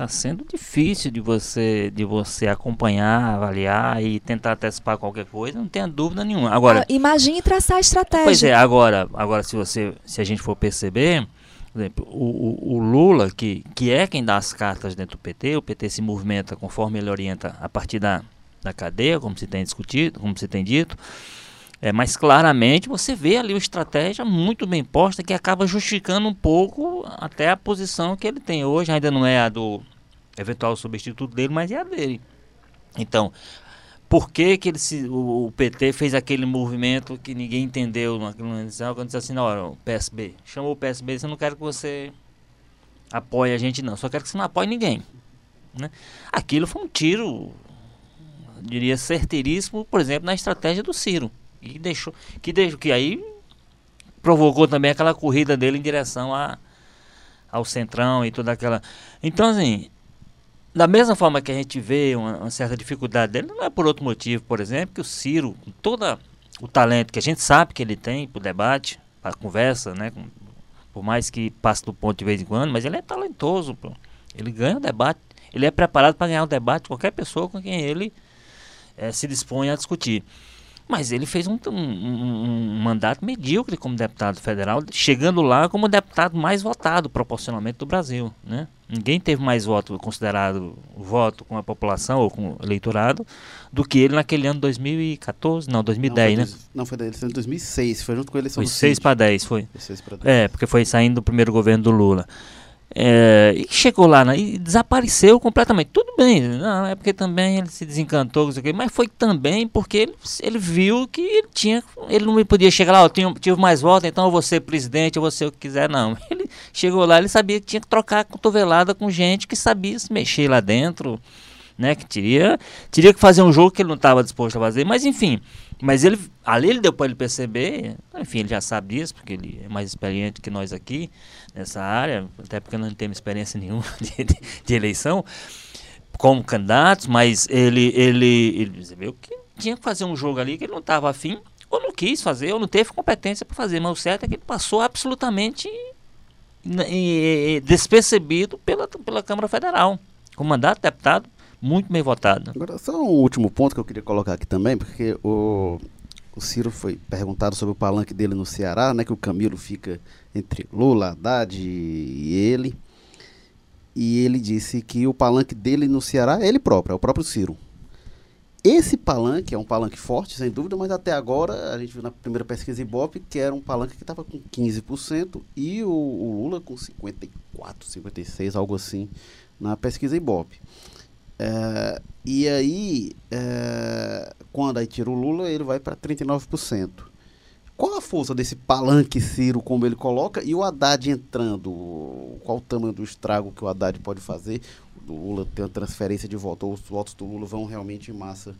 está 0.00 0.08
sendo 0.08 0.44
difícil 0.50 1.10
de 1.10 1.20
você 1.20 1.90
de 1.94 2.04
você 2.04 2.46
acompanhar, 2.46 3.34
avaliar 3.34 4.02
e 4.02 4.18
tentar 4.18 4.54
antecipar 4.54 4.96
qualquer 4.96 5.26
coisa, 5.26 5.58
não 5.58 5.68
tenha 5.68 5.86
dúvida 5.86 6.24
nenhuma. 6.24 6.50
Agora, 6.50 6.80
ah, 6.80 6.86
imagine 6.88 7.42
traçar 7.42 7.76
a 7.76 7.80
estratégia. 7.80 8.24
Pois 8.24 8.42
é, 8.42 8.54
agora, 8.54 9.08
agora 9.12 9.42
se 9.42 9.54
você 9.54 9.92
se 10.04 10.20
a 10.20 10.24
gente 10.24 10.40
for 10.40 10.56
perceber, 10.56 11.26
por 11.72 11.80
exemplo, 11.80 12.06
o, 12.08 12.72
o, 12.72 12.76
o, 12.76 12.78
Lula, 12.78 13.30
que, 13.30 13.62
que 13.74 13.90
é 13.90 14.06
quem 14.06 14.24
dá 14.24 14.36
as 14.36 14.52
cartas 14.52 14.94
dentro 14.94 15.18
do 15.18 15.20
PT, 15.20 15.56
o 15.56 15.62
PT 15.62 15.90
se 15.90 16.02
movimenta 16.02 16.56
conforme 16.56 16.98
ele 16.98 17.10
orienta 17.10 17.56
a 17.60 17.68
partir 17.68 17.98
da, 17.98 18.22
da 18.62 18.72
cadeia, 18.72 19.20
como 19.20 19.36
se 19.38 19.46
tem 19.46 19.62
discutido, 19.62 20.18
como 20.18 20.36
se 20.36 20.48
tem 20.48 20.64
dito. 20.64 20.96
É, 21.82 21.92
mas 21.92 22.14
claramente 22.14 22.88
você 22.90 23.14
vê 23.14 23.38
ali 23.38 23.54
uma 23.54 23.58
estratégia 23.58 24.22
muito 24.24 24.66
bem 24.66 24.84
posta 24.84 25.22
que 25.22 25.32
acaba 25.32 25.66
justificando 25.66 26.28
um 26.28 26.34
pouco 26.34 27.04
até 27.06 27.48
a 27.50 27.56
posição 27.56 28.16
que 28.16 28.26
ele 28.26 28.38
tem 28.38 28.64
hoje. 28.64 28.92
Ainda 28.92 29.10
não 29.10 29.24
é 29.24 29.40
a 29.40 29.48
do 29.48 29.80
eventual 30.36 30.76
substituto 30.76 31.34
dele, 31.34 31.52
mas 31.52 31.70
é 31.70 31.80
a 31.80 31.84
dele. 31.84 32.20
Então, 32.98 33.32
por 34.10 34.30
que, 34.30 34.58
que 34.58 34.68
ele 34.68 34.78
se, 34.78 35.04
o, 35.04 35.46
o, 35.46 35.52
PT 35.52 35.92
fez 35.92 36.14
aquele 36.14 36.44
movimento 36.44 37.16
que 37.16 37.34
ninguém 37.34 37.64
entendeu 37.64 38.18
naquela 38.18 38.58
eleição, 38.58 38.94
quando 38.94 39.06
disse 39.06 39.16
assim, 39.16 39.32
não, 39.32 39.72
o 39.72 39.76
PSB, 39.76 40.34
chamou 40.44 40.72
o 40.72 40.76
PSB, 40.76 41.18
eu 41.22 41.28
não 41.28 41.36
quero 41.36 41.54
que 41.54 41.62
você 41.62 42.12
apoie 43.12 43.54
a 43.54 43.58
gente 43.58 43.82
não, 43.82 43.96
só 43.96 44.08
quero 44.08 44.24
que 44.24 44.30
você 44.30 44.36
não 44.36 44.44
apoie 44.44 44.66
ninguém. 44.66 45.02
Né? 45.72 45.90
Aquilo 46.32 46.66
foi 46.66 46.82
um 46.82 46.88
tiro, 46.88 47.52
diria, 48.60 48.96
certeiríssimo, 48.96 49.84
por 49.84 50.00
exemplo, 50.00 50.26
na 50.26 50.34
estratégia 50.34 50.82
do 50.82 50.92
Ciro. 50.92 51.30
E 51.62 51.78
deixou, 51.78 52.14
que, 52.40 52.52
deixou, 52.52 52.78
que 52.78 52.90
aí 52.90 53.22
provocou 54.22 54.66
também 54.68 54.90
aquela 54.90 55.14
corrida 55.14 55.56
dele 55.56 55.78
em 55.78 55.82
direção 55.82 56.34
a, 56.34 56.58
ao 57.50 57.64
centrão 57.64 58.24
e 58.24 58.30
toda 58.30 58.52
aquela. 58.52 58.82
Então, 59.22 59.50
assim, 59.50 59.90
da 60.74 60.86
mesma 60.86 61.14
forma 61.14 61.40
que 61.40 61.50
a 61.50 61.54
gente 61.54 61.80
vê 61.80 62.14
uma, 62.16 62.36
uma, 62.38 62.50
certa 62.50 62.76
dificuldade 62.76 63.32
dele, 63.32 63.48
não 63.48 63.62
é 63.62 63.70
por 63.70 63.86
outro 63.86 64.04
motivo, 64.04 64.42
por 64.44 64.60
exemplo, 64.60 64.94
que 64.94 65.00
o 65.00 65.04
Ciro, 65.04 65.54
com 65.64 65.70
todo 65.70 66.18
o 66.60 66.68
talento 66.68 67.12
que 67.12 67.18
a 67.18 67.22
gente 67.22 67.40
sabe 67.40 67.74
que 67.74 67.82
ele 67.82 67.96
tem 67.96 68.28
para 68.28 68.38
o 68.38 68.42
debate, 68.42 69.00
para 69.20 69.30
a 69.32 69.34
conversa, 69.34 69.94
né, 69.94 70.10
com, 70.10 70.24
por 70.92 71.02
mais 71.02 71.30
que 71.30 71.50
passe 71.50 71.84
do 71.84 71.92
ponto 71.92 72.18
de 72.18 72.24
vez 72.24 72.40
em 72.40 72.44
quando, 72.44 72.70
mas 72.70 72.84
ele 72.84 72.96
é 72.96 73.02
talentoso, 73.02 73.74
pô. 73.74 73.92
ele 74.36 74.50
ganha 74.50 74.76
o 74.76 74.80
debate, 74.80 75.20
ele 75.52 75.66
é 75.66 75.70
preparado 75.70 76.14
para 76.14 76.28
ganhar 76.28 76.44
o 76.44 76.46
debate 76.46 76.88
qualquer 76.88 77.10
pessoa 77.10 77.48
com 77.48 77.60
quem 77.60 77.80
ele 77.80 78.12
é, 78.96 79.10
se 79.10 79.26
dispõe 79.26 79.70
a 79.70 79.74
discutir. 79.74 80.22
Mas 80.90 81.12
ele 81.12 81.24
fez 81.24 81.46
um, 81.46 81.56
um, 81.68 81.70
um, 81.70 82.80
mandato 82.82 83.24
medíocre 83.24 83.76
como 83.76 83.94
deputado 83.94 84.40
federal, 84.40 84.82
chegando 84.90 85.40
lá 85.40 85.68
como 85.68 85.86
o 85.86 85.88
deputado 85.88 86.36
mais 86.36 86.62
votado 86.62 87.08
proporcionalmente 87.08 87.78
do 87.78 87.86
Brasil. 87.86 88.34
Né? 88.42 88.66
Ninguém 88.88 89.20
teve 89.20 89.40
mais 89.40 89.64
voto 89.64 89.96
considerado 89.98 90.76
voto 90.96 91.44
com 91.44 91.56
a 91.56 91.62
população 91.62 92.18
ou 92.18 92.28
com 92.28 92.50
o 92.50 92.58
eleitorado 92.60 93.24
do 93.72 93.84
que 93.84 94.00
ele 94.00 94.16
naquele 94.16 94.48
ano 94.48 94.58
2014, 94.58 95.70
não, 95.70 95.84
2010, 95.84 96.38
não, 96.38 96.44
né? 96.44 96.52
Não, 96.74 96.86
foi 96.86 96.98
em 96.98 97.28
2006, 97.28 98.02
foi 98.02 98.16
junto 98.16 98.32
com 98.32 98.38
a 98.38 98.40
eleição 98.40 98.60
foi 98.60 98.66
6 98.66 98.98
para 98.98 99.14
10, 99.14 99.44
foi. 99.44 99.68
foi 99.70 99.80
6 99.80 100.02
10. 100.02 100.20
É, 100.24 100.48
porque 100.48 100.66
foi 100.66 100.84
saindo 100.84 101.16
do 101.16 101.22
primeiro 101.22 101.52
governo 101.52 101.84
do 101.84 101.92
Lula. 101.92 102.26
É, 102.92 103.54
e 103.56 103.66
chegou 103.70 104.06
lá 104.06 104.24
né, 104.24 104.36
e 104.36 104.58
desapareceu 104.58 105.38
completamente. 105.38 105.90
Tudo 105.92 106.12
bem, 106.18 106.40
não, 106.42 106.86
é 106.86 106.94
porque 106.94 107.12
também 107.12 107.58
ele 107.58 107.68
se 107.68 107.86
desencantou, 107.86 108.50
mas 108.74 108.92
foi 108.92 109.06
também 109.06 109.66
porque 109.68 109.98
ele, 109.98 110.14
ele 110.42 110.58
viu 110.58 111.06
que 111.06 111.20
ele 111.20 111.48
tinha. 111.54 111.84
Ele 112.08 112.26
não 112.26 112.44
podia 112.44 112.70
chegar 112.70 112.92
lá, 112.92 113.08
tinha, 113.08 113.32
tive 113.34 113.60
mais 113.60 113.80
votos, 113.80 114.08
então 114.08 114.24
eu 114.24 114.30
vou 114.30 114.42
ser 114.42 114.60
presidente, 114.60 115.16
eu 115.16 115.22
vou 115.22 115.30
ser 115.30 115.46
o 115.46 115.52
que 115.52 115.58
quiser, 115.58 115.88
não. 115.88 116.16
Ele 116.30 116.48
chegou 116.72 117.04
lá, 117.04 117.18
ele 117.18 117.28
sabia 117.28 117.60
que 117.60 117.66
tinha 117.66 117.80
que 117.80 117.86
trocar 117.86 118.20
a 118.20 118.24
cotovelada 118.24 118.94
com 118.94 119.10
gente 119.10 119.46
que 119.46 119.56
sabia 119.56 119.98
se 119.98 120.12
mexer 120.12 120.48
lá 120.48 120.60
dentro, 120.60 121.20
né? 121.80 121.94
Que 121.94 122.04
teria, 122.04 122.58
teria 122.90 123.14
que 123.14 123.18
fazer 123.18 123.42
um 123.42 123.52
jogo 123.52 123.70
que 123.70 123.80
ele 123.80 123.88
não 123.88 123.96
estava 123.96 124.22
disposto 124.22 124.56
a 124.56 124.60
fazer, 124.60 124.84
mas 124.84 125.04
enfim. 125.04 125.40
Mas 125.80 126.04
ele 126.04 126.18
ali 126.44 126.68
ele 126.68 126.80
deu 126.80 126.92
para 126.92 127.06
ele 127.06 127.14
perceber, 127.14 127.96
enfim, 128.18 128.40
ele 128.40 128.48
já 128.48 128.60
sabe 128.60 128.96
disso, 128.96 129.14
porque 129.14 129.32
ele 129.32 129.62
é 129.64 129.68
mais 129.68 129.88
experiente 129.88 130.40
que 130.40 130.50
nós 130.50 130.74
aqui 130.74 131.10
nessa 131.54 131.82
área, 131.82 132.28
até 132.38 132.60
porque 132.60 132.76
não 132.76 132.92
temos 132.92 133.16
experiência 133.16 133.58
nenhuma 133.60 133.84
de, 133.98 134.24
de, 134.24 134.36
de 134.64 134.74
eleição 134.74 135.24
como 136.18 136.44
candidatos, 136.44 137.06
mas 137.06 137.48
ele, 137.48 137.92
ele, 137.96 138.60
ele 138.60 138.70
percebeu 138.70 139.16
que 139.18 139.34
tinha 139.58 139.74
que 139.74 139.82
fazer 139.82 140.04
um 140.04 140.14
jogo 140.14 140.38
ali 140.38 140.58
que 140.58 140.64
ele 140.64 140.72
não 140.72 140.80
estava 140.80 141.08
afim, 141.08 141.38
ou 141.70 141.80
não 141.80 141.92
quis 141.92 142.20
fazer, 142.20 142.52
ou 142.52 142.60
não 142.60 142.68
teve 142.68 142.92
competência 142.92 143.46
para 143.46 143.54
fazer, 143.54 143.80
mas 143.80 143.92
o 143.92 143.96
certo 143.96 144.24
é 144.24 144.28
que 144.28 144.34
ele 144.34 144.42
passou 144.46 144.82
absolutamente 144.82 145.70
despercebido 147.62 148.58
pela, 148.58 148.86
pela 148.86 149.22
Câmara 149.22 149.48
Federal, 149.48 149.98
com 150.36 150.44
mandato 150.44 150.76
de 150.76 150.82
deputado 150.82 151.30
muito 151.60 151.92
bem 151.92 152.02
votado. 152.02 152.50
Agora, 152.54 152.78
só 152.78 153.02
um 153.02 153.08
último 153.08 153.50
ponto 153.50 153.74
que 153.74 153.80
eu 153.80 153.84
queria 153.84 154.02
colocar 154.02 154.34
aqui 154.34 154.46
também, 154.46 154.76
porque 154.76 155.18
o, 155.22 155.78
o 156.34 156.40
Ciro 156.40 156.70
foi 156.70 156.98
perguntado 157.08 157.54
sobre 157.54 157.72
o 157.72 157.74
palanque 157.74 158.14
dele 158.14 158.34
no 158.34 158.46
Ceará, 158.46 158.94
né, 158.94 159.04
que 159.04 159.12
o 159.12 159.16
Camilo 159.16 159.56
fica 159.56 160.00
entre 160.34 160.66
Lula, 160.72 161.10
Haddad 161.10 161.56
e 161.58 162.32
ele. 162.34 162.74
E 163.94 164.24
ele 164.24 164.38
disse 164.38 164.80
que 164.80 165.06
o 165.06 165.12
palanque 165.12 165.54
dele 165.54 165.88
no 165.88 166.00
Ceará 166.00 166.40
é 166.40 166.48
ele 166.48 166.58
próprio, 166.58 166.92
é 166.92 166.96
o 166.96 166.98
próprio 166.98 167.24
Ciro. 167.24 167.56
Esse 168.62 168.96
palanque 168.96 169.54
é 169.54 169.58
um 169.58 169.64
palanque 169.64 169.98
forte, 169.98 170.36
sem 170.36 170.50
dúvida, 170.50 170.76
mas 170.76 170.90
até 170.90 171.12
agora 171.12 171.72
a 171.72 171.78
gente 171.78 171.94
viu 171.94 172.02
na 172.02 172.10
primeira 172.10 172.44
pesquisa 172.44 172.82
Ibope 172.82 173.18
que 173.18 173.38
era 173.38 173.54
um 173.54 173.60
palanque 173.60 173.96
que 173.96 174.02
estava 174.02 174.22
com 174.22 174.38
15% 174.38 175.40
e 175.56 175.82
o, 175.82 175.90
o, 175.90 176.42
Lula 176.42 176.60
com 176.60 176.76
54, 176.76 177.88
56, 177.88 178.56
algo 178.56 178.74
assim, 178.74 179.08
na 179.58 179.78
pesquisa 179.78 180.14
Ibope. 180.14 180.60
É, 181.42 182.02
e 182.22 182.46
aí, 182.46 183.12
é, 183.30 184.34
quando 184.52 184.76
aí 184.76 184.86
tira 184.86 185.08
o 185.08 185.14
Lula, 185.14 185.48
ele 185.48 185.64
vai 185.64 185.80
para 185.80 185.96
39%. 185.96 186.90
Qual 187.78 187.96
a 187.96 188.02
força 188.02 188.34
desse 188.34 188.54
palanque 188.54 189.22
Ciro, 189.22 189.62
como 189.62 189.86
ele 189.86 189.96
coloca, 189.96 190.44
e 190.44 190.54
o 190.54 190.62
Haddad 190.62 191.10
entrando? 191.10 192.36
Qual 192.44 192.58
o 192.58 192.60
tamanho 192.60 192.92
do 192.92 193.02
estrago 193.02 193.52
que 193.52 193.64
o 193.64 193.68
Haddad 193.68 193.98
pode 194.00 194.20
fazer? 194.20 194.60
O 195.08 195.14
Lula 195.14 195.46
ter 195.54 195.62
uma 195.62 195.68
transferência 195.70 196.28
de 196.28 196.36
voto, 196.36 196.66
ou 196.66 196.74
os 196.74 196.80
votos 196.80 197.14
do 197.14 197.24
Lula 197.24 197.46
vão 197.46 197.64
realmente 197.64 198.10
em 198.10 198.14
massa 198.14 198.54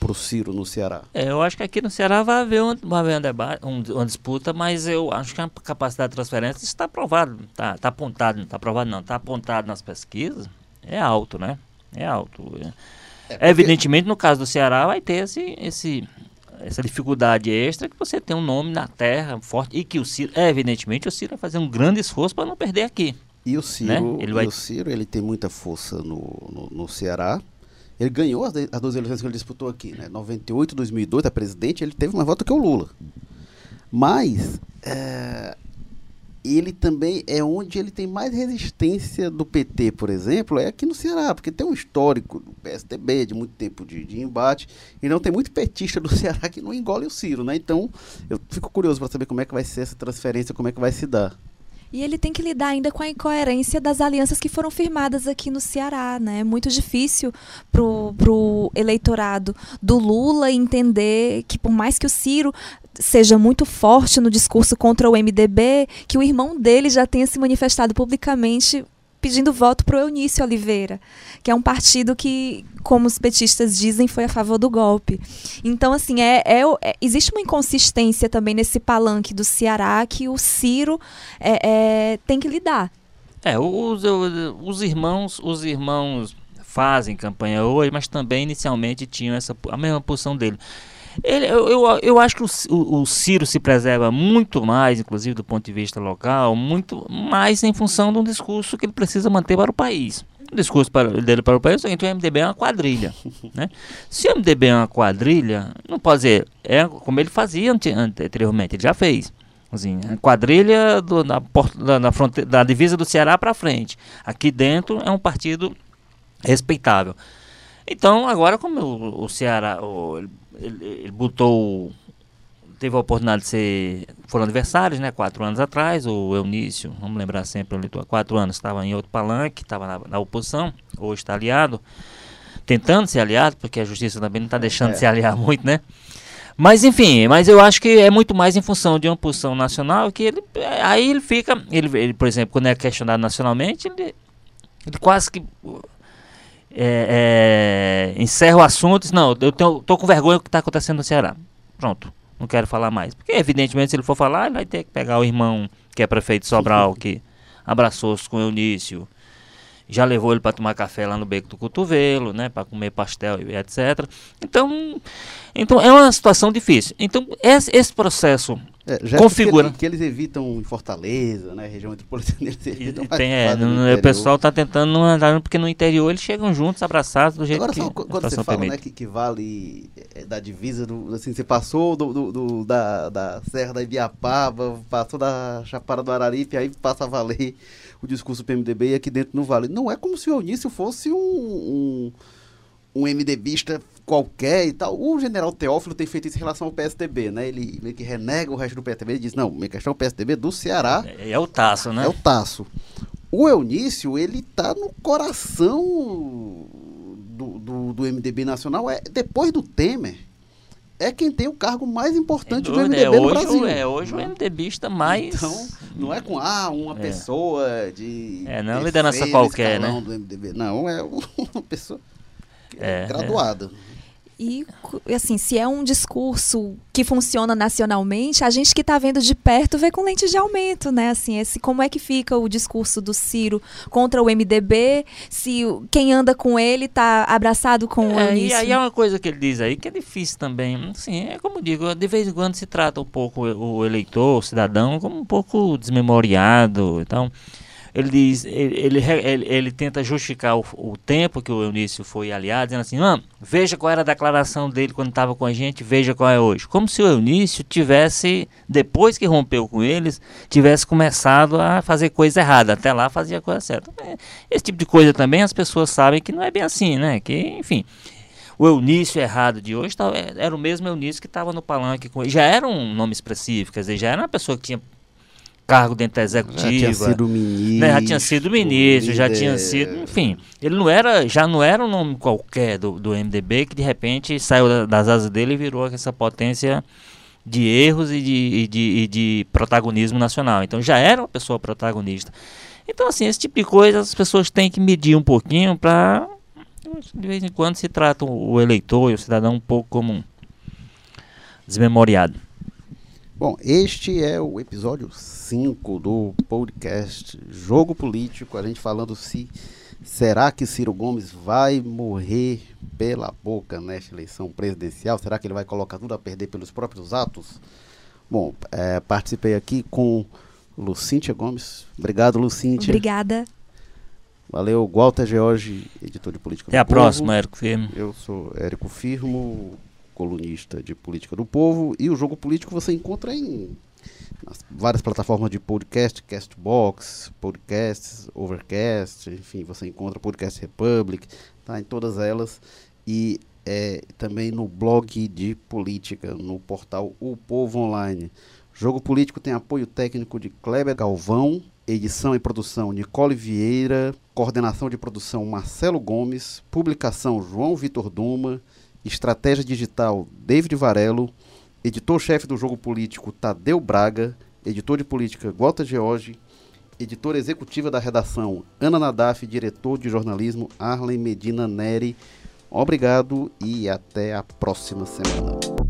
para 0.00 0.10
o 0.10 0.14
Ciro 0.14 0.54
no 0.54 0.64
Ceará? 0.64 1.02
É, 1.12 1.28
eu 1.28 1.42
acho 1.42 1.54
que 1.54 1.62
aqui 1.62 1.82
no 1.82 1.90
Ceará 1.90 2.22
vai 2.22 2.40
haver, 2.40 2.62
um, 2.62 2.74
vai 2.82 3.00
haver 3.00 3.18
um 3.18 3.20
debate, 3.20 3.66
um, 3.66 3.82
uma 3.92 4.06
disputa, 4.06 4.54
mas 4.54 4.86
eu 4.86 5.12
acho 5.12 5.34
que 5.34 5.40
a 5.42 5.50
capacidade 5.62 6.12
de 6.12 6.14
transferência 6.14 6.64
está 6.64 6.86
aprovado, 6.86 7.40
está 7.50 7.76
tá 7.76 7.88
apontado, 7.88 8.38
não 8.38 8.44
está 8.44 8.56
aprovado 8.56 8.88
não, 8.88 9.00
está 9.00 9.16
apontado 9.16 9.68
nas 9.68 9.82
pesquisas, 9.82 10.48
é 10.82 10.98
alto, 10.98 11.38
né? 11.38 11.58
É 11.94 12.06
alto. 12.06 12.42
É. 12.60 12.66
É 12.66 13.38
porque... 13.38 13.44
Evidentemente, 13.46 14.08
no 14.08 14.16
caso 14.16 14.40
do 14.40 14.46
Ceará, 14.46 14.86
vai 14.86 15.00
ter 15.00 15.24
esse, 15.24 15.56
esse, 15.58 16.08
essa 16.60 16.82
dificuldade 16.82 17.50
extra 17.50 17.88
que 17.88 17.98
você 17.98 18.20
tem 18.20 18.36
um 18.36 18.42
nome 18.42 18.72
na 18.72 18.86
terra 18.86 19.38
forte 19.40 19.76
e 19.76 19.84
que 19.84 19.98
o 19.98 20.04
Ciro, 20.04 20.32
é, 20.34 20.48
evidentemente, 20.48 21.08
o 21.08 21.10
Ciro 21.10 21.30
vai 21.30 21.38
fazer 21.38 21.58
um 21.58 21.68
grande 21.68 22.00
esforço 22.00 22.34
para 22.34 22.44
não 22.44 22.56
perder 22.56 22.82
aqui. 22.82 23.14
E 23.44 23.56
o 23.56 23.62
Ciro, 23.62 24.16
né? 24.16 24.22
ele, 24.22 24.32
vai... 24.32 24.46
o 24.46 24.50
Ciro 24.50 24.90
ele 24.90 25.04
tem 25.04 25.20
muita 25.20 25.48
força 25.48 25.96
no, 25.98 26.48
no, 26.50 26.68
no 26.70 26.88
Ceará. 26.88 27.40
Ele 27.98 28.10
ganhou 28.10 28.44
as, 28.44 28.54
as, 28.70 28.80
duas 28.80 28.96
eleições 28.96 29.20
que 29.20 29.26
ele 29.26 29.32
disputou 29.32 29.68
aqui, 29.68 29.92
né? 29.92 30.08
98 30.08 30.72
e 30.72 30.76
2002, 30.76 31.26
a 31.26 31.30
presidente, 31.30 31.84
ele 31.84 31.92
teve 31.92 32.14
mais 32.14 32.26
voto 32.26 32.44
que 32.44 32.52
o 32.52 32.56
Lula. 32.56 32.88
Mas 33.90 34.60
é, 34.82 35.56
ele 36.44 36.72
também 36.72 37.22
é 37.26 37.42
onde 37.42 37.78
ele 37.78 37.90
tem 37.90 38.06
mais 38.06 38.34
resistência 38.34 39.30
do 39.30 39.44
PT, 39.44 39.92
por 39.92 40.10
exemplo, 40.10 40.58
é 40.58 40.66
aqui 40.66 40.84
no 40.84 40.94
Ceará, 40.94 41.34
porque 41.34 41.52
tem 41.52 41.66
um 41.66 41.72
histórico 41.72 42.40
do 42.40 42.52
PSDB 42.62 43.26
de 43.26 43.34
muito 43.34 43.52
tempo 43.52 43.84
de, 43.84 44.04
de 44.04 44.20
embate, 44.20 44.68
e 45.02 45.08
não 45.08 45.20
tem 45.20 45.32
muito 45.32 45.52
petista 45.52 46.00
do 46.00 46.08
Ceará 46.14 46.48
que 46.48 46.60
não 46.60 46.74
engole 46.74 47.06
o 47.06 47.10
Ciro, 47.10 47.44
né? 47.44 47.54
Então, 47.56 47.88
eu 48.28 48.40
fico 48.48 48.70
curioso 48.70 48.98
para 48.98 49.08
saber 49.08 49.26
como 49.26 49.40
é 49.40 49.44
que 49.44 49.54
vai 49.54 49.64
ser 49.64 49.82
essa 49.82 49.94
transferência, 49.94 50.54
como 50.54 50.68
é 50.68 50.72
que 50.72 50.80
vai 50.80 50.92
se 50.92 51.06
dar. 51.06 51.38
E 51.92 52.02
ele 52.02 52.16
tem 52.16 52.32
que 52.32 52.40
lidar 52.40 52.68
ainda 52.68 52.90
com 52.90 53.02
a 53.02 53.08
incoerência 53.08 53.78
das 53.78 54.00
alianças 54.00 54.40
que 54.40 54.48
foram 54.48 54.70
firmadas 54.70 55.28
aqui 55.28 55.50
no 55.50 55.60
Ceará, 55.60 56.18
né? 56.18 56.40
É 56.40 56.44
muito 56.44 56.70
difícil 56.70 57.30
pro, 57.70 58.14
pro 58.16 58.72
eleitorado 58.74 59.54
do 59.82 59.98
Lula 59.98 60.50
entender 60.50 61.42
que 61.42 61.58
por 61.58 61.70
mais 61.70 61.98
que 61.98 62.06
o 62.06 62.10
Ciro 62.10 62.50
seja 62.94 63.38
muito 63.38 63.64
forte 63.64 64.20
no 64.20 64.30
discurso 64.30 64.76
contra 64.76 65.08
o 65.08 65.12
MDB, 65.12 65.88
que 66.06 66.18
o 66.18 66.22
irmão 66.22 66.58
dele 66.58 66.90
já 66.90 67.06
tenha 67.06 67.26
se 67.26 67.38
manifestado 67.38 67.94
publicamente 67.94 68.84
pedindo 69.22 69.52
voto 69.52 69.84
para 69.84 69.98
o 69.98 70.00
Eunício 70.00 70.44
Oliveira, 70.44 71.00
que 71.44 71.50
é 71.50 71.54
um 71.54 71.62
partido 71.62 72.16
que, 72.16 72.64
como 72.82 73.06
os 73.06 73.20
petistas 73.20 73.78
dizem, 73.78 74.08
foi 74.08 74.24
a 74.24 74.28
favor 74.28 74.58
do 74.58 74.68
golpe. 74.68 75.20
Então, 75.62 75.92
assim, 75.92 76.20
é, 76.20 76.42
é, 76.44 76.62
é 76.82 76.94
existe 77.00 77.30
uma 77.30 77.40
inconsistência 77.40 78.28
também 78.28 78.52
nesse 78.52 78.80
palanque 78.80 79.32
do 79.32 79.44
Ceará 79.44 80.04
que 80.06 80.28
o 80.28 80.36
Ciro 80.36 81.00
é, 81.38 81.58
é 82.14 82.18
tem 82.26 82.40
que 82.40 82.48
lidar. 82.48 82.90
É, 83.44 83.56
os, 83.58 84.02
os 84.60 84.82
irmãos, 84.82 85.40
os 85.42 85.64
irmãos 85.64 86.36
fazem 86.64 87.14
campanha 87.14 87.64
hoje, 87.64 87.90
mas 87.92 88.08
também 88.08 88.42
inicialmente 88.42 89.06
tinham 89.06 89.36
essa, 89.36 89.56
a 89.70 89.76
mesma 89.76 90.00
posição 90.00 90.36
dele. 90.36 90.58
Ele, 91.22 91.46
eu, 91.46 91.68
eu, 91.68 91.98
eu, 92.02 92.18
acho 92.18 92.36
que 92.36 92.42
o, 92.42 93.00
o, 93.00 93.06
Ciro 93.06 93.44
se 93.44 93.60
preserva 93.60 94.10
muito 94.10 94.64
mais, 94.64 95.00
inclusive 95.00 95.34
do 95.34 95.44
ponto 95.44 95.64
de 95.64 95.72
vista 95.72 96.00
local, 96.00 96.56
muito 96.56 97.06
mais 97.10 97.62
em 97.62 97.72
função 97.72 98.12
de 98.12 98.18
um 98.18 98.24
discurso 98.24 98.78
que 98.78 98.86
ele 98.86 98.92
precisa 98.92 99.28
manter 99.28 99.56
para 99.56 99.70
o 99.70 99.74
país. 99.74 100.24
O 100.50 100.56
discurso 100.56 100.90
para, 100.90 101.08
dele 101.08 101.42
para 101.42 101.56
o 101.56 101.60
país 101.60 101.84
é 101.84 101.96
que 101.96 102.04
o 102.04 102.14
MDB 102.14 102.40
é 102.40 102.46
uma 102.46 102.54
quadrilha. 102.54 103.14
Né? 103.54 103.68
Se 104.08 104.28
o 104.28 104.36
MDB 104.36 104.66
é 104.66 104.74
uma 104.74 104.88
quadrilha, 104.88 105.72
não 105.88 105.98
pode 105.98 106.22
dizer, 106.22 106.46
é 106.64 106.86
como 106.86 107.20
ele 107.20 107.28
fazia 107.28 107.72
anteriormente, 107.72 108.76
ele 108.76 108.82
já 108.82 108.94
fez. 108.94 109.32
Assim, 109.70 109.98
quadrilha 110.20 111.00
do, 111.00 111.24
da, 111.24 111.40
na 111.98 112.12
fronte, 112.12 112.44
da 112.44 112.62
divisa 112.62 112.94
do 112.94 113.06
Ceará 113.06 113.38
para 113.38 113.54
frente. 113.54 113.96
Aqui 114.24 114.50
dentro 114.50 115.00
é 115.02 115.10
um 115.10 115.18
partido 115.18 115.74
respeitável. 116.44 117.14
Então, 117.86 118.28
agora, 118.28 118.58
como 118.58 118.80
o, 118.80 119.24
o 119.24 119.28
Ceará, 119.28 119.82
o, 119.82 120.22
ele, 120.62 120.84
ele 120.84 121.10
botou 121.10 121.92
teve 122.82 122.96
a 122.96 122.98
oportunidade 122.98 123.42
de 123.42 123.48
ser. 123.48 124.06
Foram 124.26 124.44
adversários, 124.44 124.98
né? 124.98 125.12
Quatro 125.12 125.44
anos 125.44 125.60
atrás, 125.60 126.04
o 126.04 126.34
Eunício, 126.34 126.92
vamos 127.00 127.16
lembrar 127.16 127.44
sempre, 127.44 127.78
ele 127.78 127.88
há 127.96 128.04
quatro 128.04 128.36
anos 128.36 128.56
estava 128.56 128.84
em 128.84 128.92
outro 128.92 129.08
palanque, 129.08 129.62
estava 129.62 129.86
na, 129.86 130.00
na, 130.08 130.18
oposição, 130.18 130.74
hoje 130.98 131.20
está 131.20 131.34
aliado, 131.34 131.80
tentando 132.66 133.06
ser 133.06 133.20
aliado, 133.20 133.56
porque 133.56 133.78
a 133.78 133.84
justiça 133.84 134.20
também 134.20 134.40
não 134.40 134.46
está 134.46 134.58
deixando 134.58 134.90
é. 134.90 134.92
de 134.94 134.98
se 134.98 135.06
aliar 135.06 135.36
muito, 135.38 135.64
né? 135.64 135.80
Mas 136.56 136.82
enfim, 136.82 137.28
mas 137.28 137.46
eu 137.46 137.60
acho 137.60 137.80
que 137.80 138.00
é 138.00 138.10
muito 138.10 138.34
mais 138.34 138.56
em 138.56 138.62
função 138.62 138.98
de 138.98 139.08
uma 139.08 139.16
posição 139.16 139.54
nacional 139.54 140.10
que 140.10 140.24
ele. 140.24 140.42
Aí 140.82 141.08
ele 141.08 141.20
fica. 141.20 141.62
Ele, 141.70 141.98
ele 141.98 142.12
por 142.12 142.26
exemplo, 142.26 142.52
quando 142.52 142.66
é 142.66 142.74
questionado 142.74 143.20
nacionalmente, 143.20 143.88
ele, 143.88 144.14
ele 144.86 144.98
quase 145.00 145.30
que 145.30 145.42
é, 146.74 148.12
é, 148.16 148.22
encerra 148.22 148.56
o 148.56 148.62
assunto 148.62 149.02
diz, 149.02 149.12
não, 149.12 149.36
eu 149.40 149.52
tenho, 149.52 149.80
tô 149.82 149.96
com 149.98 150.06
vergonha 150.06 150.38
do 150.38 150.42
que 150.42 150.48
está 150.48 150.58
acontecendo 150.58 150.98
no 150.98 151.04
Ceará. 151.04 151.36
Pronto, 151.78 152.12
não 152.38 152.46
quero 152.46 152.66
falar 152.66 152.90
mais. 152.90 153.14
Porque, 153.14 153.32
evidentemente, 153.32 153.90
se 153.90 153.96
ele 153.96 154.02
for 154.02 154.14
falar, 154.14 154.46
ele 154.46 154.54
vai 154.54 154.66
ter 154.66 154.84
que 154.84 154.90
pegar 154.90 155.18
o 155.18 155.24
irmão 155.24 155.68
que 155.94 156.02
é 156.02 156.06
prefeito 156.06 156.42
de 156.42 156.48
Sobral, 156.48 156.94
que 156.98 157.22
abraçou-se 157.64 158.28
com 158.28 158.38
o 158.38 158.40
Eunício, 158.40 159.06
já 159.92 160.04
levou 160.04 160.32
ele 160.32 160.40
para 160.40 160.52
tomar 160.52 160.74
café 160.74 161.06
lá 161.06 161.16
no 161.16 161.26
Beco 161.26 161.48
do 161.48 161.56
Cotovelo, 161.56 162.32
né, 162.32 162.48
para 162.48 162.64
comer 162.64 162.90
pastel 162.90 163.40
e 163.42 163.56
etc. 163.56 164.06
Então, 164.42 165.00
então 165.54 165.80
é 165.80 165.92
uma 165.92 166.10
situação 166.10 166.50
difícil. 166.50 166.94
Então 166.98 167.26
esse, 167.42 167.70
esse 167.74 167.92
processo 167.92 168.58
é, 168.84 169.16
configura 169.16 169.70
que, 169.70 169.78
que, 169.78 169.86
eles 169.86 170.00
evitam 170.00 170.58
em 170.58 170.64
Fortaleza, 170.64 171.54
né, 171.54 171.68
região 171.68 171.90
metropolitana, 171.90 172.38
eles 172.42 172.66
evitam 172.66 173.06
Tem, 173.06 173.32
é, 173.32 173.54
no, 173.54 173.94
o 173.94 174.02
pessoal 174.02 174.36
está 174.36 174.50
tentando 174.50 174.92
não 174.92 175.04
andar 175.04 175.40
porque 175.40 175.56
no 175.56 175.68
interior 175.68 176.10
eles 176.10 176.20
chegam 176.20 176.52
juntos, 176.52 176.82
abraçados 176.82 177.38
do 177.38 177.46
jeito 177.46 177.62
Agora, 177.62 177.72
que 177.72 177.80
só, 177.80 177.90
quando 177.90 178.22
você 178.28 178.42
fala, 178.42 178.66
né, 178.66 178.76
que, 178.76 178.90
que 178.90 179.06
vale 179.06 179.88
é, 180.14 180.24
da 180.24 180.40
divisa 180.40 180.84
do, 180.84 181.14
assim, 181.14 181.32
você 181.32 181.44
passou 181.44 181.94
do, 181.94 182.12
do, 182.12 182.32
do, 182.32 182.64
da, 182.64 183.08
da 183.08 183.42
Serra 183.48 183.74
da 183.74 183.82
Ibiapaba, 183.82 184.80
passou 184.90 185.18
da 185.18 185.62
Chapada 185.64 186.02
do 186.02 186.10
Araripe, 186.10 186.56
aí 186.56 186.68
passa 186.80 187.04
a 187.04 187.06
valer 187.06 187.54
o 188.02 188.06
discurso 188.06 188.42
do 188.42 188.46
PMDB 188.46 188.90
e 188.90 188.94
aqui 188.94 189.10
dentro 189.10 189.30
no 189.34 189.44
Vale. 189.44 189.68
Não 189.68 189.90
é 189.90 189.96
como 189.96 190.16
se 190.16 190.28
o 190.28 190.34
Eunício 190.34 190.68
fosse 190.68 191.12
um, 191.12 191.16
um, 191.16 192.12
um 192.94 193.02
MDBista 193.02 193.80
qualquer 194.04 194.66
e 194.66 194.72
tal. 194.72 195.00
O 195.00 195.18
general 195.18 195.52
Teófilo 195.52 195.94
tem 195.94 196.06
feito 196.06 196.28
isso 196.28 196.36
em 196.36 196.40
relação 196.40 196.66
ao 196.66 196.72
PSDB, 196.72 197.30
né? 197.30 197.48
Ele 197.48 197.78
meio 197.82 197.94
que 197.94 198.02
renega 198.02 198.50
o 198.50 198.56
resto 198.56 198.74
do 198.74 198.82
PSDB 198.82 199.14
e 199.14 199.18
diz, 199.18 199.34
não, 199.34 199.50
minha 199.50 199.68
questão 199.68 199.92
é 199.92 199.94
o 199.94 199.96
PSDB 199.96 200.36
do 200.36 200.50
Ceará. 200.50 201.04
É, 201.06 201.30
é 201.30 201.38
o 201.38 201.46
taço, 201.46 201.92
né? 201.92 202.04
É 202.04 202.08
o 202.08 202.12
taço. 202.12 202.66
O 203.30 203.48
Eunício, 203.48 204.18
ele 204.18 204.42
tá 204.42 204.74
no 204.74 204.92
coração 205.02 206.66
do, 207.16 207.58
do, 207.58 207.92
do 207.92 208.02
MDB 208.02 208.44
nacional, 208.44 208.90
é 208.90 209.00
depois 209.00 209.50
do 209.50 209.62
Temer 209.62 210.31
é 211.02 211.12
quem 211.12 211.30
tem 211.30 211.48
o 211.48 211.52
cargo 211.52 211.86
mais 211.86 212.16
importante 212.16 212.70
do 212.70 212.78
MDB 212.78 213.02
é, 213.02 213.10
no 213.10 213.22
hoje, 213.22 213.34
Brasil. 213.34 213.66
É 213.66 213.86
hoje 213.86 214.14
o 214.14 214.16
MDBista 214.16 214.88
mais. 214.88 215.34
Então, 215.34 215.68
não 215.96 216.14
é 216.14 216.20
com 216.20 216.38
ah, 216.38 216.70
uma 216.70 216.92
é. 216.92 217.00
pessoa 217.00 217.92
de. 217.94 218.44
É, 218.46 218.62
não 218.62 218.74
é 218.74 218.82
liderança 218.82 219.26
qualquer, 219.28 219.80
né? 219.80 220.00
Do 220.00 220.10
MDB. 220.10 220.52
Não, 220.52 220.88
é 220.88 221.02
uma 221.02 221.62
pessoa 221.68 222.00
é, 222.78 223.06
graduada. 223.06 223.66
É. 223.66 223.91
E, 224.42 224.66
assim, 225.14 225.38
se 225.38 225.56
é 225.56 225.68
um 225.68 225.84
discurso 225.84 226.74
que 226.92 227.04
funciona 227.04 227.54
nacionalmente, 227.54 228.42
a 228.42 228.50
gente 228.50 228.74
que 228.74 228.80
está 228.80 228.98
vendo 228.98 229.20
de 229.20 229.36
perto 229.36 229.78
vê 229.78 229.90
com 229.90 230.02
lente 230.02 230.28
de 230.28 230.36
aumento, 230.36 230.90
né? 230.90 231.10
Assim, 231.10 231.38
esse, 231.38 231.60
como 231.60 231.80
é 231.80 231.88
que 231.88 232.00
fica 232.00 232.36
o 232.36 232.48
discurso 232.48 233.00
do 233.00 233.14
Ciro 233.14 233.62
contra 233.88 234.20
o 234.20 234.26
MDB, 234.26 235.06
se 235.30 235.62
quem 235.92 236.12
anda 236.12 236.34
com 236.34 236.58
ele 236.58 236.86
está 236.86 237.24
abraçado 237.24 237.86
com 237.86 238.10
é, 238.10 238.14
o 238.14 238.20
Eunício. 238.30 238.48
E 238.48 238.54
aí 238.54 238.72
é 238.72 238.78
uma 238.78 238.90
coisa 238.90 239.16
que 239.16 239.28
ele 239.28 239.38
diz 239.38 239.60
aí 239.60 239.76
que 239.76 239.86
é 239.86 239.90
difícil 239.92 240.38
também. 240.38 240.90
Assim, 240.90 241.28
é 241.28 241.38
como 241.38 241.62
digo, 241.62 241.94
de 241.94 242.06
vez 242.08 242.26
em 242.26 242.32
quando 242.32 242.56
se 242.56 242.66
trata 242.66 243.00
um 243.00 243.04
pouco 243.04 243.42
o 243.42 243.86
eleitor, 243.86 244.38
o 244.38 244.42
cidadão, 244.42 244.98
como 244.98 245.20
um 245.20 245.24
pouco 245.24 245.78
desmemoriado. 245.78 246.98
Então, 247.00 247.30
ele 247.94 248.08
diz, 248.08 248.44
ele, 248.46 248.78
ele, 248.78 249.46
ele, 249.46 249.70
tenta 249.70 250.02
justificar 250.02 250.56
o, 250.56 250.64
o, 250.74 250.96
tempo 250.96 251.42
que 251.42 251.52
o 251.52 251.62
Eunício 251.62 252.02
foi 252.02 252.32
aliado, 252.32 252.68
dizendo 252.68 252.80
assim, 252.80 252.98
ah, 252.98 253.20
veja 253.38 253.76
qual 253.76 253.90
era 253.90 254.00
a 254.00 254.04
declaração 254.04 254.70
dele 254.70 254.94
quando 254.94 255.10
estava 255.10 255.34
com 255.34 255.44
a 255.44 255.52
gente, 255.52 255.84
veja 255.84 256.14
qual 256.14 256.30
é 256.30 256.40
hoje. 256.40 256.66
Como 256.66 256.88
se 256.88 257.02
o 257.02 257.06
Eunício 257.06 257.62
tivesse, 257.62 258.48
depois 258.66 259.18
que 259.18 259.26
rompeu 259.26 259.68
com 259.68 259.82
eles, 259.82 260.22
tivesse 260.48 260.86
começado 260.86 261.60
a 261.60 261.82
fazer 261.82 262.10
coisa 262.10 262.40
errada. 262.40 262.72
Até 262.72 262.92
lá 262.94 263.10
fazia 263.10 263.42
coisa 263.42 263.60
certa. 263.60 263.92
É, 264.02 264.16
esse 264.50 264.64
tipo 264.64 264.78
de 264.78 264.86
coisa 264.86 265.12
também 265.12 265.42
as 265.42 265.52
pessoas 265.52 265.90
sabem 265.90 266.22
que 266.22 266.32
não 266.32 266.42
é 266.42 266.50
bem 266.50 266.62
assim, 266.62 266.96
né? 266.96 267.20
Que, 267.20 267.58
enfim 267.58 267.84
o 268.58 268.66
Eunício 268.68 269.20
errado 269.20 269.60
de 269.60 269.74
hoje 269.74 269.96
era 270.36 270.54
o 270.54 270.58
mesmo 270.58 270.86
Eunício 270.86 271.20
que 271.20 271.26
estava 271.26 271.52
no 271.52 271.60
palanque 271.60 272.08
com 272.08 272.22
ele. 272.22 272.30
Já 272.30 272.42
era 272.42 272.68
um 272.68 272.94
nome 272.94 273.12
expressivo, 273.12 273.72
quer 273.72 273.80
dizer, 273.80 273.96
já 273.96 274.10
era 274.10 274.22
uma 274.22 274.28
pessoa 274.28 274.56
que 274.56 274.62
tinha 274.62 274.80
cargo 275.72 275.94
dentro 275.94 276.16
da 276.16 276.22
executiva. 276.22 276.70
Já 276.70 276.78
tinha 276.78 276.94
sido 276.94 277.28
ministro. 277.28 277.80
Né, 277.80 277.92
já 277.92 278.02
tinha 278.02 278.20
sido 278.20 278.50
ministro, 278.50 279.14
já 279.14 279.30
tinha 279.30 279.58
sido. 279.58 280.02
Enfim, 280.02 280.36
ele 280.60 280.76
não 280.76 280.90
era, 280.90 281.26
já 281.26 281.46
não 281.46 281.62
era 281.62 281.82
um 281.82 281.88
nome 281.88 282.16
qualquer 282.16 282.76
do, 282.76 283.00
do 283.00 283.10
MDB 283.10 283.64
que 283.64 283.74
de 283.74 283.82
repente 283.82 284.38
saiu 284.38 284.86
das 284.86 285.08
asas 285.08 285.30
dele 285.30 285.54
e 285.54 285.56
virou 285.56 285.86
essa 285.86 286.12
potência 286.12 286.84
de 287.44 287.66
erros 287.66 288.10
e 288.12 288.20
de, 288.20 288.32
e 288.32 288.68
de, 288.68 288.80
e 288.80 289.08
de 289.08 289.46
protagonismo 289.50 290.18
nacional. 290.18 290.62
Então 290.62 290.82
já 290.82 290.98
era 290.98 291.22
uma 291.22 291.28
pessoa 291.28 291.58
protagonista. 291.58 292.30
Então, 292.86 293.08
assim, 293.08 293.26
esse 293.26 293.38
tipo 293.38 293.54
de 293.54 293.64
coisa 293.64 294.00
as 294.00 294.14
pessoas 294.14 294.50
têm 294.50 294.70
que 294.70 294.78
medir 294.78 295.16
um 295.16 295.22
pouquinho 295.22 295.76
para 295.78 296.28
de 297.14 297.26
vez 297.26 297.42
em 297.42 297.48
quando 297.48 297.76
se 297.76 297.88
trata 297.88 298.26
o 298.26 298.60
eleitor 298.60 299.10
e 299.10 299.14
o 299.14 299.18
cidadão 299.18 299.54
um 299.54 299.60
pouco 299.60 299.88
como 299.88 300.12
um 300.12 300.24
desmemoriado. 301.66 302.38
Bom, 303.42 303.56
este 303.60 304.22
é 304.22 304.40
o 304.40 304.60
episódio 304.60 305.10
5 305.10 305.98
do 305.98 306.32
podcast 306.48 307.36
Jogo 307.50 307.92
Político. 307.92 308.56
A 308.56 308.62
gente 308.62 308.78
falando 308.78 309.16
se 309.16 309.50
será 310.00 310.52
que 310.52 310.64
Ciro 310.64 310.94
Gomes 310.94 311.32
vai 311.32 311.80
morrer 311.80 312.62
pela 312.96 313.34
boca 313.42 313.80
nesta 313.80 314.14
eleição 314.14 314.48
presidencial? 314.48 315.18
Será 315.18 315.40
que 315.40 315.48
ele 315.48 315.54
vai 315.54 315.64
colocar 315.64 315.98
tudo 315.98 316.14
a 316.14 316.18
perder 316.20 316.46
pelos 316.46 316.70
próprios 316.70 317.12
atos? 317.12 317.60
Bom, 318.30 318.54
é, 318.70 319.00
participei 319.00 319.56
aqui 319.56 319.84
com 319.90 320.24
Lucíntia 320.78 321.34
Gomes. 321.34 321.84
Obrigado, 321.98 322.38
Lucíntia. 322.38 322.92
Obrigada. 322.92 323.44
Valeu, 324.48 324.86
Walter 324.86 325.26
George, 325.26 325.90
editor 326.00 326.32
de 326.32 326.38
política 326.38 326.70
Até 326.70 326.78
do 326.78 326.80
a 326.80 326.84
Povo. 326.84 326.94
próxima, 326.94 327.34
Érico 327.36 327.58
Firmo. 327.58 327.88
Eu 327.96 328.12
sou 328.12 328.52
Érico 328.56 328.88
Firmo, 328.88 329.76
colunista 330.22 330.80
de 330.80 330.94
política 330.94 331.34
do 331.34 331.44
povo. 331.44 331.94
E 331.98 332.08
o 332.08 332.14
Jogo 332.14 332.36
Político 332.36 332.70
você 332.70 332.92
encontra 332.92 333.34
em 333.34 333.76
várias 334.70 335.02
plataformas 335.02 335.50
de 335.50 335.58
podcast, 335.58 336.22
Castbox, 336.22 337.32
Podcasts, 337.40 338.28
Overcast, 338.32 339.30
enfim, 339.30 339.64
você 339.64 339.86
encontra 339.88 340.20
Podcast 340.20 340.60
Republic, 340.60 341.26
tá 341.64 341.80
em 341.80 341.84
todas 341.84 342.18
elas. 342.18 342.60
E 343.04 343.40
é, 343.66 344.02
também 344.16 344.52
no 344.52 344.68
blog 344.68 345.26
de 345.28 345.56
política, 345.68 346.34
no 346.34 346.60
portal 346.60 347.12
O 347.18 347.36
Povo 347.36 347.80
Online. 347.80 348.30
Jogo 348.72 349.00
Político 349.02 349.40
tem 349.40 349.52
apoio 349.52 349.86
técnico 349.86 350.38
de 350.38 350.48
Kleber 350.48 350.94
Galvão, 350.94 351.62
edição 351.86 352.34
e 352.34 352.38
produção 352.38 352.92
Nicole 352.92 353.34
Vieira, 353.34 354.14
coordenação 354.34 354.88
de 354.88 354.96
produção 354.96 355.44
Marcelo 355.44 355.98
Gomes, 355.98 356.62
publicação 356.70 357.42
João 357.42 357.76
Vitor 357.76 358.08
Duma, 358.08 358.62
estratégia 359.04 359.64
digital 359.64 360.26
David 360.32 360.74
Varelo, 360.74 361.30
editor-chefe 361.84 362.46
do 362.46 362.56
Jogo 362.56 362.76
Político 362.76 363.32
Tadeu 363.32 363.80
Braga, 363.80 364.36
editor 364.64 364.98
de 364.98 365.04
política 365.04 365.52
Walter 365.56 365.84
George, 365.84 366.38
editora 366.98 367.38
executiva 367.38 367.90
da 367.90 367.98
redação 367.98 368.64
Ana 368.80 368.98
Nadaf, 368.98 369.46
diretor 369.46 369.98
de 369.98 370.08
jornalismo 370.08 370.68
Arlen 370.78 371.18
Medina 371.18 371.66
Neri. 371.66 372.16
Obrigado 372.70 373.50
e 373.62 373.88
até 373.88 374.34
a 374.34 374.42
próxima 374.42 375.04
semana. 375.04 375.81